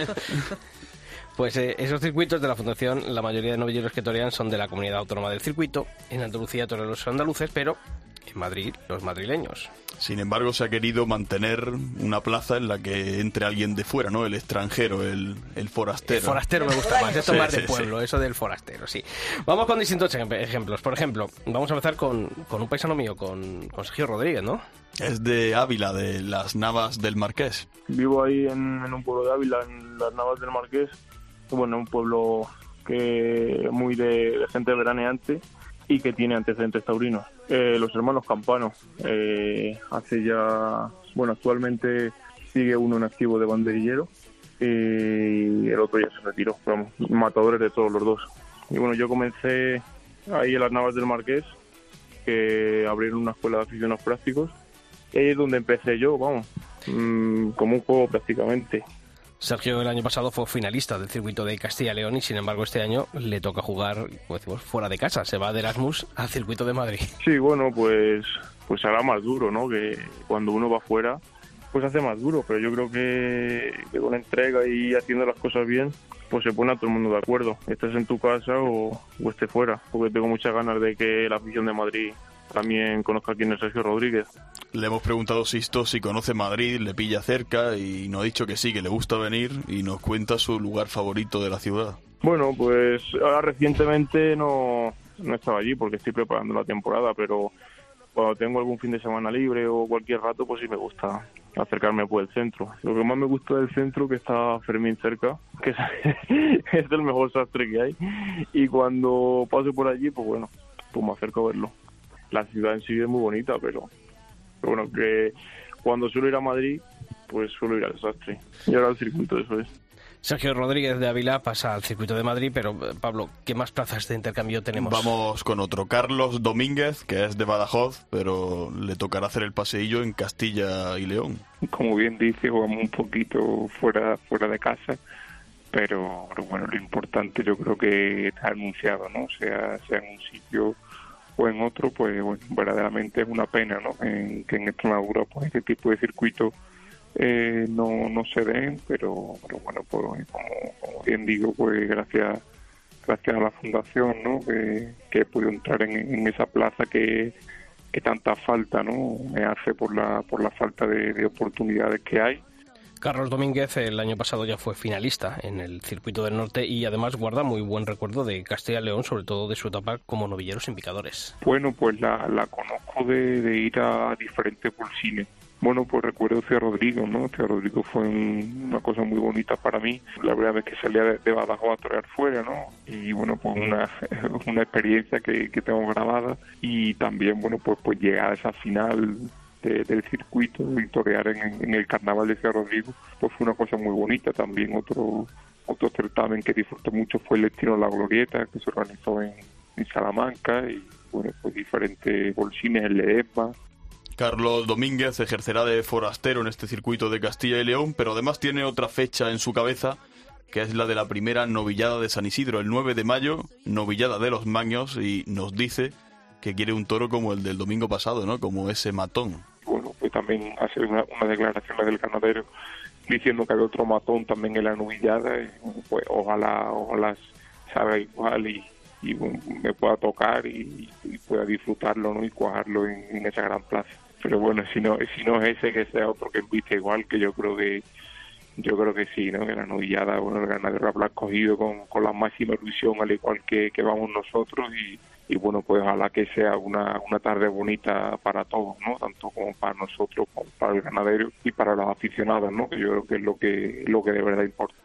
Pues 1.37 1.55
eh, 1.57 1.75
esos 1.77 2.01
circuitos 2.01 2.41
de 2.41 2.47
la 2.47 2.55
Fundación, 2.55 3.13
la 3.13 3.21
mayoría 3.21 3.51
de 3.51 3.57
novilleros 3.57 3.91
que 3.91 4.01
torean 4.01 4.31
son 4.31 4.49
de 4.49 4.57
la 4.57 4.67
comunidad 4.67 4.97
autónoma 4.97 5.29
del 5.29 5.39
circuito. 5.39 5.85
En 6.09 6.21
Andalucía 6.23 6.65
toreros 6.67 7.07
andaluces, 7.07 7.51
pero 7.53 7.77
en 8.25 8.39
Madrid 8.39 8.73
los 8.89 9.03
madrileños. 9.03 9.69
Sin 9.99 10.19
embargo, 10.19 10.51
se 10.53 10.63
ha 10.63 10.69
querido 10.69 11.05
mantener 11.05 11.69
una 11.99 12.21
plaza 12.21 12.57
en 12.57 12.67
la 12.67 12.77
que 12.79 13.19
entre 13.19 13.45
alguien 13.45 13.73
de 13.75 13.83
fuera, 13.83 14.09
¿no? 14.09 14.25
El 14.25 14.33
extranjero, 14.33 15.01
el, 15.03 15.35
el 15.55 15.69
forastero. 15.69 16.19
El 16.19 16.25
forastero 16.25 16.65
me 16.65 16.75
gusta 16.75 17.01
más, 17.01 17.15
esto 17.15 17.31
Sí, 17.33 17.37
más 17.37 17.51
de 17.51 17.61
sí, 17.61 17.67
pueblo, 17.67 18.01
eso 18.01 18.17
del 18.19 18.33
forastero, 18.35 18.85
sí. 18.87 19.03
Vamos 19.45 19.65
con 19.67 19.77
distintos 19.79 20.13
ejem- 20.15 20.39
ejemplos. 20.41 20.81
Por 20.81 20.93
ejemplo, 20.93 21.29
vamos 21.45 21.69
a 21.71 21.75
empezar 21.75 21.95
con, 21.95 22.27
con 22.49 22.61
un 22.63 22.67
paisano 22.67 22.95
mío, 22.95 23.15
con, 23.15 23.69
con 23.69 23.85
Sergio 23.85 24.07
Rodríguez, 24.07 24.41
¿no? 24.43 24.59
Es 24.99 25.23
de 25.23 25.53
Ávila, 25.55 25.93
de 25.93 26.21
las 26.21 26.55
Navas 26.55 26.99
del 26.99 27.15
Marqués. 27.15 27.67
Vivo 27.87 28.23
ahí 28.23 28.47
en, 28.47 28.83
en 28.85 28.93
un 28.93 29.03
pueblo 29.03 29.23
de 29.25 29.33
Ávila, 29.33 29.59
en 29.67 29.97
las 29.99 30.13
Navas 30.13 30.39
del 30.39 30.51
Marqués. 30.51 30.89
Bueno, 31.55 31.77
un 31.77 31.85
pueblo 31.85 32.47
que 32.85 33.67
muy 33.71 33.95
de, 33.95 34.39
de 34.39 34.47
gente 34.51 34.73
veraneante 34.73 35.41
y 35.87 35.99
que 35.99 36.13
tiene 36.13 36.35
antecedentes 36.35 36.83
taurinos. 36.83 37.25
Eh, 37.49 37.77
los 37.79 37.93
hermanos 37.95 38.25
Campano, 38.25 38.73
eh, 39.03 39.77
hace 39.91 40.23
ya, 40.23 40.89
bueno, 41.15 41.33
actualmente 41.33 42.11
sigue 42.51 42.75
uno 42.75 42.97
en 42.97 43.03
activo 43.03 43.39
de 43.39 43.45
banderillero 43.45 44.07
y 44.59 45.69
el 45.69 45.79
otro 45.79 45.99
ya 45.99 46.09
se 46.09 46.25
retiró. 46.25 46.57
Vamos, 46.65 46.89
matadores 47.09 47.59
de 47.59 47.69
todos 47.69 47.91
los 47.91 48.03
dos. 48.03 48.21
Y 48.69 48.77
bueno, 48.77 48.95
yo 48.95 49.07
comencé 49.07 49.81
ahí 50.31 50.55
en 50.55 50.59
las 50.59 50.71
Navas 50.71 50.95
del 50.95 51.05
Marqués, 51.05 51.45
que 52.25 52.85
abrieron 52.89 53.19
una 53.19 53.31
escuela 53.31 53.57
de 53.57 53.63
aficionados 53.63 54.03
prácticos 54.03 54.49
y 55.13 55.19
ahí 55.19 55.29
es 55.29 55.37
donde 55.37 55.57
empecé 55.57 55.97
yo, 55.97 56.17
vamos, 56.17 56.45
mm, 56.87 57.51
como 57.51 57.75
un 57.75 57.81
juego 57.81 58.07
prácticamente. 58.07 58.83
Sergio 59.39 59.81
el 59.81 59.87
año 59.87 60.01
pasado 60.01 60.31
fue 60.31 60.45
finalista 60.47 60.97
del 60.97 61.09
circuito 61.09 61.45
de 61.45 61.57
Castilla 61.57 61.91
y 61.91 61.95
León 61.95 62.17
y 62.17 62.21
sin 62.21 62.37
embargo 62.37 62.63
este 62.63 62.81
año 62.81 63.07
le 63.13 63.39
toca 63.39 63.61
jugar, 63.61 64.07
fuera 64.57 64.89
de 64.89 64.97
casa. 64.97 65.25
Se 65.25 65.37
va 65.37 65.53
de 65.53 65.59
Erasmus 65.59 66.07
al 66.15 66.27
circuito 66.27 66.65
de 66.65 66.73
Madrid. 66.73 66.99
Sí, 67.23 67.37
bueno, 67.37 67.71
pues 67.73 68.25
pues 68.67 68.83
hará 68.83 69.01
más 69.01 69.23
duro, 69.23 69.49
¿no? 69.49 69.69
Que 69.69 69.97
cuando 70.27 70.51
uno 70.51 70.69
va 70.69 70.79
fuera, 70.79 71.19
pues 71.71 71.85
hace 71.85 72.01
más 72.01 72.19
duro, 72.19 72.43
pero 72.47 72.59
yo 72.59 72.71
creo 72.73 72.91
que, 72.91 73.73
que 73.91 73.99
con 73.99 74.13
entrega 74.13 74.67
y 74.67 74.93
haciendo 74.93 75.25
las 75.25 75.37
cosas 75.37 75.65
bien, 75.67 75.91
pues 76.29 76.43
se 76.43 76.51
pone 76.51 76.73
a 76.73 76.75
todo 76.75 76.87
el 76.87 76.93
mundo 76.93 77.11
de 77.11 77.17
acuerdo. 77.17 77.57
Estés 77.67 77.95
en 77.95 78.05
tu 78.05 78.19
casa 78.19 78.59
o, 78.59 78.99
o 79.23 79.31
fuera, 79.47 79.81
porque 79.91 80.11
tengo 80.11 80.27
muchas 80.27 80.53
ganas 80.53 80.81
de 80.81 80.95
que 80.95 81.27
la 81.29 81.37
afición 81.37 81.65
de 81.65 81.73
Madrid 81.73 82.13
también 82.51 83.03
conozca 83.03 83.35
quién 83.35 83.53
es 83.53 83.59
Sergio 83.59 83.83
Rodríguez. 83.83 84.27
Le 84.73 84.87
hemos 84.87 85.01
preguntado 85.01 85.41
a 85.41 85.45
Sisto 85.45 85.85
si 85.85 85.99
conoce 85.99 86.33
Madrid, 86.33 86.79
le 86.79 86.93
pilla 86.93 87.21
cerca 87.21 87.77
y 87.77 88.07
nos 88.09 88.21
ha 88.21 88.25
dicho 88.25 88.45
que 88.45 88.57
sí, 88.57 88.73
que 88.73 88.81
le 88.81 88.89
gusta 88.89 89.17
venir 89.17 89.51
y 89.67 89.83
nos 89.83 89.99
cuenta 89.99 90.37
su 90.37 90.59
lugar 90.59 90.87
favorito 90.87 91.41
de 91.41 91.49
la 91.49 91.59
ciudad. 91.59 91.97
Bueno, 92.21 92.53
pues 92.57 93.03
ahora 93.21 93.41
recientemente 93.41 94.35
no, 94.35 94.93
no 95.19 95.35
estaba 95.35 95.59
allí 95.59 95.75
porque 95.75 95.97
estoy 95.97 96.13
preparando 96.13 96.53
la 96.53 96.63
temporada, 96.63 97.13
pero 97.13 97.51
cuando 98.13 98.35
tengo 98.35 98.59
algún 98.59 98.79
fin 98.79 98.91
de 98.91 98.99
semana 98.99 99.29
libre 99.29 99.67
o 99.67 99.85
cualquier 99.87 100.21
rato, 100.21 100.45
pues 100.45 100.61
sí 100.61 100.67
me 100.67 100.75
gusta 100.75 101.27
acercarme 101.55 102.07
por 102.07 102.23
el 102.23 102.29
centro. 102.29 102.71
Lo 102.83 102.95
que 102.95 103.03
más 103.03 103.17
me 103.17 103.25
gusta 103.25 103.55
del 103.55 103.69
centro 103.73 104.07
que 104.07 104.15
está 104.15 104.59
Fermín 104.61 104.97
cerca, 105.01 105.37
que 105.61 105.71
es, 105.71 105.77
es 106.73 106.91
el 106.91 107.01
mejor 107.03 107.31
sastre 107.31 107.69
que 107.69 107.81
hay, 107.81 107.95
y 108.53 108.67
cuando 108.67 109.47
paso 109.49 109.73
por 109.73 109.87
allí, 109.87 110.09
pues 110.09 110.27
bueno, 110.27 110.49
pues 110.91 111.05
me 111.05 111.11
acerco 111.11 111.45
a 111.45 111.51
verlo. 111.51 111.71
La 112.31 112.45
ciudad 112.45 112.73
en 112.73 112.81
sí 112.81 112.99
es 112.99 113.07
muy 113.07 113.21
bonita, 113.21 113.55
pero, 113.61 113.89
pero 114.61 114.75
bueno, 114.75 114.91
que 114.91 115.33
cuando 115.83 116.09
suelo 116.09 116.27
ir 116.27 116.35
a 116.35 116.41
Madrid, 116.41 116.81
pues 117.27 117.51
suelo 117.51 117.77
ir 117.77 117.85
al 117.85 117.99
sastre. 117.99 118.39
Y 118.65 118.75
ahora 118.75 118.87
al 118.87 118.97
circuito, 118.97 119.37
eso 119.37 119.59
es. 119.59 119.67
Sergio 120.21 120.53
Rodríguez 120.53 120.99
de 120.99 121.07
Ávila 121.07 121.41
pasa 121.41 121.73
al 121.73 121.83
circuito 121.83 122.15
de 122.15 122.23
Madrid, 122.23 122.51
pero 122.53 122.71
eh, 122.71 122.93
Pablo, 122.99 123.29
¿qué 123.45 123.55
más 123.55 123.71
plazas 123.71 124.07
de 124.07 124.15
intercambio 124.15 124.61
tenemos? 124.61 124.91
Vamos 124.91 125.43
con 125.43 125.59
otro, 125.59 125.85
Carlos 125.85 126.41
Domínguez, 126.41 127.03
que 127.05 127.23
es 127.23 127.37
de 127.37 127.45
Badajoz, 127.45 128.05
pero 128.09 128.71
le 128.77 128.95
tocará 128.95 129.27
hacer 129.27 129.43
el 129.43 129.53
paseillo 129.53 130.03
en 130.03 130.13
Castilla 130.13 130.97
y 130.99 131.05
León. 131.05 131.39
como 131.69 131.95
bien 131.95 132.17
dice, 132.17 132.49
jugamos 132.49 132.81
un 132.81 132.89
poquito 132.89 133.67
fuera 133.79 134.17
fuera 134.17 134.47
de 134.47 134.59
casa, 134.59 134.97
pero, 135.71 136.27
pero 136.29 136.47
bueno, 136.47 136.67
lo 136.67 136.77
importante 136.77 137.43
yo 137.43 137.55
creo 137.55 137.77
que 137.77 138.27
está 138.29 138.49
anunciado, 138.49 139.07
¿no? 139.09 139.27
Sea, 139.37 139.77
sea 139.87 139.99
en 139.99 140.15
un 140.15 140.21
sitio 140.23 140.75
o 141.37 141.47
en 141.47 141.61
otro, 141.61 141.91
pues 141.91 142.21
bueno, 142.21 142.43
verdaderamente 142.49 143.21
es 143.21 143.27
una 143.27 143.45
pena, 143.45 143.79
¿no? 143.79 143.95
En, 144.05 144.43
que 144.43 144.57
en 144.57 144.67
Extremadura, 144.67 145.23
pues 145.25 145.45
este 145.47 145.61
tipo 145.61 145.91
de 145.91 145.97
circuitos 145.97 146.53
eh, 147.15 147.65
no, 147.69 148.09
no 148.09 148.23
se 148.25 148.43
den, 148.43 148.79
pero, 148.87 149.33
pero 149.47 149.59
bueno, 149.59 149.81
pues 149.89 150.27
como, 150.31 151.03
bien 151.03 151.25
digo, 151.25 151.53
pues 151.53 151.87
gracias 151.87 152.41
gracias 153.05 153.37
a 153.37 153.39
la 153.39 153.51
fundación, 153.51 154.15
¿no? 154.23 154.39
Que, 154.41 154.93
que 155.09 155.19
he 155.19 155.25
podido 155.25 155.51
entrar 155.51 155.81
en, 155.81 156.27
esa 156.27 156.45
plaza 156.45 156.85
que, 156.85 157.33
que 157.91 158.01
tanta 158.01 158.35
falta, 158.35 158.83
¿no? 158.83 159.17
Me 159.31 159.45
hace 159.45 159.73
por 159.73 159.95
la 159.95 160.23
por 160.23 160.43
la 160.43 160.51
falta 160.51 160.85
de 160.85 161.25
oportunidades 161.25 162.01
que 162.01 162.19
hay. 162.19 162.43
Carlos 162.99 163.29
Domínguez 163.29 163.77
el 163.77 163.99
año 163.99 164.17
pasado 164.17 164.45
ya 164.45 164.57
fue 164.57 164.75
finalista 164.75 165.37
en 165.43 165.59
el 165.59 165.81
circuito 165.81 166.23
del 166.23 166.37
norte 166.37 166.65
y 166.65 166.85
además 166.85 167.15
guarda 167.15 167.43
muy 167.43 167.61
buen 167.61 167.85
recuerdo 167.85 168.23
de 168.23 168.43
Castilla 168.43 168.79
y 168.79 168.83
León, 168.85 169.03
sobre 169.03 169.23
todo 169.23 169.47
de 169.47 169.55
su 169.55 169.67
etapa 169.67 169.99
como 170.05 170.27
novillero 170.27 170.59
sin 170.59 170.75
picadores. 170.75 171.35
Bueno, 171.45 171.71
pues 171.71 171.99
la, 172.01 172.27
la 172.27 172.45
conozco 172.47 173.03
de, 173.05 173.41
de 173.41 173.57
ir 173.57 173.79
a 173.79 174.15
diferentes 174.19 174.75
bolsines. 174.75 175.27
Bueno, 175.59 175.85
pues 175.85 176.03
recuerdo 176.03 176.43
a 176.47 176.59
Rodrigo, 176.59 177.07
¿no? 177.07 177.27
Cía 177.29 177.47
Rodrigo 177.47 177.81
fue 177.81 178.03
un- 178.03 178.65
una 178.69 178.79
cosa 178.79 179.01
muy 179.01 179.17
bonita 179.17 179.55
para 179.55 179.79
mí. 179.79 179.99
La 180.21 180.33
primera 180.33 180.51
vez 180.51 180.63
que 180.65 180.75
salía 180.75 181.03
de, 181.03 181.17
de 181.17 181.31
Badajoz 181.31 181.73
a 181.73 181.81
torear 181.81 182.05
fuera, 182.05 182.43
¿no? 182.43 182.67
Y 182.85 183.11
bueno, 183.11 183.37
pues 183.37 183.55
una, 183.57 183.89
una 184.45 184.61
experiencia 184.61 185.19
que, 185.19 185.49
que 185.49 185.61
tengo 185.63 185.87
grabada. 185.87 186.37
Y 186.61 186.93
también, 186.93 187.41
bueno, 187.41 187.57
pues, 187.57 187.79
pues 187.81 187.99
llegar 187.99 188.31
a 188.31 188.33
esa 188.35 188.51
final 188.53 189.17
de- 189.67 189.83
del 189.83 190.03
circuito 190.09 190.63
y 190.79 190.87
torear 190.87 191.27
en, 191.27 191.63
en 191.63 191.73
el 191.73 191.85
carnaval 191.87 192.27
de 192.27 192.35
Cía 192.35 192.51
Rodrigo, 192.51 192.93
pues 193.19 193.31
fue 193.33 193.45
una 193.45 193.53
cosa 193.55 193.77
muy 193.77 193.93
bonita. 193.93 194.31
También 194.33 194.75
otro 194.75 195.27
otro 195.69 195.89
certamen 195.89 196.41
que 196.41 196.53
disfruté 196.53 196.91
mucho 196.91 197.19
fue 197.19 197.37
el 197.37 197.43
Destino 197.43 197.73
de 197.73 197.79
la 197.81 197.89
Glorieta, 197.89 198.45
que 198.45 198.59
se 198.59 198.69
organizó 198.69 199.21
en, 199.21 199.33
en 199.75 199.85
Salamanca. 199.87 200.63
Y 200.69 200.81
bueno, 201.11 201.31
pues 201.41 201.53
diferentes 201.53 202.33
bolsines, 202.35 202.83
el 202.85 202.97
Ledesma, 202.97 203.51
Carlos 204.15 204.65
Domínguez 204.65 205.19
ejercerá 205.19 205.63
de 205.65 205.83
forastero 205.83 206.41
en 206.41 206.47
este 206.47 206.67
circuito 206.67 207.09
de 207.09 207.19
Castilla 207.19 207.59
y 207.59 207.63
León, 207.65 207.93
pero 207.95 208.13
además 208.13 208.39
tiene 208.39 208.63
otra 208.63 208.87
fecha 208.89 209.29
en 209.29 209.37
su 209.39 209.53
cabeza, 209.53 209.97
que 210.51 210.61
es 210.61 210.73
la 210.73 210.87
de 210.87 210.95
la 210.95 211.07
primera 211.07 211.45
novillada 211.45 211.99
de 211.99 212.09
San 212.09 212.25
Isidro, 212.25 212.59
el 212.59 212.67
9 212.67 212.95
de 212.95 213.03
mayo, 213.03 213.43
novillada 213.65 214.17
de 214.17 214.31
los 214.31 214.45
Maños, 214.47 214.97
y 214.97 215.23
nos 215.27 215.53
dice 215.53 215.91
que 216.41 216.55
quiere 216.55 216.73
un 216.73 216.85
toro 216.85 217.09
como 217.09 217.31
el 217.33 217.43
del 217.43 217.57
domingo 217.59 217.89
pasado, 217.89 218.25
¿no? 218.25 218.39
Como 218.39 218.69
ese 218.71 218.91
matón. 218.91 219.43
También 220.27 220.53
hacer 220.59 220.85
una, 220.85 221.05
declaración 221.27 221.77
del 221.85 221.97
ganadero 221.97 222.45
diciendo 223.07 223.45
que 223.45 223.53
hay 223.53 223.59
otro 223.59 223.85
matón 223.85 224.25
también 224.25 224.57
en 224.57 224.65
la 224.65 224.75
novillada, 224.75 225.41
y, 225.41 225.49
pues 225.89 226.03
ojalá, 226.09 226.71
ojalá 226.71 227.15
salga 227.73 227.97
igual 227.97 228.47
y, 228.47 228.63
me 229.01 229.73
pueda 229.73 229.95
tocar 229.95 230.45
y, 230.45 230.89
pueda 231.27 231.45
disfrutarlo 231.45 232.13
¿no? 232.13 232.25
y 232.25 232.29
cuajarlo 232.29 232.87
en, 232.87 233.25
esa 233.25 233.43
gran 233.43 233.61
plaza. 233.63 233.89
Pero 234.21 234.39
bueno, 234.39 234.63
si 234.73 234.81
no, 234.81 234.97
si 235.15 235.23
no 235.23 235.41
es 235.41 235.57
ese, 235.57 235.71
que 235.71 235.85
sea 235.85 236.09
otro 236.09 236.29
que 236.29 236.41
viste 236.51 236.75
igual, 236.75 237.07
que 237.07 237.19
yo 237.19 237.31
creo 237.31 237.55
que, 237.55 237.83
yo 238.57 238.75
creo 238.75 238.93
que 238.93 239.05
sí, 239.15 239.31
¿no? 239.31 239.45
Que 239.45 239.55
la 239.55 239.65
novillada, 239.65 240.19
bueno, 240.19 240.41
el 240.41 240.47
ganadero 240.47 240.87
habrá 240.87 241.09
cogido 241.09 241.57
con, 241.57 241.85
con 241.87 242.03
la 242.03 242.11
máxima 242.11 242.55
ilusión, 242.55 242.95
al 242.99 243.11
igual 243.11 243.41
que, 243.45 243.69
que 243.71 243.83
vamos 243.83 244.09
nosotros, 244.09 244.69
y, 244.75 244.99
y 245.27 245.37
bueno, 245.37 245.61
pues 245.61 245.81
ojalá 245.83 246.09
que 246.09 246.25
sea 246.27 246.57
una, 246.57 246.99
una 247.07 247.19
tarde 247.19 247.47
bonita 247.47 248.17
para 248.17 248.45
todos, 248.45 248.75
¿no? 248.85 248.97
Tanto 248.97 249.29
como 249.29 249.53
para 249.53 249.75
nosotros, 249.75 250.27
como 250.33 250.49
para 250.57 250.73
el 250.73 250.81
ganadero 250.81 251.29
y 251.43 251.51
para 251.51 251.75
los 251.75 251.87
aficionados, 251.87 252.51
¿no? 252.51 252.67
Que 252.67 252.79
yo 252.79 252.89
creo 252.89 253.07
que 253.07 253.15
es 253.15 253.21
lo 253.21 253.37
que, 253.37 253.83
lo 253.87 254.03
que 254.03 254.11
de 254.11 254.21
verdad 254.23 254.43
importa. 254.43 254.75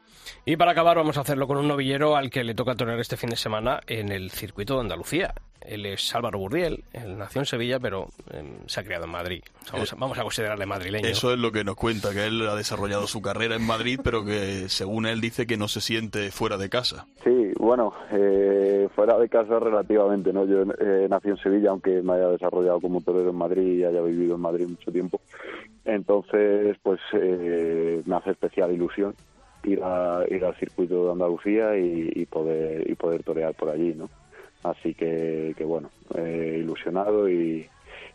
Y 0.45 0.57
para 0.57 0.73
acabar 0.73 0.97
vamos 0.97 1.17
a 1.17 1.21
hacerlo 1.21 1.47
con 1.47 1.57
un 1.57 1.69
novillero 1.69 2.17
al 2.17 2.31
que 2.31 2.45
le 2.45 2.55
toca 2.55 2.75
torear 2.75 2.99
este 2.99 3.17
fin 3.17 3.31
de 3.31 3.37
semana 3.37 3.81
en 3.87 4.11
el 4.11 4.31
circuito 4.31 4.75
de 4.75 4.81
Andalucía. 4.81 5.35
Él 5.61 5.87
es 5.87 6.13
Álvaro 6.15 6.41
Burdiel, 6.41 6.83
él 6.93 7.17
nació 7.17 7.41
en 7.41 7.47
Sevilla 7.47 7.79
pero 7.79 8.09
eh, 8.33 8.43
se 8.67 8.81
ha 8.81 8.85
criado 8.85 9.05
en 9.05 9.11
Madrid. 9.11 9.43
O 9.61 9.65
sea, 9.65 9.73
vamos, 9.75 9.93
a, 9.93 9.97
vamos, 9.97 10.19
a 10.19 10.23
considerarle 10.23 10.67
madrileño. 10.67 11.07
Eso 11.07 11.33
es 11.33 11.39
lo 11.39 11.53
que 11.53 11.63
nos 11.63 11.77
cuenta, 11.77 12.13
que 12.13 12.27
él 12.27 12.49
ha 12.49 12.57
desarrollado 12.57 13.07
su 13.07 13.23
carrera 13.23 13.55
en 13.55 13.65
Madrid 13.65 14.01
pero 14.03 14.25
que 14.25 14.69
según 14.69 15.07
él 15.07 15.21
dice 15.21 15.47
que 15.47 15.57
no 15.57 15.69
se 15.69 15.81
siente 15.81 16.33
fuera 16.33 16.57
de 16.57 16.69
casa. 16.69 17.07
Sí, 17.23 17.53
bueno, 17.59 17.95
eh, 18.11 18.89
fuera 18.97 19.17
de 19.19 19.29
casa 19.29 19.61
relativamente, 19.61 20.33
¿no? 20.33 20.45
Yo 20.47 20.63
eh, 20.63 21.07
nací 21.09 21.29
en 21.29 21.37
Sevilla 21.37 21.71
aunque 21.71 22.03
me 22.03 22.15
haya 22.15 22.29
desarrollado 22.29 22.81
como 22.81 23.01
torero 23.01 23.31
en 23.31 23.37
Madrid 23.37 23.79
y 23.79 23.85
haya 23.85 24.01
vivido 24.01 24.35
en 24.35 24.41
Madrid 24.41 24.67
mucho 24.67 24.91
tiempo. 24.91 25.21
Entonces, 25.85 26.77
pues 26.83 27.01
eh, 27.13 28.03
me 28.05 28.17
hace 28.17 28.31
especial 28.31 28.73
ilusión 28.73 29.15
ir, 29.65 29.81
a, 29.83 30.25
ir 30.29 30.45
al 30.45 30.57
circuito 30.57 31.07
de 31.07 31.13
Andalucía 31.13 31.77
y, 31.77 32.11
y, 32.15 32.27
poder 32.27 32.89
y 32.91 32.95
poder 32.95 33.23
torear 33.23 33.55
por 33.55 33.71
allí, 33.71 33.95
¿no? 33.95 34.09
Así 34.63 34.95
que, 34.95 35.55
que 35.57 35.65
bueno, 35.65 35.91
eh, 36.15 36.59
ilusionado 36.61 37.29
y, 37.29 37.67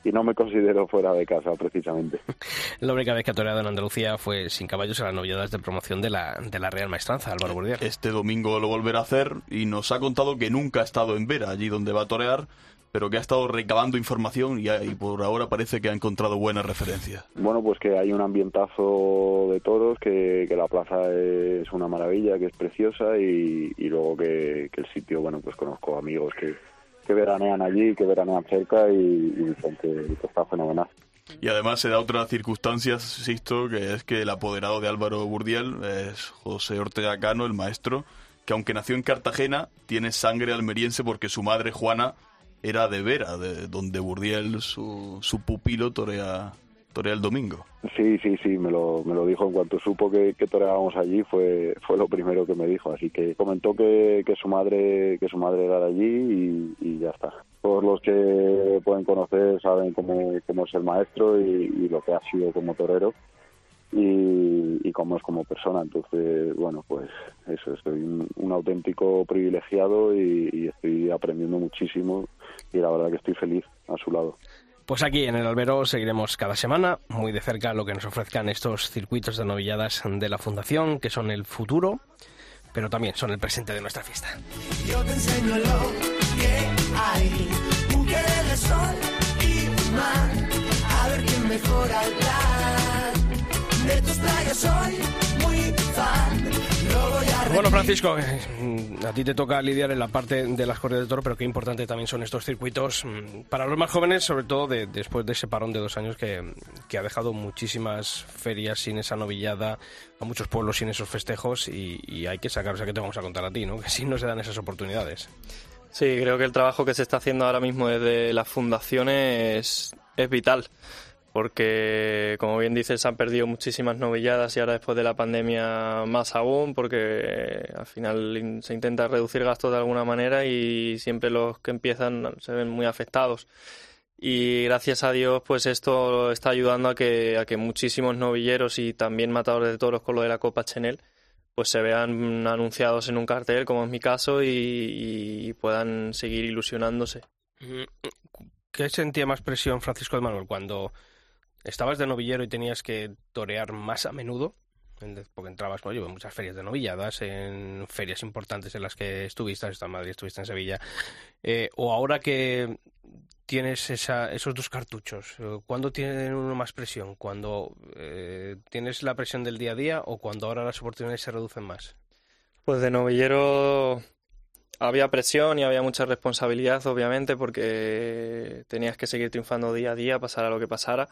y 0.04 0.12
no 0.12 0.24
me 0.24 0.34
considero 0.34 0.88
fuera 0.88 1.12
de 1.14 1.26
casa 1.26 1.52
precisamente. 1.56 2.20
La 2.80 2.93
única 2.93 3.14
vez 3.14 3.24
que 3.24 3.32
ha 3.32 3.34
toreado 3.34 3.60
en 3.60 3.68
Andalucía 3.68 4.18
fue 4.18 4.50
sin 4.50 4.68
caballos 4.68 5.00
en 5.00 5.08
las 5.08 5.16
novedades 5.16 5.52
de 5.52 5.60
promoción 5.60 6.02
de 6.02 6.10
la, 6.10 6.38
de 6.39 6.60
la 6.60 6.70
Real 6.70 6.89
Maestranza, 6.89 7.32
Álvaro 7.32 7.54
Burdiel. 7.54 7.78
Este 7.82 8.10
domingo 8.10 8.60
lo 8.60 8.68
volverá 8.68 9.00
a 9.00 9.04
hacer 9.04 9.34
y 9.50 9.66
nos 9.66 9.91
ha 9.91 10.00
contado 10.00 10.38
que 10.38 10.50
nunca 10.50 10.82
ha 10.82 10.84
estado 10.84 11.18
en 11.18 11.28
Vera, 11.28 11.50
allí 11.50 11.68
donde 11.68 11.91
va 11.91 12.04
a 12.04 12.08
torear, 12.08 12.48
pero 12.92 13.10
que 13.10 13.18
ha 13.18 13.22
estado 13.22 13.48
recabando 13.48 13.98
información 13.98 14.60
y, 14.60 14.70
y, 14.70 14.96
por 14.96 15.22
ahora 15.24 15.48
parece 15.48 15.82
que 15.82 15.90
ha 15.90 15.94
encontrado 15.94 16.38
buenas 16.38 16.66
referencias. 16.66 17.26
Bueno, 17.36 17.62
pues 17.62 17.80
que 17.80 17.98
hay 17.98 18.14
un 18.14 18.22
ambientazo 18.22 19.50
de 19.52 19.60
toros, 19.60 20.00
que, 20.00 20.46
que 20.48 20.56
la 20.56 20.68
plaza 20.68 21.12
es 21.14 21.72
una 21.72 21.88
maravilla, 21.88 22.40
que 22.40 22.46
es 22.46 22.58
preciosa 22.58 23.18
y, 23.18 23.72
y 23.78 23.90
luego 23.90 24.18
que, 24.18 24.70
que, 24.72 24.82
el 24.82 24.88
sitio, 24.94 25.22
bueno, 25.22 25.40
pues 25.42 25.56
conozco 25.56 25.98
amigos 25.98 26.34
que, 26.40 26.56
que 27.06 27.14
veranean 27.14 27.62
allí, 27.62 27.94
que 27.96 28.06
veranean 28.06 28.46
cerca 28.50 28.90
y, 28.90 28.96
y 28.96 29.44
dicen 29.44 29.78
que, 29.82 30.16
que 30.20 30.28
está 30.28 30.46
fenomenal. 30.46 30.88
Y 31.42 31.50
además 31.50 31.82
se 31.82 31.90
da 31.90 32.00
otra 32.00 32.26
circunstancia, 32.26 32.94
insisto, 32.94 33.68
que 33.70 33.94
es 33.94 34.04
que 34.04 34.22
el 34.22 34.30
apoderado 34.30 34.80
de 34.80 34.88
Álvaro 34.88 35.26
Burdiel 35.26 35.84
es 35.84 36.30
José 36.30 36.80
Ortega 36.80 37.20
Cano, 37.20 37.46
el 37.46 37.54
maestro, 37.54 38.06
que 38.46 38.54
aunque 38.54 38.74
nació 38.74 38.96
en 38.96 39.04
Cartagena, 39.04 39.68
tiene 39.88 40.14
sangre 40.14 40.54
almeriense 40.54 41.04
porque 41.04 41.28
su 41.28 41.44
madre, 41.44 41.72
Juana, 41.72 42.16
era 42.64 42.88
de 42.88 43.01
Vera, 43.01 43.38
de 43.38 43.68
donde 43.68 43.99
Burdiel, 43.99 44.62
su, 44.62 45.20
su 45.22 45.41
pupilo, 45.41 45.91
torea, 45.91 46.53
torea 46.93 47.14
el 47.14 47.22
domingo. 47.22 47.66
Sí, 47.95 48.18
sí, 48.20 48.36
sí, 48.43 48.58
me 48.58 48.72
lo, 48.72 49.03
me 49.05 49.14
lo 49.14 49.26
dijo 49.26 49.45
en 49.45 49.53
cuanto 49.53 49.80
supo 49.80 50.12
que, 50.12 50.34
que 50.34 50.47
toreábamos 50.47 50.95
allí, 50.95 51.24
fue, 51.24 51.76
fue 51.86 51.97
lo 51.97 52.08
primero 52.08 52.45
que 52.45 52.55
me 52.55 52.68
dijo, 52.68 52.91
así 52.91 53.10
que 53.10 53.36
comentó 53.36 53.74
que, 53.74 54.24
que 54.26 54.36
su 54.36 54.47
madre, 54.47 55.18
que 55.20 55.28
su 55.30 55.38
madre 55.38 55.66
era 55.66 55.80
de 55.80 55.86
allí 55.88 56.76
y, 56.82 56.99
ya 56.99 57.12
está. 57.12 57.32
Todos 57.62 57.84
los 57.84 58.01
que 58.01 58.82
pueden 58.84 59.03
conocer 59.03 59.62
saben 59.62 59.93
cómo, 59.93 60.34
cómo 60.47 60.66
es 60.66 60.74
el 60.74 60.84
maestro 60.84 61.39
y 61.39 61.88
lo 61.89 62.01
que 62.01 62.14
ha 62.14 62.20
sido 62.32 62.51
como 62.51 62.74
torero 62.74 63.14
y, 63.92 64.88
y 64.88 64.92
cómo 64.92 65.18
es 65.18 65.24
como 65.24 65.44
persona. 65.44 65.82
Entonces, 65.82 66.56
bueno, 66.56 66.84
pues 66.88 67.10
eso, 67.48 67.74
estoy 67.74 68.02
un, 68.02 68.28
un 68.36 68.52
auténtico 68.52 69.26
privilegiado 69.26 70.16
y, 70.16 70.50
y, 70.52 70.68
estoy 70.68 71.12
aprendiendo 71.12 71.60
muchísimo 71.60 72.28
y 72.74 72.78
la 72.78 72.90
verdad 72.90 73.10
que 73.10 73.18
estoy 73.18 73.34
feliz 73.36 73.66
a 73.88 73.96
su 74.04 74.12
lado. 74.12 74.36
Pues 74.86 75.04
aquí 75.04 75.26
en 75.26 75.36
el 75.36 75.46
albero 75.46 75.84
seguiremos 75.86 76.38
cada 76.38 76.56
semana 76.56 77.00
muy 77.10 77.34
de 77.34 77.42
cerca 77.42 77.74
lo 77.74 77.84
que 77.86 77.94
nos 77.94 78.06
ofrezcan 78.06 78.48
estos 78.48 78.90
circuitos 78.90 79.36
de 79.36 79.44
novilladas 79.44 80.02
de 80.06 80.30
la 80.30 80.38
Fundación, 80.38 81.00
que 81.00 81.10
son 81.10 81.30
el 81.30 81.44
futuro, 81.44 82.00
pero 82.74 82.90
también 82.90 83.14
son 83.16 83.32
el 83.32 83.38
presente 83.40 83.74
de 83.74 83.82
nuestra 83.82 84.02
fiesta. 84.04 84.30
Yo 84.90 85.04
te 85.04 85.12
enseño 85.12 85.58
lo 85.58 85.92
que 86.40 86.58
hay, 86.96 87.50
de 88.50 88.56
sol 88.56 88.96
y 89.42 89.92
mar, 89.94 90.32
a 90.90 91.10
ver 91.10 91.26
quién 91.26 91.50
mejora 91.50 92.06
el 92.06 92.14
plan. 92.14 92.66
Soy 94.54 94.98
muy 95.42 95.74
fan. 95.94 96.48
Bueno, 97.54 97.72
Francisco, 97.72 98.18
eh, 98.20 98.40
a 99.08 99.14
ti 99.14 99.24
te 99.24 99.34
toca 99.34 99.62
lidiar 99.62 99.92
en 99.92 100.00
la 100.00 100.08
parte 100.08 100.46
de 100.46 100.66
las 100.66 100.80
corridas 100.80 101.06
de 101.06 101.10
toro, 101.10 101.22
pero 101.22 101.38
qué 101.38 101.44
importante 101.44 101.88
también 101.88 102.08
son 102.08 102.22
estos 102.22 102.46
circuitos 102.46 103.06
mm, 103.06 103.44
para 103.50 103.66
los 103.66 103.78
más 103.78 103.90
jóvenes, 103.90 104.24
sobre 104.26 104.44
todo 104.44 104.68
de, 104.68 104.86
después 104.86 105.26
de 105.26 105.32
ese 105.32 105.48
parón 105.48 105.72
de 105.72 105.80
dos 105.80 105.98
años 105.98 106.18
que, 106.18 106.54
que, 106.88 106.98
ha 106.98 107.02
dejado 107.02 107.34
muchísimas 107.34 108.26
ferias 108.26 108.80
sin 108.80 108.98
esa 108.98 109.16
novillada, 109.16 109.80
a 110.20 110.26
muchos 110.26 110.48
pueblos 110.48 110.78
sin 110.78 110.90
esos 110.90 111.08
festejos 111.08 111.68
y, 111.68 112.00
y 112.06 112.28
hay 112.28 112.38
que 112.40 112.50
sacar, 112.50 112.74
o 112.74 112.78
sea, 112.78 112.86
que 112.86 112.94
te 112.94 113.00
vamos 113.00 113.18
a 113.18 113.22
contar 113.22 113.46
a 113.46 113.52
ti, 113.52 113.66
¿no? 113.66 113.80
Que 113.82 113.90
si 113.90 114.06
no 114.06 114.18
se 114.18 114.28
dan 114.28 114.40
esas 114.40 114.58
oportunidades. 114.58 115.30
Sí, 115.90 116.18
creo 116.20 116.38
que 116.38 116.44
el 116.44 116.52
trabajo 116.52 116.86
que 116.86 116.94
se 116.94 117.02
está 117.02 117.18
haciendo 117.18 117.46
ahora 117.46 117.60
mismo 117.60 117.88
desde 117.88 118.34
las 118.34 118.48
fundaciones 118.48 119.96
es 120.18 120.30
vital 120.30 120.68
porque 121.38 122.36
como 122.40 122.58
bien 122.58 122.74
dices 122.74 123.06
han 123.06 123.16
perdido 123.16 123.46
muchísimas 123.46 123.96
novilladas 123.96 124.58
y 124.58 124.60
ahora 124.60 124.74
después 124.74 124.98
de 124.98 125.04
la 125.04 125.16
pandemia 125.16 126.04
más 126.08 126.36
aún 126.36 126.74
porque 126.74 127.64
al 127.76 127.86
final 127.86 128.60
se 128.64 128.74
intenta 128.74 129.08
reducir 129.08 129.44
gastos 129.44 129.70
de 129.70 129.78
alguna 129.78 130.04
manera 130.04 130.46
y 130.46 130.98
siempre 130.98 131.30
los 131.30 131.60
que 131.60 131.70
empiezan 131.70 132.34
se 132.40 132.54
ven 132.54 132.70
muy 132.70 132.88
afectados 132.88 133.48
y 134.18 134.64
gracias 134.64 135.04
a 135.04 135.12
Dios 135.12 135.44
pues 135.46 135.68
esto 135.68 136.32
está 136.32 136.50
ayudando 136.50 136.90
a 136.90 136.96
que, 136.96 137.38
a 137.38 137.46
que 137.46 137.56
muchísimos 137.56 138.18
novilleros 138.18 138.80
y 138.80 138.96
también 138.96 139.32
matadores 139.32 139.70
de 139.70 139.78
toros 139.78 140.02
con 140.02 140.16
lo 140.16 140.24
de 140.24 140.30
la 140.30 140.40
Copa 140.40 140.64
Chenel 140.64 141.00
pues 141.54 141.70
se 141.70 141.84
vean 141.84 142.48
anunciados 142.48 143.10
en 143.10 143.18
un 143.18 143.28
cartel 143.28 143.64
como 143.64 143.84
es 143.84 143.92
mi 143.92 144.00
caso 144.00 144.42
y, 144.42 144.48
y 144.50 145.54
puedan 145.54 146.16
seguir 146.16 146.46
ilusionándose. 146.46 147.22
¿Qué 148.72 148.90
sentía 148.90 149.28
más 149.28 149.42
presión 149.42 149.82
Francisco 149.82 150.16
de 150.16 150.22
Manuel 150.24 150.48
cuando 150.48 150.92
estabas 151.70 151.97
de 151.97 152.07
novillero 152.07 152.43
y 152.43 152.47
tenías 152.47 152.84
que 152.84 153.15
torear 153.32 153.74
más 153.74 154.05
a 154.05 154.11
menudo, 154.11 154.55
porque 155.34 155.49
entrabas, 155.49 155.82
en 155.86 156.11
muchas 156.11 156.34
ferias 156.34 156.55
de 156.55 156.63
novilladas, 156.63 157.22
en 157.22 157.86
ferias 157.88 158.24
importantes 158.24 158.74
en 158.76 158.82
las 158.82 158.95
que 158.95 159.26
estuviste, 159.26 159.68
estuviste 159.68 159.86
en 159.86 159.91
Madrid, 159.91 160.11
estuviste 160.11 160.41
en 160.41 160.45
Sevilla, 160.45 160.80
eh, 161.43 161.70
o 161.76 161.93
ahora 161.93 162.20
que 162.20 162.80
tienes 163.45 163.89
esa, 163.89 164.32
esos 164.32 164.53
dos 164.53 164.70
cartuchos, 164.70 165.38
¿cuándo 165.65 165.91
tiene 165.91 166.34
uno 166.34 166.55
más 166.55 166.74
presión? 166.74 167.15
¿Cuando 167.15 167.76
eh, 167.95 168.57
tienes 168.70 169.03
la 169.03 169.15
presión 169.15 169.43
del 169.43 169.57
día 169.57 169.72
a 169.72 169.76
día 169.76 170.01
o 170.03 170.18
cuando 170.18 170.47
ahora 170.47 170.65
las 170.65 170.82
oportunidades 170.82 171.22
se 171.22 171.32
reducen 171.32 171.63
más? 171.63 171.95
Pues 172.65 172.82
de 172.82 172.91
novillero 172.91 174.01
había 174.80 175.09
presión 175.09 175.59
y 175.59 175.63
había 175.63 175.82
mucha 175.82 176.05
responsabilidad, 176.05 176.86
obviamente, 176.88 177.38
porque 177.38 178.65
tenías 178.68 178.97
que 178.97 179.07
seguir 179.07 179.32
triunfando 179.32 179.74
día 179.74 179.91
a 179.91 179.95
día, 179.95 180.20
pasara 180.20 180.49
lo 180.49 180.59
que 180.59 180.68
pasara. 180.68 181.07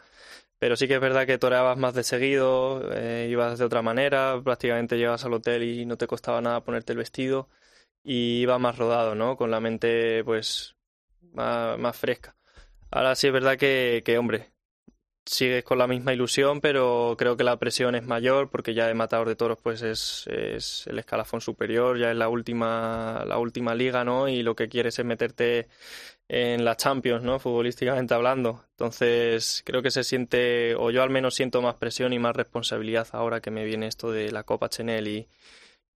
Pero 0.58 0.76
sí 0.76 0.88
que 0.88 0.94
es 0.94 1.00
verdad 1.00 1.26
que 1.26 1.38
toreabas 1.38 1.76
más 1.78 1.94
de 1.94 2.02
seguido, 2.02 2.82
eh, 2.94 3.28
ibas 3.30 3.58
de 3.58 3.64
otra 3.64 3.82
manera, 3.82 4.40
prácticamente 4.42 4.96
llegabas 4.96 5.24
al 5.24 5.34
hotel 5.34 5.62
y 5.64 5.86
no 5.86 5.96
te 5.96 6.06
costaba 6.06 6.40
nada 6.40 6.62
ponerte 6.64 6.92
el 6.92 6.98
vestido 6.98 7.48
y 8.04 8.40
ibas 8.42 8.60
más 8.60 8.78
rodado, 8.78 9.14
¿no? 9.14 9.36
Con 9.36 9.50
la 9.50 9.60
mente, 9.60 10.24
pues, 10.24 10.76
más, 11.32 11.78
más 11.78 11.96
fresca. 11.96 12.36
Ahora 12.90 13.14
sí 13.16 13.26
es 13.28 13.32
verdad 13.32 13.58
que, 13.58 14.02
que, 14.04 14.18
hombre, 14.18 14.52
sigues 15.26 15.64
con 15.64 15.78
la 15.78 15.86
misma 15.86 16.12
ilusión, 16.12 16.60
pero 16.60 17.16
creo 17.18 17.36
que 17.36 17.44
la 17.44 17.58
presión 17.58 17.94
es 17.94 18.04
mayor 18.04 18.48
porque 18.48 18.74
ya 18.74 18.86
de 18.86 18.94
matador 18.94 19.28
de 19.28 19.36
toros 19.36 19.58
pues 19.62 19.82
es, 19.82 20.26
es, 20.28 20.86
el 20.86 20.98
escalafón 20.98 21.40
superior, 21.40 21.98
ya 21.98 22.10
es 22.12 22.16
la 22.16 22.28
última, 22.28 23.24
la 23.26 23.38
última 23.38 23.74
liga, 23.74 24.04
¿no? 24.04 24.28
Y 24.28 24.42
lo 24.42 24.54
que 24.54 24.68
quieres 24.68 24.98
es 24.98 25.04
meterte 25.04 25.68
en 26.28 26.64
la 26.64 26.76
Champions, 26.76 27.22
¿no? 27.22 27.38
Futbolísticamente 27.38 28.14
hablando. 28.14 28.64
Entonces 28.70 29.62
creo 29.64 29.82
que 29.82 29.90
se 29.90 30.04
siente, 30.04 30.74
o 30.76 30.90
yo 30.90 31.02
al 31.02 31.10
menos 31.10 31.34
siento 31.34 31.62
más 31.62 31.76
presión 31.76 32.12
y 32.12 32.18
más 32.18 32.36
responsabilidad 32.36 33.08
ahora 33.12 33.40
que 33.40 33.50
me 33.50 33.64
viene 33.64 33.86
esto 33.86 34.10
de 34.10 34.32
la 34.32 34.42
Copa 34.44 34.68
Chenel 34.68 35.08
y, 35.08 35.28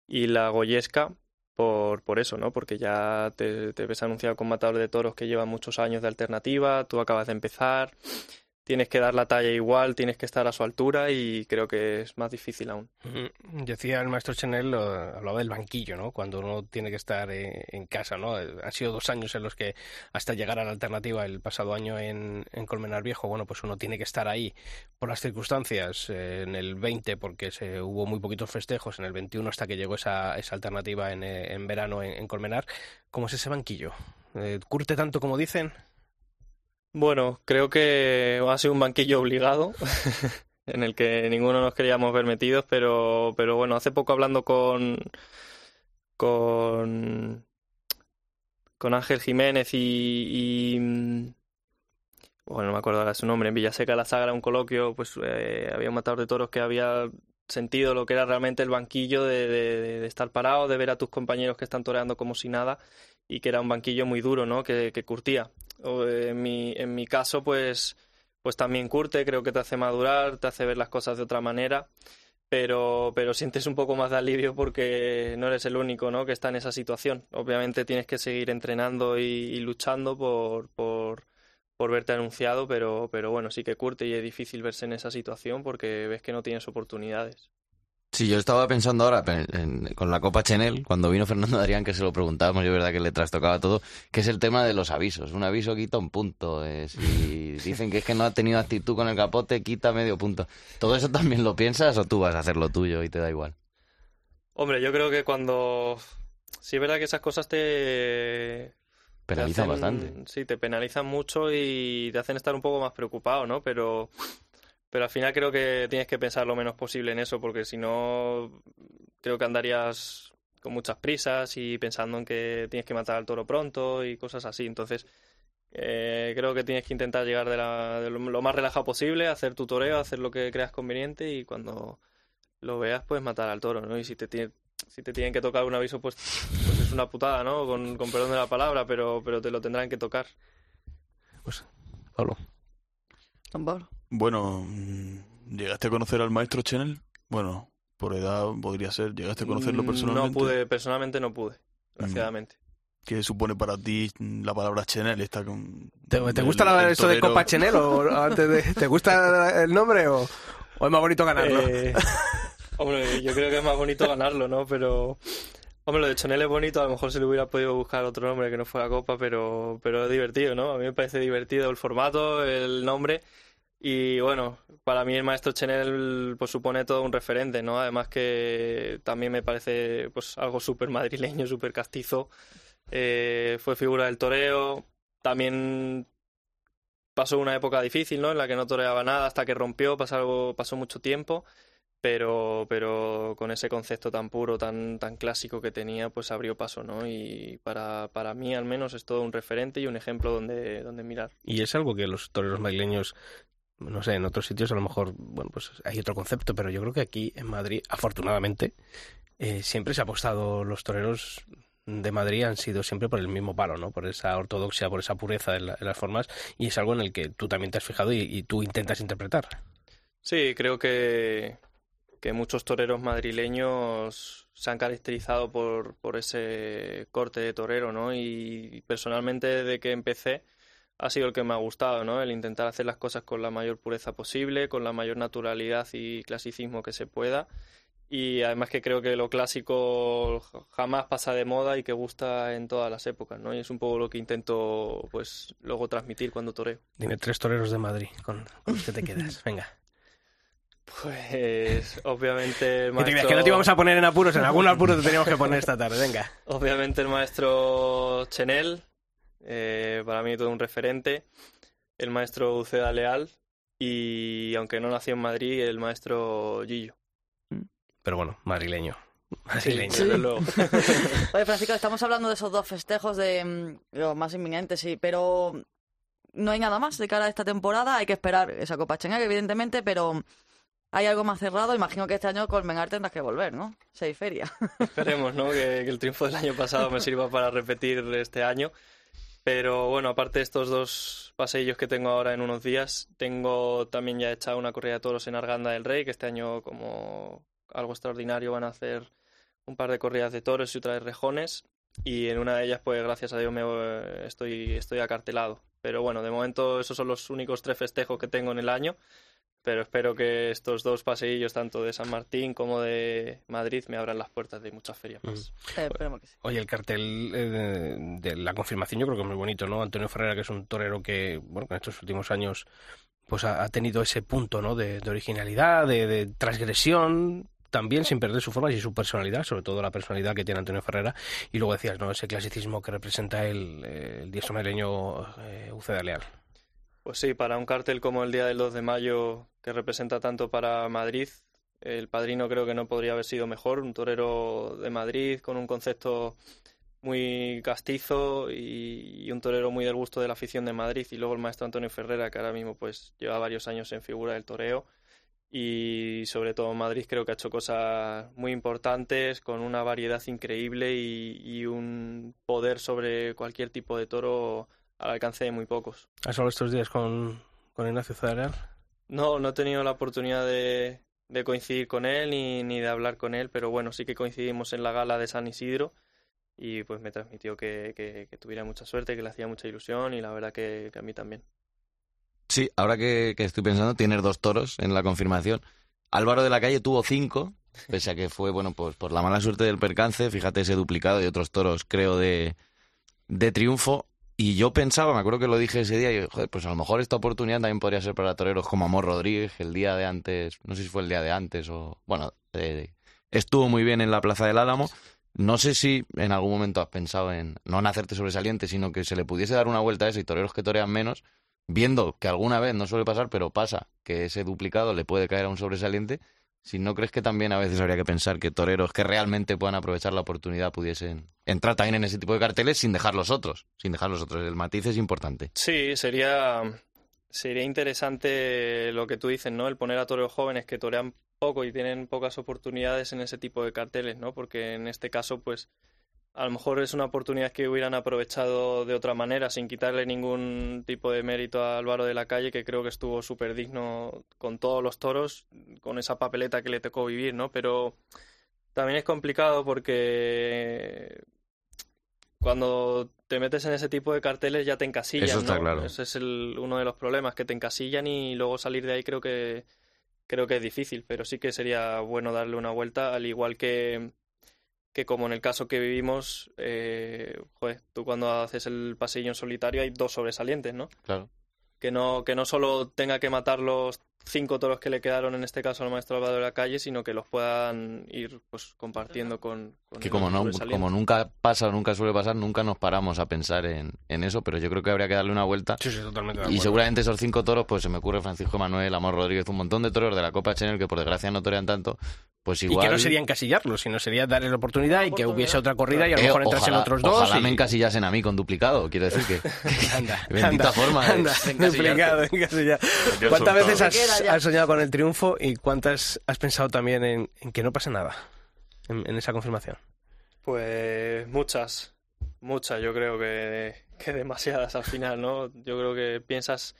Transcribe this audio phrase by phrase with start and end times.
[0.07, 1.15] y la Goyesca.
[1.57, 2.53] Por, por eso, ¿no?
[2.53, 6.09] Porque ya te, te ves anunciado con matador de toros que lleva muchos años de
[6.09, 7.91] alternativa, tú acabas de empezar,
[8.65, 12.03] tienes que dar la talla igual, tienes que estar a su altura y creo que
[12.03, 12.89] es más difícil aún.
[13.65, 14.83] Decía el maestro Chenel, lo-
[15.17, 16.13] hablaba del banquillo, ¿no?
[16.13, 18.39] Cuando uno tiene que estar en casa, ¿no?
[18.41, 19.75] Eh, Han sido dos años en los que,
[20.13, 23.77] hasta llegar a la alternativa el pasado año en, en Colmenar Viejo, bueno, pues uno
[23.77, 24.55] tiene que estar ahí
[24.99, 26.09] por las circunstancias.
[26.11, 29.77] eh, en el 20, porque se, hubo muy poquitos festejos, en el 21 hasta que
[29.77, 32.67] llegó esa, esa alternativa en, eh, en verano en, en Colmenar.
[33.11, 33.93] ¿Cómo es ese banquillo?
[34.69, 35.73] ¿Curte tanto como dicen?
[36.93, 39.73] Bueno, creo que ha sido un banquillo obligado
[40.67, 44.99] en el que ninguno nos queríamos ver metidos, pero, pero bueno, hace poco hablando con,
[46.17, 47.43] con,
[48.79, 51.35] con Ángel Jiménez y, y, mm,
[52.47, 55.71] bueno, no me acuerdo ahora su nombre, en Villaseca la Sagra, un coloquio, pues eh,
[55.73, 57.09] había un matador de toros que había
[57.49, 60.97] sentido lo que era realmente el banquillo de, de- de estar parado, de ver a
[60.97, 62.79] tus compañeros que están toreando como si nada
[63.31, 64.65] y que era un banquillo muy duro, ¿no?
[64.65, 65.51] Que, que curtía.
[65.85, 67.97] En mi, en mi caso, pues,
[68.43, 71.41] pues también curte, creo que te hace madurar, te hace ver las cosas de otra
[71.41, 71.89] manera,
[72.49, 76.27] pero, pero sientes un poco más de alivio porque no eres el único, ¿no?
[76.27, 77.25] que está en esa situación.
[77.33, 81.29] Obviamente tienes que seguir entrenando y, y luchando por, por,
[81.77, 85.11] por verte anunciado, pero, pero bueno, sí que curte y es difícil verse en esa
[85.13, 87.51] situación porque ves que no tienes oportunidades.
[88.13, 89.47] Sí, yo estaba pensando ahora en-
[89.87, 92.91] en- con la Copa Chenel, cuando vino Fernando Adrián, que se lo preguntábamos, yo verdad
[92.91, 93.81] que le trastocaba todo,
[94.11, 95.33] que es el tema de los avisos.
[95.33, 96.67] Un aviso quita un punto.
[96.67, 96.99] eh, si
[97.65, 100.49] dicen que es que no ha tenido actitud con el capote, quita medio punto.
[100.81, 103.31] ¿Todo eso también lo piensas o tú vas a hacer lo tuyo y te da
[103.31, 103.55] igual?
[104.55, 105.97] Hombre, yo creo que cuando...
[106.61, 107.57] Sí es verdad que esas cosas te...
[107.57, 108.75] te
[109.27, 110.13] Penalizan hacen- bastante.
[110.27, 113.63] Sí, te penalizan mucho y te hacen estar un poco más preocupado, ¿no?
[113.63, 114.11] Pero,
[114.91, 117.77] pero al final creo que tienes que pensar lo menos posible en eso, porque si
[117.77, 118.63] no,
[119.21, 123.47] creo que andarías con muchas prisas y pensando en que tienes que matar al toro
[123.47, 124.67] pronto y cosas así.
[124.67, 125.07] Entonces,
[125.73, 129.29] eh, creo que tienes que intentar llegar de, la- de lo, lo más relajado posible,
[129.29, 131.99] hacer tu toreo, hacer lo que creas conveniente y cuando
[132.61, 133.97] lo veas, pues matar al toro, ¿no?
[133.97, 134.53] Y si te tiene-
[134.89, 136.15] si te tienen que tocar un aviso, pues,
[136.67, 137.65] pues es una putada, ¿no?
[137.67, 140.27] Con, con perdón de la palabra, pero, pero te lo tendrán que tocar.
[142.17, 142.37] Pablo.
[143.53, 143.89] Don Pablo.
[144.11, 146.99] Bueno, mm, ¿llegaste a conocer al maestro Chenel?
[147.29, 149.15] Bueno, por edad podría ser.
[149.15, 150.29] ¿Llegaste a conocerlo Mm, personalmente?
[150.29, 151.57] No pude, personalmente no pude,
[151.95, 152.57] desgraciadamente.
[153.05, 155.21] ¿Qué supone para ti mm, la palabra Chenel?
[155.21, 157.21] Está con, ¿Te, te el- gusta la- el esto de.
[157.21, 160.27] Copa Chenel o antes de- ¿Te gusta el nombre o,
[160.79, 161.61] o es más bonito ganarlo?
[161.61, 161.95] Eh,
[162.79, 164.67] hombre, yo creo que es más bonito ganarlo, ¿no?
[164.67, 165.19] Pero,
[165.85, 168.27] hombre, lo de Chonel es bonito, a lo mejor se le hubiera podido buscar otro
[168.27, 170.73] nombre que no fuera Copa, pero, pero es divertido, ¿no?
[170.73, 173.23] A mí me parece divertido el formato, el nombre.
[173.83, 177.81] Y bueno, para mí el maestro Chenel pues supone todo un referente, ¿no?
[177.81, 182.29] Además que también me parece pues algo súper madrileño, súper castizo.
[182.91, 184.85] Eh, fue figura del toreo.
[185.23, 186.07] También
[187.15, 188.31] pasó una época difícil, ¿no?
[188.33, 191.45] En la que no toreaba nada hasta que rompió, pasó, algo- pasó mucho tiempo.
[192.03, 196.83] Pero, pero con ese concepto tan puro, tan, tan clásico que tenía, pues abrió paso,
[196.83, 197.07] ¿no?
[197.07, 201.03] Y para, para mí al menos es todo un referente y un ejemplo donde, donde
[201.03, 201.31] mirar.
[201.45, 203.15] Y es algo que los toreros madrileños,
[203.81, 206.81] no sé, en otros sitios a lo mejor, bueno, pues hay otro concepto, pero yo
[206.83, 208.75] creo que aquí en Madrid, afortunadamente,
[209.39, 211.45] eh, siempre se ha apostado, los toreros
[211.87, 213.91] de Madrid han sido siempre por el mismo palo, ¿no?
[213.93, 216.29] Por esa ortodoxia, por esa pureza en, la- las formas,
[216.59, 219.01] y es algo en el que tú también te has fijado y, y tú intentas
[219.01, 219.49] interpretar.
[220.23, 221.59] Sí, creo que,
[222.21, 228.15] que muchos toreros madrileños se han caracterizado por, por ese corte de torero, ¿no?
[228.15, 230.45] Y personalmente desde que empecé
[231.01, 232.23] ha sido el que me ha gustado, ¿no?
[232.23, 236.23] El intentar hacer las cosas con la mayor pureza posible, con la mayor naturalidad y
[236.25, 237.49] clasicismo que se pueda.
[238.11, 240.41] Y además que creo que lo clásico
[240.71, 243.55] jamás pasa de moda y que gusta en todas las épocas, ¿no?
[243.55, 246.81] Y es un poco lo que intento, pues, luego transmitir cuando toreo.
[246.99, 248.45] Dime tres toreros de Madrid con,
[248.85, 249.43] que te quedas.
[249.45, 249.67] Venga.
[251.03, 253.29] Pues, obviamente el Que te maestro...
[253.29, 255.61] que no te íbamos a poner en apuros, en algún apuro te teníamos que poner
[255.61, 256.29] esta tarde, venga.
[256.47, 258.83] Obviamente el maestro Chenel,
[259.45, 261.25] eh, para mí todo un referente.
[261.99, 263.29] El maestro Uceda Leal
[263.79, 266.95] y, aunque no nació en Madrid, el maestro Gillo.
[268.03, 268.97] Pero bueno, madrileño.
[269.45, 269.93] Madrileño.
[269.93, 270.39] Sí, luego.
[271.33, 275.55] Oye, Francisco, estamos hablando de esos dos festejos de mm, los más inminentes, sí, pero
[276.33, 277.97] no hay nada más de cara a esta temporada.
[277.97, 280.23] Hay que esperar esa Copa Chenel, evidentemente, pero
[280.91, 281.75] hay algo más cerrado.
[281.75, 283.75] Imagino que este año Colmenar tendrás que volver, ¿no?
[283.93, 284.51] Seis ferias.
[284.79, 285.51] Esperemos, ¿no?
[285.51, 288.73] Que, que el triunfo del año pasado me sirva para repetir este año.
[289.43, 294.19] Pero bueno, aparte de estos dos paseillos que tengo ahora en unos días, tengo también
[294.19, 297.93] ya echado una corrida de toros en Arganda del Rey, que este año como algo
[297.93, 299.13] extraordinario van a hacer
[299.67, 301.65] un par de corridas de toros y otra de rejones.
[302.05, 303.63] Y en una de ellas, pues gracias a Dios, me,
[304.27, 305.63] estoy, estoy acartelado.
[305.81, 308.97] Pero bueno, de momento esos son los únicos tres festejos que tengo en el año.
[309.63, 314.17] Pero espero que estos dos paseillos, tanto de San Martín como de Madrid, me abran
[314.17, 315.53] las puertas de muchas ferias más.
[315.77, 316.37] Eh, esperemos que sí.
[316.43, 319.83] Oye, el cartel eh, de, de la confirmación yo creo que es muy bonito, ¿no?
[319.83, 322.67] Antonio Ferrera, que es un torero que, bueno, en estos últimos años
[323.27, 324.75] pues ha, ha tenido ese punto, ¿no?
[324.75, 329.63] De, de originalidad, de, de transgresión, también sin perder su forma y su personalidad, sobre
[329.63, 331.15] todo la personalidad que tiene Antonio Ferrera.
[331.53, 332.11] Y luego decías, ¿no?
[332.11, 336.23] Ese clasicismo que representa el, eh, el dieso madrileño eh, Uceda Leal.
[337.03, 340.51] Pues sí, para un cartel como el día del 2 de mayo, que representa tanto
[340.51, 341.29] para Madrid,
[341.81, 343.81] el padrino creo que no podría haber sido mejor.
[343.81, 346.37] Un torero de Madrid con un concepto
[347.03, 351.07] muy castizo y, un torero muy del gusto de la afición de Madrid.
[351.11, 354.35] Y luego el maestro Antonio Ferrera, que ahora mismo pues lleva varios años en figura
[354.35, 354.87] del toreo.
[355.51, 360.95] Y sobre todo Madrid creo que ha hecho cosas muy importantes, con una variedad increíble
[360.95, 364.69] y un poder sobre cualquier tipo de toro
[365.01, 366.09] al alcance de muy pocos.
[366.27, 367.43] ¿Has hablado estos días con,
[367.73, 368.55] con Ignacio Leal?
[369.09, 373.17] No, no he tenido la oportunidad de, de coincidir con él ni, ni de hablar
[373.17, 375.95] con él, pero bueno, sí que coincidimos en la gala de San Isidro
[376.57, 380.15] y pues me transmitió que, que, que tuviera mucha suerte, que le hacía mucha ilusión
[380.15, 381.43] y la verdad que, que a mí también.
[382.49, 385.61] Sí, ahora que, que estoy pensando, tienes dos toros en la confirmación.
[386.11, 387.55] Álvaro de la Calle tuvo cinco,
[387.89, 391.23] pese a que fue, bueno, pues por la mala suerte del percance, fíjate ese duplicado
[391.23, 392.57] y otros toros, creo, de,
[393.29, 394.10] de triunfo.
[394.43, 396.75] Y yo pensaba, me acuerdo que lo dije ese día, y joder, pues a lo
[396.75, 400.61] mejor esta oportunidad también podría ser para toreros como Amor Rodríguez, el día de antes,
[400.65, 402.33] no sé si fue el día de antes o, bueno,
[403.31, 404.89] estuvo muy bien en la Plaza del Álamo.
[405.35, 409.05] No sé si en algún momento has pensado en no en hacerte sobresaliente, sino que
[409.05, 411.23] se le pudiese dar una vuelta a eso y toreros que torean menos,
[411.67, 415.45] viendo que alguna vez no suele pasar, pero pasa que ese duplicado le puede caer
[415.45, 416.19] a un sobresaliente.
[416.63, 419.75] Si no crees que también a veces habría que pensar que toreros que realmente puedan
[419.75, 423.67] aprovechar la oportunidad pudiesen entrar también en ese tipo de carteles sin dejar los otros,
[423.77, 424.47] sin dejar los otros.
[424.47, 425.51] El matiz es importante.
[425.55, 426.63] Sí, sería,
[427.31, 429.69] sería interesante lo que tú dices, ¿no?
[429.69, 433.65] El poner a toreros jóvenes que torean poco y tienen pocas oportunidades en ese tipo
[433.65, 434.35] de carteles, ¿no?
[434.35, 435.71] Porque en este caso, pues,
[436.35, 440.85] a lo mejor es una oportunidad que hubieran aprovechado de otra manera, sin quitarle ningún
[440.87, 444.59] tipo de mérito a Álvaro de la Calle, que creo que estuvo súper digno con
[444.59, 445.47] todos los toros,
[445.81, 447.51] con esa papeleta que le tocó vivir, ¿no?
[447.51, 447.97] Pero
[448.73, 451.23] también es complicado porque
[452.41, 455.61] cuando te metes en ese tipo de carteles ya te encasillan, Eso está ¿no?
[455.61, 455.85] claro.
[455.85, 459.03] Ese es el, uno de los problemas, que te encasillan y luego salir de ahí
[459.03, 459.65] creo que
[460.27, 464.13] creo que es difícil, pero sí que sería bueno darle una vuelta, al igual que
[464.93, 469.35] que como en el caso que vivimos, eh, joder, tú cuando haces el pasillo en
[469.35, 470.89] solitario hay dos sobresalientes, ¿no?
[471.05, 471.31] Claro.
[471.79, 475.43] Que no, que no solo tenga que matar los cinco toros que le quedaron en
[475.45, 479.41] este caso al maestro Álvaro de la Calle, sino que los puedan ir pues compartiendo
[479.41, 483.19] con, con Que como, no, como nunca pasa o nunca suele pasar, nunca nos paramos
[483.19, 485.77] a pensar en, en eso, pero yo creo que habría que darle una vuelta.
[485.81, 488.95] Sí, sí, totalmente de Y seguramente esos cinco toros, pues se me ocurre Francisco Manuel,
[488.95, 491.67] Amor Rodríguez, un montón de toros de la Copa Chanel que por desgracia no torean
[491.67, 491.99] tanto,
[492.43, 492.87] pues Y igual...
[492.87, 496.13] que no sería encasillarlo, sino sería darle la oportunidad y que hubiese otra corrida y
[496.13, 497.15] a lo Eh, mejor entrasen ojalá- otros dos.
[497.23, 499.49] Ojalá y- me encasillasen a mí con duplicado, quiero decir que...
[499.97, 502.79] Anda, Bendita anda, forma anda, de duplicado, encasillado.
[503.29, 507.53] ¿Cuántas veces has, has soñado con el triunfo y cuántas has pensado también en, en
[507.53, 508.15] que no pase nada
[508.89, 509.77] en, en esa confirmación?
[510.45, 511.95] Pues muchas,
[512.41, 515.49] muchas, yo creo que, que demasiadas al final, ¿no?
[515.65, 516.75] Yo creo que piensas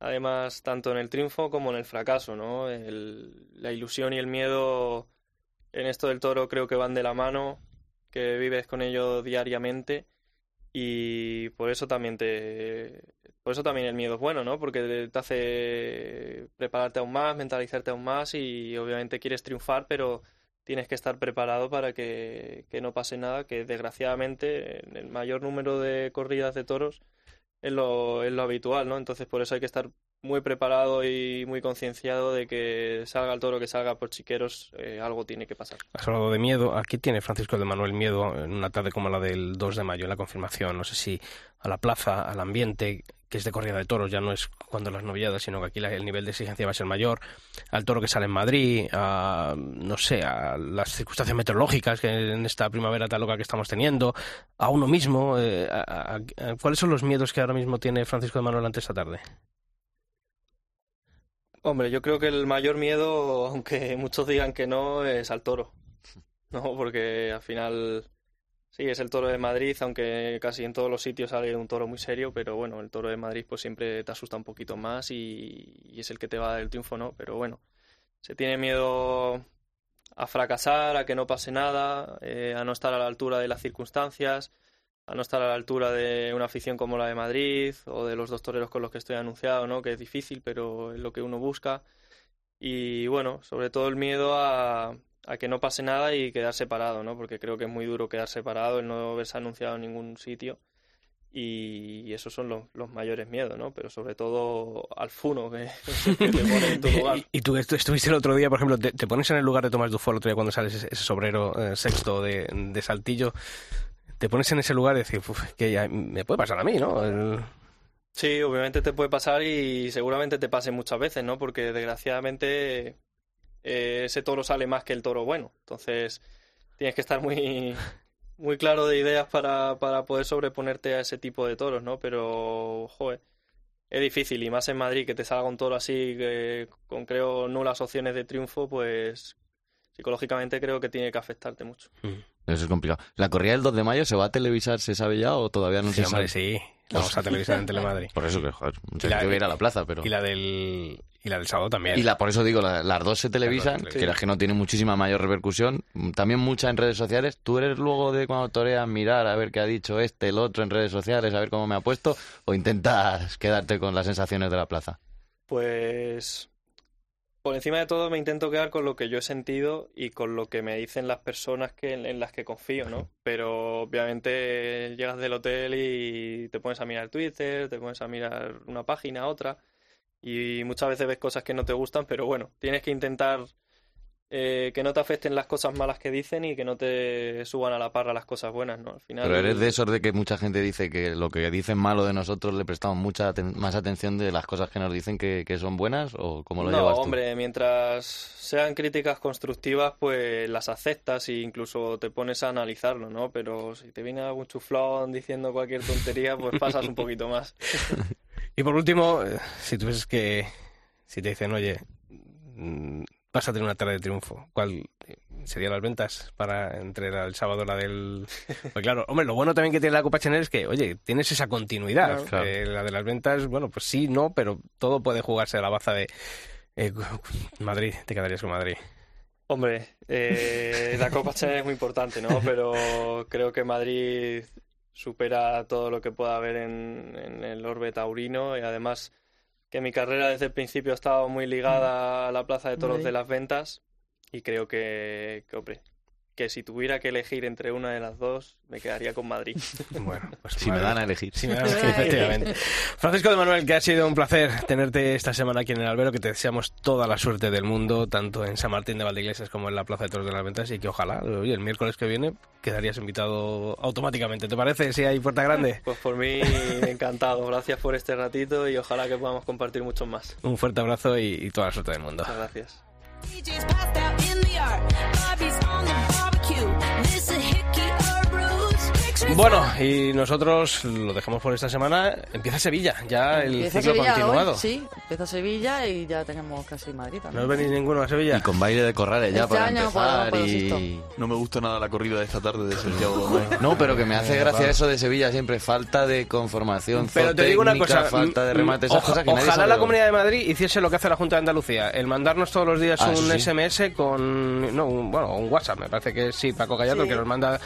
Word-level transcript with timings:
además 0.00 0.62
tanto 0.62 0.90
en 0.90 0.98
el 0.98 1.10
triunfo 1.10 1.50
como 1.50 1.70
en 1.70 1.76
el 1.76 1.84
fracaso, 1.84 2.36
¿no? 2.36 2.68
El- 2.70 3.48
la 3.52 3.72
ilusión 3.72 4.12
y 4.12 4.18
el 4.18 4.26
miedo 4.26 5.08
en 5.72 5.86
esto 5.86 6.08
del 6.08 6.20
toro 6.20 6.48
creo 6.48 6.66
que 6.66 6.76
van 6.76 6.94
de 6.94 7.02
la 7.02 7.14
mano, 7.14 7.58
que 8.10 8.38
vives 8.38 8.66
con 8.66 8.82
ello 8.82 9.22
diariamente 9.22 10.06
y 10.72 11.50
por 11.50 11.70
eso 11.70 11.86
también 11.88 12.18
te 12.18 13.02
por 13.44 13.52
eso 13.52 13.62
también 13.62 13.86
el 13.86 13.94
miedo 13.94 14.14
es 14.14 14.20
bueno, 14.20 14.42
¿no? 14.44 14.58
Porque 14.58 15.08
te 15.12 15.18
hace 15.18 16.48
prepararte 16.56 16.98
aún 17.00 17.12
más, 17.12 17.36
mentalizarte 17.36 17.90
aún 17.90 18.02
más 18.04 18.34
y 18.34 18.76
obviamente 18.78 19.20
quieres 19.20 19.42
triunfar, 19.42 19.86
pero 19.86 20.22
tienes 20.64 20.88
que 20.88 20.94
estar 20.94 21.18
preparado 21.18 21.70
para 21.70 21.92
que, 21.92 22.64
que 22.70 22.80
no 22.80 22.92
pase 22.94 23.18
nada, 23.18 23.46
que 23.46 23.66
desgraciadamente 23.66 24.88
en 24.88 24.96
el 24.96 25.08
mayor 25.08 25.42
número 25.42 25.78
de 25.78 26.10
corridas 26.12 26.54
de 26.54 26.64
toros 26.64 27.02
es 27.62 27.72
lo, 27.72 28.24
es 28.24 28.32
lo 28.32 28.42
habitual, 28.42 28.88
¿no? 28.88 28.96
Entonces 28.98 29.26
por 29.26 29.42
eso 29.42 29.54
hay 29.54 29.60
que 29.60 29.66
estar 29.66 29.90
muy 30.24 30.40
preparado 30.40 31.04
y 31.04 31.44
muy 31.46 31.60
concienciado 31.60 32.32
de 32.32 32.46
que 32.46 33.04
salga 33.06 33.34
el 33.34 33.40
toro 33.40 33.60
que 33.60 33.66
salga 33.66 33.96
por 33.96 34.08
chiqueros, 34.10 34.72
eh, 34.78 34.98
algo 35.00 35.24
tiene 35.26 35.46
que 35.46 35.54
pasar. 35.54 35.78
Has 35.92 36.08
hablado 36.08 36.30
de 36.32 36.38
miedo. 36.38 36.76
Aquí 36.76 36.96
tiene 36.98 37.20
Francisco 37.20 37.58
de 37.58 37.64
Manuel 37.66 37.92
miedo 37.92 38.34
en 38.42 38.52
una 38.52 38.70
tarde 38.70 38.90
como 38.90 39.10
la 39.10 39.20
del 39.20 39.56
2 39.58 39.76
de 39.76 39.84
mayo, 39.84 40.04
en 40.04 40.08
la 40.10 40.16
confirmación. 40.16 40.76
No 40.78 40.82
sé 40.84 40.94
si 40.94 41.20
a 41.60 41.68
la 41.68 41.76
plaza, 41.76 42.22
al 42.22 42.40
ambiente, 42.40 43.04
que 43.28 43.38
es 43.38 43.44
de 43.44 43.50
corrida 43.50 43.76
de 43.76 43.84
toros, 43.84 44.10
ya 44.10 44.20
no 44.20 44.32
es 44.32 44.48
cuando 44.66 44.90
las 44.90 45.02
novilladas, 45.02 45.42
sino 45.42 45.60
que 45.60 45.66
aquí 45.66 45.78
el 45.80 46.04
nivel 46.06 46.24
de 46.24 46.30
exigencia 46.30 46.64
va 46.66 46.70
a 46.70 46.74
ser 46.74 46.86
mayor. 46.86 47.20
Al 47.70 47.84
toro 47.84 48.00
que 48.00 48.08
sale 48.08 48.24
en 48.24 48.30
Madrid, 48.32 48.88
a, 48.92 49.54
no 49.56 49.98
sé, 49.98 50.22
a 50.22 50.56
las 50.56 50.90
circunstancias 50.92 51.36
meteorológicas 51.36 52.00
que 52.00 52.08
en 52.32 52.46
esta 52.46 52.70
primavera 52.70 53.08
tan 53.08 53.20
loca 53.20 53.36
que 53.36 53.42
estamos 53.42 53.68
teniendo, 53.68 54.14
a 54.56 54.70
uno 54.70 54.86
mismo. 54.86 55.36
eh, 55.38 55.68
a- 55.70 55.80
a- 55.82 56.16
a- 56.16 56.56
¿Cuáles 56.60 56.78
son 56.78 56.88
los 56.90 57.02
miedos 57.02 57.32
que 57.34 57.40
ahora 57.42 57.52
mismo 57.54 57.78
tiene 57.78 58.04
Francisco 58.06 58.38
de 58.38 58.42
Manuel 58.44 58.64
ante 58.64 58.80
esta 58.80 58.94
tarde? 58.94 59.20
Hombre, 61.66 61.90
yo 61.90 62.02
creo 62.02 62.18
que 62.18 62.28
el 62.28 62.46
mayor 62.46 62.76
miedo, 62.76 63.46
aunque 63.48 63.96
muchos 63.96 64.26
digan 64.26 64.52
que 64.52 64.66
no, 64.66 65.04
es 65.06 65.30
al 65.30 65.42
toro. 65.42 65.72
No, 66.50 66.76
porque 66.76 67.32
al 67.32 67.42
final 67.42 68.10
sí 68.70 68.84
es 68.88 69.00
el 69.00 69.10
toro 69.10 69.28
de 69.28 69.38
Madrid, 69.38 69.76
aunque 69.80 70.38
casi 70.42 70.64
en 70.64 70.74
todos 70.74 70.90
los 70.90 71.02
sitios 71.02 71.30
sale 71.30 71.56
un 71.56 71.66
toro 71.66 71.86
muy 71.86 71.98
serio, 71.98 72.34
pero 72.34 72.54
bueno, 72.56 72.80
el 72.80 72.90
toro 72.90 73.08
de 73.08 73.16
Madrid 73.16 73.46
pues 73.48 73.62
siempre 73.62 74.04
te 74.04 74.12
asusta 74.12 74.36
un 74.36 74.44
poquito 74.44 74.76
más 74.76 75.10
y, 75.10 75.94
es 75.98 76.10
el 76.10 76.18
que 76.18 76.28
te 76.28 76.38
va 76.38 76.50
a 76.50 76.52
dar 76.52 76.60
el 76.60 76.70
triunfo, 76.70 76.98
¿no? 76.98 77.14
Pero 77.16 77.36
bueno, 77.36 77.60
se 78.20 78.34
tiene 78.34 78.58
miedo 78.58 79.44
a 80.16 80.26
fracasar, 80.26 80.96
a 80.96 81.06
que 81.06 81.14
no 81.14 81.26
pase 81.26 81.50
nada, 81.50 82.18
eh, 82.22 82.54
a 82.56 82.64
no 82.64 82.72
estar 82.72 82.92
a 82.94 82.98
la 82.98 83.06
altura 83.06 83.38
de 83.38 83.48
las 83.48 83.62
circunstancias. 83.62 84.52
A 85.06 85.14
no 85.14 85.22
estar 85.22 85.42
a 85.42 85.48
la 85.48 85.54
altura 85.54 85.92
de 85.92 86.32
una 86.34 86.46
afición 86.46 86.76
como 86.76 86.96
la 86.98 87.06
de 87.06 87.14
Madrid 87.14 87.74
o 87.86 88.06
de 88.06 88.16
los 88.16 88.30
dos 88.30 88.42
toreros 88.42 88.70
con 88.70 88.82
los 88.82 88.90
que 88.90 88.98
estoy 88.98 89.16
anunciado, 89.16 89.66
¿no? 89.66 89.82
Que 89.82 89.92
es 89.92 89.98
difícil, 89.98 90.40
pero 90.42 90.92
es 90.94 91.00
lo 91.00 91.12
que 91.12 91.22
uno 91.22 91.38
busca. 91.38 91.82
Y 92.60 93.06
bueno, 93.08 93.42
sobre 93.42 93.70
todo 93.70 93.88
el 93.88 93.96
miedo 93.96 94.34
a, 94.38 94.96
a 95.26 95.36
que 95.38 95.48
no 95.48 95.60
pase 95.60 95.82
nada 95.82 96.14
y 96.14 96.32
quedar 96.32 96.54
separado, 96.54 97.02
¿no? 97.02 97.16
Porque 97.16 97.38
creo 97.38 97.58
que 97.58 97.64
es 97.64 97.70
muy 97.70 97.84
duro 97.86 98.08
quedar 98.08 98.28
separado, 98.28 98.78
el 98.80 98.86
no 98.88 99.12
haberse 99.12 99.36
anunciado 99.36 99.74
en 99.76 99.82
ningún 99.82 100.16
sitio. 100.16 100.58
Y 101.36 102.12
esos 102.12 102.32
son 102.32 102.48
los, 102.48 102.62
los 102.74 102.88
mayores 102.90 103.28
miedos, 103.28 103.58
¿no? 103.58 103.72
Pero 103.74 103.90
sobre 103.90 104.14
todo 104.14 104.86
al 104.96 105.10
funo 105.10 105.50
que, 105.50 105.68
que 106.18 106.28
te 106.28 106.38
pone 106.38 106.74
en 106.74 106.80
tu 106.80 106.88
lugar. 106.92 107.18
Y, 107.18 107.26
y 107.32 107.40
tú 107.40 107.56
estu- 107.56 107.74
estuviste 107.74 108.08
el 108.08 108.14
otro 108.14 108.36
día, 108.36 108.48
por 108.48 108.58
ejemplo, 108.60 108.78
te, 108.78 108.92
te 108.92 109.06
pones 109.08 109.28
en 109.32 109.38
el 109.38 109.44
lugar 109.44 109.64
de 109.64 109.70
Tomás 109.70 109.90
Dufo 109.90 110.12
el 110.12 110.18
otro 110.18 110.28
día 110.28 110.36
cuando 110.36 110.52
sales 110.52 110.74
ese, 110.74 110.88
ese 110.92 111.02
sobrero 111.02 111.52
eh, 111.58 111.74
sexto 111.74 112.22
de, 112.22 112.46
de 112.52 112.82
Saltillo, 112.82 113.32
te 114.24 114.30
pones 114.30 114.50
en 114.52 114.58
ese 114.58 114.72
lugar 114.72 114.96
y 114.96 115.00
dices, 115.00 115.28
"Uf, 115.28 115.52
que 115.52 115.70
ya 115.70 115.86
me 115.86 116.24
puede 116.24 116.38
pasar 116.38 116.58
a 116.58 116.64
mí, 116.64 116.78
¿no? 116.78 117.04
El- 117.04 117.40
Sí, 118.12 118.40
obviamente 118.42 118.80
te 118.80 118.94
puede 118.94 119.10
pasar 119.10 119.42
y 119.42 119.90
seguramente 119.92 120.38
te 120.38 120.48
pase 120.48 120.70
muchas 120.70 120.98
veces, 120.98 121.22
¿no? 121.24 121.36
Porque 121.38 121.72
desgraciadamente 121.74 122.96
eh, 123.64 124.02
ese 124.06 124.22
toro 124.22 124.42
sale 124.42 124.66
más 124.66 124.82
que 124.84 124.94
el 124.94 125.02
toro 125.02 125.26
bueno. 125.26 125.52
Entonces 125.60 126.22
tienes 126.78 126.94
que 126.94 127.02
estar 127.02 127.20
muy, 127.20 127.74
muy 128.38 128.56
claro 128.56 128.86
de 128.86 128.96
ideas 128.98 129.26
para, 129.28 129.78
para 129.78 130.06
poder 130.06 130.24
sobreponerte 130.24 130.94
a 130.94 131.00
ese 131.00 131.18
tipo 131.18 131.46
de 131.46 131.56
toros, 131.56 131.82
¿no? 131.82 131.98
Pero, 131.98 132.86
joder, 132.96 133.20
es 133.90 134.00
difícil 134.00 134.42
y 134.42 134.48
más 134.48 134.68
en 134.70 134.78
Madrid 134.78 135.04
que 135.06 135.14
te 135.14 135.24
salga 135.26 135.44
un 135.48 135.58
toro 135.58 135.74
así 135.74 136.14
que 136.16 136.68
con 136.86 137.04
creo 137.04 137.46
nulas 137.48 137.82
opciones 137.82 138.14
de 138.14 138.24
triunfo, 138.24 138.68
pues 138.70 139.36
psicológicamente 139.92 140.60
creo 140.62 140.80
que 140.80 140.88
tiene 140.88 141.12
que 141.12 141.18
afectarte 141.18 141.64
mucho. 141.64 141.90
Eso 142.46 142.64
es 142.64 142.68
complicado. 142.68 143.02
¿La 143.16 143.28
corrida 143.30 143.52
del 143.52 143.62
2 143.62 143.74
de 143.74 143.84
mayo 143.84 144.04
se 144.04 144.16
va 144.16 144.26
a 144.26 144.30
televisar, 144.30 144.80
se 144.80 144.94
sabe 144.94 145.18
ya 145.18 145.34
o 145.34 145.48
todavía 145.50 145.82
no 145.82 145.88
Sí, 145.88 145.96
se 146.02 146.06
hombre, 146.06 146.28
sabe? 146.28 146.28
sí. 146.28 146.60
La 146.90 146.98
vamos 147.00 147.16
a 147.16 147.22
televisar 147.22 147.58
en 147.58 147.66
Telemadrid. 147.66 148.08
Por 148.12 148.26
eso 148.26 148.42
que, 148.42 148.50
joder, 148.52 148.74
la- 148.92 149.00
gente 149.00 149.26
va 149.26 149.32
a 149.32 149.36
ir 149.36 149.44
a 149.44 149.48
la 149.48 149.56
plaza, 149.56 149.86
pero... 149.86 150.02
Y 150.04 150.10
la 150.10 150.20
del, 150.20 151.00
y 151.22 151.28
la 151.30 151.38
del 151.38 151.46
sábado 151.46 151.70
también. 151.70 151.98
Y 151.98 152.02
la, 152.02 152.18
por 152.18 152.28
eso 152.28 152.44
digo, 152.44 152.60
la- 152.60 152.82
las 152.82 153.02
dos 153.02 153.18
se 153.18 153.30
televisan, 153.30 153.80
que 153.80 154.04
es 154.04 154.16
que 154.18 154.26
no 154.26 154.36
tiene 154.36 154.52
muchísima 154.52 154.94
mayor 154.94 155.22
repercusión, 155.22 155.82
también 156.14 156.40
mucha 156.40 156.68
en 156.68 156.76
redes 156.76 156.98
sociales. 156.98 157.38
¿Tú 157.42 157.56
eres 157.56 157.78
luego 157.78 158.12
de 158.12 158.26
cuando 158.26 158.50
toreas 158.50 158.86
mirar 158.86 159.26
a 159.26 159.34
ver 159.36 159.50
qué 159.50 159.60
ha 159.60 159.64
dicho 159.66 159.98
este, 159.98 160.28
el 160.28 160.36
otro 160.38 160.62
en 160.62 160.68
redes 160.68 160.92
sociales, 160.92 161.32
a 161.32 161.40
ver 161.40 161.48
cómo 161.48 161.66
me 161.66 161.74
ha 161.76 161.80
puesto, 161.80 162.14
o 162.44 162.52
intentas 162.52 163.38
quedarte 163.38 163.78
con 163.78 163.94
las 163.94 164.04
sensaciones 164.04 164.50
de 164.50 164.56
la 164.58 164.66
plaza? 164.66 165.00
Pues 165.46 166.50
por 167.44 167.54
encima 167.54 167.78
de 167.78 167.84
todo 167.84 168.08
me 168.08 168.16
intento 168.16 168.50
quedar 168.50 168.70
con 168.70 168.86
lo 168.86 168.96
que 168.96 169.10
yo 169.10 169.18
he 169.18 169.22
sentido 169.22 169.90
y 169.94 170.08
con 170.08 170.34
lo 170.34 170.48
que 170.48 170.62
me 170.62 170.78
dicen 170.78 171.06
las 171.06 171.18
personas 171.18 171.74
que, 171.74 171.92
en 171.92 172.18
las 172.18 172.32
que 172.32 172.42
confío, 172.42 172.88
¿no? 172.88 173.10
Pero 173.22 173.82
obviamente 173.82 174.96
llegas 174.96 175.18
del 175.18 175.34
hotel 175.34 175.74
y 175.76 176.48
te 176.48 176.58
pones 176.58 176.80
a 176.80 176.86
mirar 176.86 177.10
Twitter, 177.10 177.68
te 177.68 177.78
pones 177.78 178.00
a 178.00 178.08
mirar 178.08 178.62
una 178.66 178.84
página, 178.84 179.26
otra, 179.26 179.58
y 180.22 180.62
muchas 180.64 180.88
veces 180.88 181.06
ves 181.06 181.18
cosas 181.18 181.42
que 181.42 181.52
no 181.52 181.66
te 181.66 181.74
gustan, 181.74 182.06
pero 182.06 182.24
bueno, 182.24 182.50
tienes 182.60 182.80
que 182.80 182.90
intentar 182.90 183.44
eh, 184.30 184.72
que 184.74 184.82
no 184.82 184.92
te 184.92 185.00
afecten 185.00 185.34
las 185.34 185.46
cosas 185.46 185.76
malas 185.78 185.98
que 185.98 186.10
dicen 186.10 186.44
y 186.44 186.56
que 186.56 186.64
no 186.64 186.76
te 186.76 187.44
suban 187.44 187.72
a 187.72 187.78
la 187.78 187.92
parra 187.92 188.12
las 188.12 188.24
cosas 188.24 188.52
buenas, 188.52 188.80
¿no? 188.80 188.92
Al 188.94 189.00
final... 189.00 189.24
Pero 189.24 189.38
eres 189.38 189.58
de 189.60 189.68
esos 189.68 189.86
de 189.90 190.00
que 190.00 190.12
mucha 190.12 190.36
gente 190.38 190.60
dice 190.60 190.90
que 190.90 191.14
lo 191.14 191.30
que 191.30 191.50
dicen 191.50 191.78
malo 191.78 192.04
de 192.04 192.12
nosotros 192.12 192.54
le 192.54 192.64
prestamos 192.64 192.96
mucha 192.96 193.32
aten- 193.32 193.54
más 193.54 193.74
atención 193.74 194.18
de 194.18 194.32
las 194.32 194.46
cosas 194.46 194.70
que 194.70 194.78
nos 194.80 194.92
dicen 194.92 195.18
que, 195.18 195.44
que 195.46 195.58
son 195.58 195.76
buenas, 195.76 196.14
o 196.18 196.42
cómo 196.42 196.64
lo 196.64 196.70
no, 196.70 196.78
llevas 196.78 196.96
tú? 196.96 197.02
hombre, 197.02 197.36
mientras 197.36 198.04
sean 198.06 198.74
críticas 198.74 199.18
constructivas, 199.20 199.94
pues 199.98 200.48
las 200.50 200.68
aceptas 200.68 201.28
e 201.28 201.34
incluso 201.34 201.98
te 201.98 202.10
pones 202.10 202.42
a 202.42 202.48
analizarlo, 202.48 203.10
¿no? 203.10 203.30
Pero 203.30 203.74
si 203.76 203.92
te 203.92 204.02
viene 204.02 204.20
algún 204.22 204.46
chuflón 204.46 205.12
diciendo 205.12 205.52
cualquier 205.52 205.82
tontería, 205.82 206.36
pues 206.36 206.58
pasas 206.58 206.86
un 206.88 206.94
poquito 206.94 207.28
más. 207.28 207.54
Y 208.56 208.62
por 208.62 208.76
último, 208.76 209.22
eh, 209.24 209.38
si 209.60 209.76
tuvieses 209.76 210.06
que. 210.06 210.46
Si 211.06 211.20
te 211.20 211.30
dicen, 211.30 211.52
oye, 211.52 211.80
mm, 212.54 213.02
vas 213.34 213.48
a 213.48 213.52
tener 213.52 213.64
una 213.64 213.74
tarde 213.74 213.94
de 213.94 213.98
triunfo, 214.00 214.48
¿cuál 214.54 214.88
serían 215.44 215.72
las 215.72 215.82
ventas 215.82 216.32
para 216.36 216.80
entre 216.80 217.10
la- 217.10 217.26
el 217.26 217.34
sábado 217.34 217.64
y 217.64 217.66
la 217.66 217.76
del. 217.76 218.26
Pues 218.72 218.82
claro, 218.82 219.04
hombre, 219.08 219.26
lo 219.26 219.34
bueno 219.34 219.52
también 219.52 219.72
que 219.72 219.80
tiene 219.80 219.92
la 219.92 220.02
Copa 220.02 220.18
Chanel 220.18 220.40
es 220.40 220.48
que, 220.48 220.66
oye, 220.66 220.94
tienes 221.04 221.30
esa 221.32 221.46
continuidad. 221.48 222.24
Claro. 222.24 222.46
Eh, 222.46 222.64
la 222.64 222.82
de 222.82 222.90
las 222.90 223.04
ventas, 223.04 223.46
bueno, 223.46 223.68
pues 223.68 223.84
sí, 223.84 224.08
no, 224.08 224.32
pero 224.32 224.58
todo 224.78 225.02
puede 225.02 225.20
jugarse 225.20 225.58
a 225.58 225.60
la 225.60 225.68
baza 225.68 225.92
de. 225.92 226.06
eh, 226.76 226.92
Madrid, 227.60 227.92
te 228.06 228.14
quedarías 228.14 228.40
con 228.40 228.50
Madrid. 228.50 228.76
Hombre, 229.48 229.96
eh, 230.08 230.96
la 230.98 231.10
Copa 231.10 231.34
Chanel 231.34 231.58
es 231.58 231.64
muy 231.64 231.74
importante, 231.74 232.22
¿no? 232.22 232.40
Pero 232.42 233.26
creo 233.28 233.52
que 233.52 233.62
Madrid 233.64 234.44
supera 234.94 235.64
todo 235.64 235.90
lo 235.90 236.00
que 236.00 236.12
pueda 236.12 236.36
haber 236.36 236.56
en, 236.56 237.14
en 237.18 237.44
el 237.44 237.66
orbe 237.66 237.92
taurino 237.92 238.56
y 238.56 238.60
además 238.62 239.12
que 239.74 239.80
mi 239.80 239.90
carrera 239.90 240.28
desde 240.28 240.44
el 240.44 240.52
principio 240.52 240.92
ha 240.92 240.94
estado 240.94 241.28
muy 241.28 241.48
ligada 241.48 242.28
a 242.28 242.30
la 242.30 242.46
Plaza 242.46 242.70
de 242.70 242.76
Toros 242.76 243.02
de 243.02 243.10
las 243.10 243.26
Ventas 243.26 243.82
y 244.30 244.42
creo 244.42 244.68
que, 244.68 245.46
que, 245.50 245.80
que 246.34 246.48
si 246.48 246.62
tuviera 246.62 246.98
que 246.98 247.08
elegir 247.08 247.44
entre 247.44 247.72
una 247.72 247.90
de 247.92 248.00
las 248.00 248.18
dos, 248.18 248.56
me 248.68 248.80
quedaría 248.80 249.14
con 249.14 249.28
Madrid. 249.28 249.56
Bueno, 249.90 250.30
pues 250.42 250.54
Si 250.54 250.70
me 250.70 250.78
dan 250.78 250.98
a 250.98 251.04
elegir. 251.04 251.32
Sí, 251.34 251.46
me 251.46 251.54
dan 251.54 251.64
a 251.66 251.68
elegir, 251.70 251.90
efectivamente. 251.90 252.54
Francisco 252.54 253.30
de 253.30 253.36
Manuel, 253.36 253.64
que 253.64 253.74
ha 253.74 253.80
sido 253.80 254.06
un 254.06 254.14
placer 254.14 254.50
tenerte 254.66 255.14
esta 255.14 255.32
semana 255.32 255.60
aquí 255.60 255.72
en 255.72 255.80
el 255.80 255.86
Albero, 255.86 256.12
que 256.12 256.18
te 256.18 256.28
deseamos 256.28 256.72
toda 256.82 257.06
la 257.06 257.16
suerte 257.16 257.50
del 257.50 257.64
mundo, 257.64 258.06
tanto 258.06 258.44
en 258.44 258.56
San 258.56 258.70
Martín 258.70 258.98
de 258.98 259.04
Valdeiglesias 259.04 259.48
como 259.50 259.68
en 259.68 259.74
la 259.76 259.84
Plaza 259.84 260.04
de 260.04 260.10
Toros 260.10 260.26
de 260.26 260.32
las 260.32 260.44
Ventas, 260.44 260.70
y 260.70 260.78
que 260.78 260.88
ojalá, 260.88 261.20
oye, 261.22 261.52
el 261.54 261.60
miércoles 261.60 261.96
que 261.96 262.06
viene 262.06 262.34
quedarías 262.60 262.96
invitado 262.96 263.78
automáticamente. 263.80 264.48
¿Te 264.48 264.56
parece? 264.56 264.92
Si 264.92 265.04
hay 265.04 265.20
puerta 265.20 265.42
grande. 265.42 265.80
Pues 265.84 265.98
por 265.98 266.16
mí, 266.16 266.40
encantado. 266.88 267.46
Gracias 267.46 267.78
por 267.78 267.94
este 267.94 268.16
ratito 268.16 268.68
y 268.68 268.76
ojalá 268.76 269.06
que 269.06 269.16
podamos 269.18 269.44
compartir 269.44 269.82
muchos 269.82 270.08
más. 270.08 270.36
Un 270.42 270.56
fuerte 270.56 270.80
abrazo 270.80 271.18
y, 271.18 271.34
y 271.34 271.50
toda 271.50 271.68
la 271.68 271.72
suerte 271.72 271.92
del 271.92 272.00
mundo. 272.00 272.24
Muchas 272.24 272.36
gracias. 272.36 272.84
Bueno, 279.36 279.64
y 279.80 280.12
nosotros 280.12 280.84
lo 280.84 281.12
dejamos 281.12 281.42
por 281.42 281.54
esta 281.54 281.68
semana. 281.68 282.14
Empieza 282.32 282.58
Sevilla, 282.58 282.94
ya 283.08 283.40
el 283.42 283.54
Empieza 283.54 283.80
ciclo 283.80 283.94
Sevilla 283.94 284.14
continuado. 284.14 284.52
hoy, 284.52 284.58
sí, 284.58 284.86
empieza 285.02 285.26
Sevilla 285.26 285.86
y 285.86 286.06
ya 286.06 286.24
tenemos 286.24 286.64
casi 286.66 286.92
Madrid 286.92 287.16
No 287.16 287.22
también. 287.22 287.42
os 287.42 287.48
venís 287.48 287.70
ninguno 287.72 288.02
a 288.02 288.08
Sevilla. 288.08 288.38
Y 288.38 288.40
con 288.42 288.60
baile 288.60 288.82
de 288.82 288.94
corrales 288.94 289.34
ya 289.34 289.42
Este 289.44 289.54
para 289.54 289.68
empezar 289.68 290.30
podemos, 290.30 290.50
y... 290.50 291.00
No 291.16 291.26
me 291.26 291.34
gusta 291.34 291.60
nada 291.60 291.80
la 291.80 291.88
corrida 291.88 292.18
de 292.20 292.26
esta 292.26 292.40
tarde 292.40 292.66
de 292.68 292.76
Santiago. 292.76 293.40
No, 293.60 293.76
pero 293.76 293.96
que 293.96 294.04
me 294.04 294.14
hace 294.14 294.34
Eh, 294.36 294.40
gracia 294.40 294.70
eso 294.70 294.86
de 294.86 294.98
Sevilla 294.98 295.30
siempre, 295.32 295.58
falta 295.58 296.06
de 296.06 296.28
conformación, 296.28 297.08
Pero 297.12 297.34
te 297.34 297.44
digo 297.46 297.62
una 297.62 297.76
cosa, 297.76 298.04
falta 298.04 298.44
de 298.44 298.54
mm, 298.54 298.56
remate, 298.56 298.86
esas 298.86 298.98
oja- 298.98 299.06
cosas 299.08 299.24
que 299.24 299.30
nadie 299.30 299.42
ojalá 299.42 299.54
sabe 299.56 299.68
la 299.68 299.78
Comunidad 299.78 300.06
de 300.06 300.12
Madrid 300.12 300.48
hiciese 300.48 300.80
lo 300.80 300.90
que 300.90 300.96
hace 300.96 301.08
la 301.08 301.16
Junta 301.16 301.36
de 301.36 301.40
Andalucía, 301.40 301.90
el 301.90 302.06
mandarnos 302.06 302.52
todos 302.52 302.66
los 302.66 302.80
días 302.80 303.00
Ah, 303.00 303.10
un 303.10 303.16
sí. 303.16 303.40
SMS 303.40 303.90
con, 303.94 304.74
no, 304.76 304.86
un, 304.86 305.10
bueno, 305.10 305.34
un 305.36 305.50
WhatsApp, 305.52 305.80
me 305.80 305.88
parece 305.88 306.12
que 306.12 306.30
sí, 306.32 306.52
Paco 306.52 306.76
Gallardo, 306.76 307.02
Sí. 307.02 307.08
que 307.08 307.16
nos 307.16 307.26
manda 307.26 307.56
eh, 307.56 307.58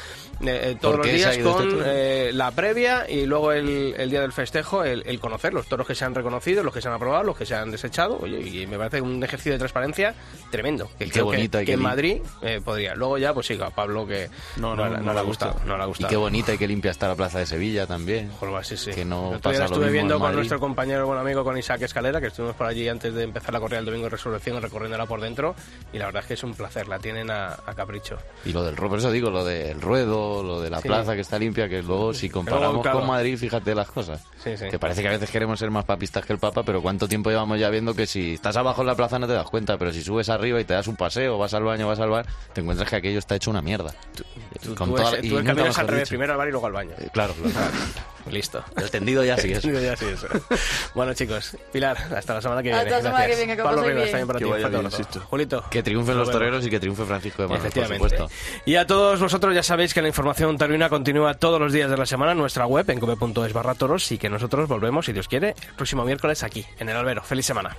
eh, 0.71 0.77
todos 0.81 0.97
¿Por 0.97 1.07
los 1.07 1.15
días 1.15 1.37
con 1.57 1.69
este 1.69 2.29
eh, 2.29 2.33
la 2.33 2.51
previa 2.51 3.09
y 3.09 3.27
luego 3.27 3.53
el, 3.53 3.95
el 3.97 4.11
día 4.11 4.21
del 4.21 4.33
festejo, 4.33 4.85
el, 4.85 5.03
el 5.07 5.19
conocer 5.21 5.53
los 5.55 5.67
toros 5.67 5.87
que 5.87 5.95
se 5.95 6.05
han 6.05 6.15
reconocido, 6.15 6.63
los 6.63 6.73
que 6.75 6.81
se 6.83 6.89
han 6.89 6.95
aprobado, 6.95 7.23
los 7.25 7.37
que 7.37 7.47
se 7.47 7.55
han 7.55 7.71
desechado, 7.71 8.19
oye, 8.21 8.41
y 8.41 8.67
me 8.67 8.77
parece 8.79 9.01
un 9.01 9.23
ejercicio 9.23 9.53
de 9.53 9.59
transparencia 9.59 10.15
tremendo, 10.51 10.91
que 10.99 11.05
Y 11.05 11.07
qué 11.09 11.13
creo 11.15 11.31
que- 11.31 11.37
bonita 11.37 11.63
y 11.63 11.65
que, 11.65 11.67
qué 11.67 11.75
en 11.75 11.81
Madrid 11.83 12.17
eh, 12.43 12.61
podría. 12.65 12.95
Luego 12.95 13.19
ya, 13.19 13.33
pues 13.35 13.47
siga, 13.47 13.67
a 13.67 13.71
Pablo 13.71 14.07
que 14.07 14.29
No, 14.57 14.75
no, 14.75 14.85
no, 14.85 14.91
le- 14.91 14.91
no 14.91 14.97
no 14.99 15.07
le 15.09 15.15
me 15.15 15.21
ha 15.21 15.23
gustado, 15.23 15.53
gusta. 15.53 15.67
no 15.67 15.77
le 15.77 15.83
ha 15.83 15.87
Y 15.87 15.89
gustado. 15.89 16.09
qué 16.11 16.17
bonita 16.17 16.55
y 16.55 16.59
qué 16.59 16.67
limpia 16.69 16.91
está 16.91 17.09
la 17.09 17.15
plaza 17.17 17.39
de 17.39 17.47
Sevilla 17.47 17.87
también. 17.87 18.31
Sí, 18.63 18.77
sí. 18.77 18.91
Que 18.91 19.05
no 19.05 19.31
día 19.31 19.39
pasa 19.41 19.59
lo 19.59 19.65
estuve 19.67 19.79
mismo 19.87 19.93
viendo 19.93 20.15
en 20.15 20.19
con 20.21 20.23
Madrid. 20.27 20.37
nuestro 20.37 20.61
compañero, 20.61 21.07
buen 21.07 21.19
amigo, 21.19 21.45
con 21.45 21.57
Isaac 21.57 21.83
Escalera, 21.83 22.21
que 22.21 22.27
estuvimos 22.29 22.57
por 22.57 22.67
allí 22.67 22.89
antes 22.89 23.15
de 23.15 23.23
empezar 23.25 23.53
la 23.53 23.61
corrida 23.61 23.77
del 23.79 23.87
domingo 23.87 24.05
de 24.07 24.11
Resurrección, 24.11 24.61
recorriéndola 24.61 25.07
por 25.07 25.21
dentro, 25.21 25.55
y 25.93 25.99
la 25.99 26.07
verdad 26.07 26.23
es 26.23 26.29
que 26.29 26.35
es 26.35 26.43
un 26.43 26.55
placer, 26.55 26.89
la 26.89 26.99
tienen 26.99 27.31
a, 27.31 27.53
a 27.65 27.75
capricho. 27.75 28.17
Y 28.45 28.53
lo 28.53 28.65
del 28.65 28.77
ruedo, 28.77 28.91
por 28.91 28.99
eso 28.99 29.11
digo, 29.13 29.31
lo 29.31 29.45
del 29.45 29.81
ruedo, 29.81 30.43
lo 30.43 30.61
de 30.61 30.71
la 30.71 30.81
Sí. 30.81 30.89
plaza 30.89 31.15
que 31.15 31.21
está 31.21 31.38
limpia, 31.39 31.69
que 31.69 31.83
luego 31.83 32.13
si 32.15 32.29
comparamos 32.29 32.83
claro. 32.83 32.99
con 33.01 33.09
Madrid, 33.09 33.37
fíjate 33.39 33.75
las 33.75 33.91
cosas. 33.91 34.23
Sí, 34.43 34.57
sí. 34.57 34.67
Que 34.71 34.79
parece 34.79 35.03
que 35.03 35.09
a 35.09 35.13
veces 35.13 35.31
queremos 35.31 35.59
ser 35.59 35.71
más 35.71 35.85
papistas 35.85 36.25
que 36.27 36.33
el 36.33 36.39
Papa, 36.39 36.63
pero 36.63 36.83
cuánto 36.83 37.09
tiempo 37.09 37.31
llevamos 37.31 37.59
ya 37.59 37.71
viendo 37.71 37.95
que 37.95 38.07
si 38.07 38.35
estás 38.35 38.57
abajo 38.57 38.81
en 38.83 38.87
la 38.89 38.95
plaza 38.95 39.19
no 39.19 39.27
te 39.27 39.33
das 39.33 39.49
cuenta, 39.49 39.79
pero 39.79 39.93
si 39.93 40.03
subes 40.03 40.29
arriba 40.29 40.61
y 40.61 40.65
te 40.65 40.75
das 40.75 40.87
un 40.89 40.97
paseo, 40.97 41.39
vas 41.39 41.55
al 41.55 41.63
baño, 41.65 41.87
vas 41.89 42.01
al 42.01 42.11
bar, 42.11 42.27
te 42.53 42.61
encuentras 42.61 42.89
que 42.89 42.97
aquello 42.97 43.19
está 43.19 43.37
hecho 43.37 43.51
una 43.51 43.63
mierda. 43.63 43.95
Tú, 44.63 44.75
Con 44.75 44.91
tú 44.91 44.97
toda- 44.97 45.17
es, 45.19 45.25
y 45.25 45.29
tú 45.31 45.39
el 45.39 45.49
al 45.49 45.89
revés, 45.89 46.09
primero 46.09 46.33
al 46.33 46.39
bar 46.39 46.49
y 46.49 46.51
luego 46.51 46.67
al 46.67 46.73
baño. 46.73 46.91
Eh, 46.99 47.09
Claro, 47.13 47.35
claro. 47.35 47.55
Listo. 48.33 48.65
El 48.77 48.91
tendido 48.91 49.25
ya 49.25 49.37
sí 49.37 49.53
es. 49.53 49.63
Ya 49.63 49.97
sí 49.97 50.07
es. 50.07 50.27
bueno, 50.95 51.15
chicos, 51.15 51.57
Pilar, 51.73 51.97
hasta 52.15 52.35
la 52.35 52.41
semana 52.43 52.63
que 52.63 52.73
Hasta 52.73 52.85
viene. 52.85 52.97
la 52.97 53.03
semana 53.03 53.27
que 53.27 53.37
viene, 53.37 53.57
que 53.57 53.63
Pablo 53.63 53.83
Rivas 53.83 53.95
bien. 53.97 54.07
también 54.11 54.27
para 54.27 54.39
Que 54.39 54.45
ti. 54.45 54.51
vaya 54.51 54.61
fuerte 54.63 54.77
bien, 54.77 54.87
abrazo. 54.87 55.03
insisto. 55.03 55.21
Julito. 55.29 55.65
Que 55.71 55.83
triunfen 55.83 56.19
los 56.19 56.31
toreros 56.31 56.67
y 56.67 56.71
que 56.71 56.81
triunfe 56.81 57.05
Francisco 57.05 57.43
de 57.43 57.49
Manuel, 57.49 57.73
por 57.73 57.87
supuesto. 57.89 58.31
Y 58.67 58.77
a 58.77 58.87
todos 58.87 59.21
vosotros 59.21 59.55
ya 59.55 59.63
sabéis 59.63 59.95
que 59.95 60.03
la 60.03 60.09
información 60.09 60.57
taurina 60.59 60.89
continúa 60.89 61.35
todos 61.35 61.61
los 61.61 61.73
días 61.73 61.91
de 61.91 61.97
la 61.97 62.07
semana 62.07 62.33
en 62.33 62.39
nuestra 62.39 62.67
web 62.67 62.89
en 62.91 63.01
cope.es 63.01 63.53
barra 63.53 63.75
toros 63.75 64.11
y 64.13 64.19
que 64.19 64.29
nosotros 64.29 64.69
volvemos, 64.69 65.07
si 65.07 65.13
Dios 65.13 65.29
quiere, 65.29 65.55
el 65.69 65.75
próximo 65.75 66.05
miércoles 66.05 66.43
aquí, 66.43 66.65
en 66.79 66.89
el 66.89 66.97
Albero. 66.97 67.23
¡Feliz 67.23 67.47
semana! 67.47 67.77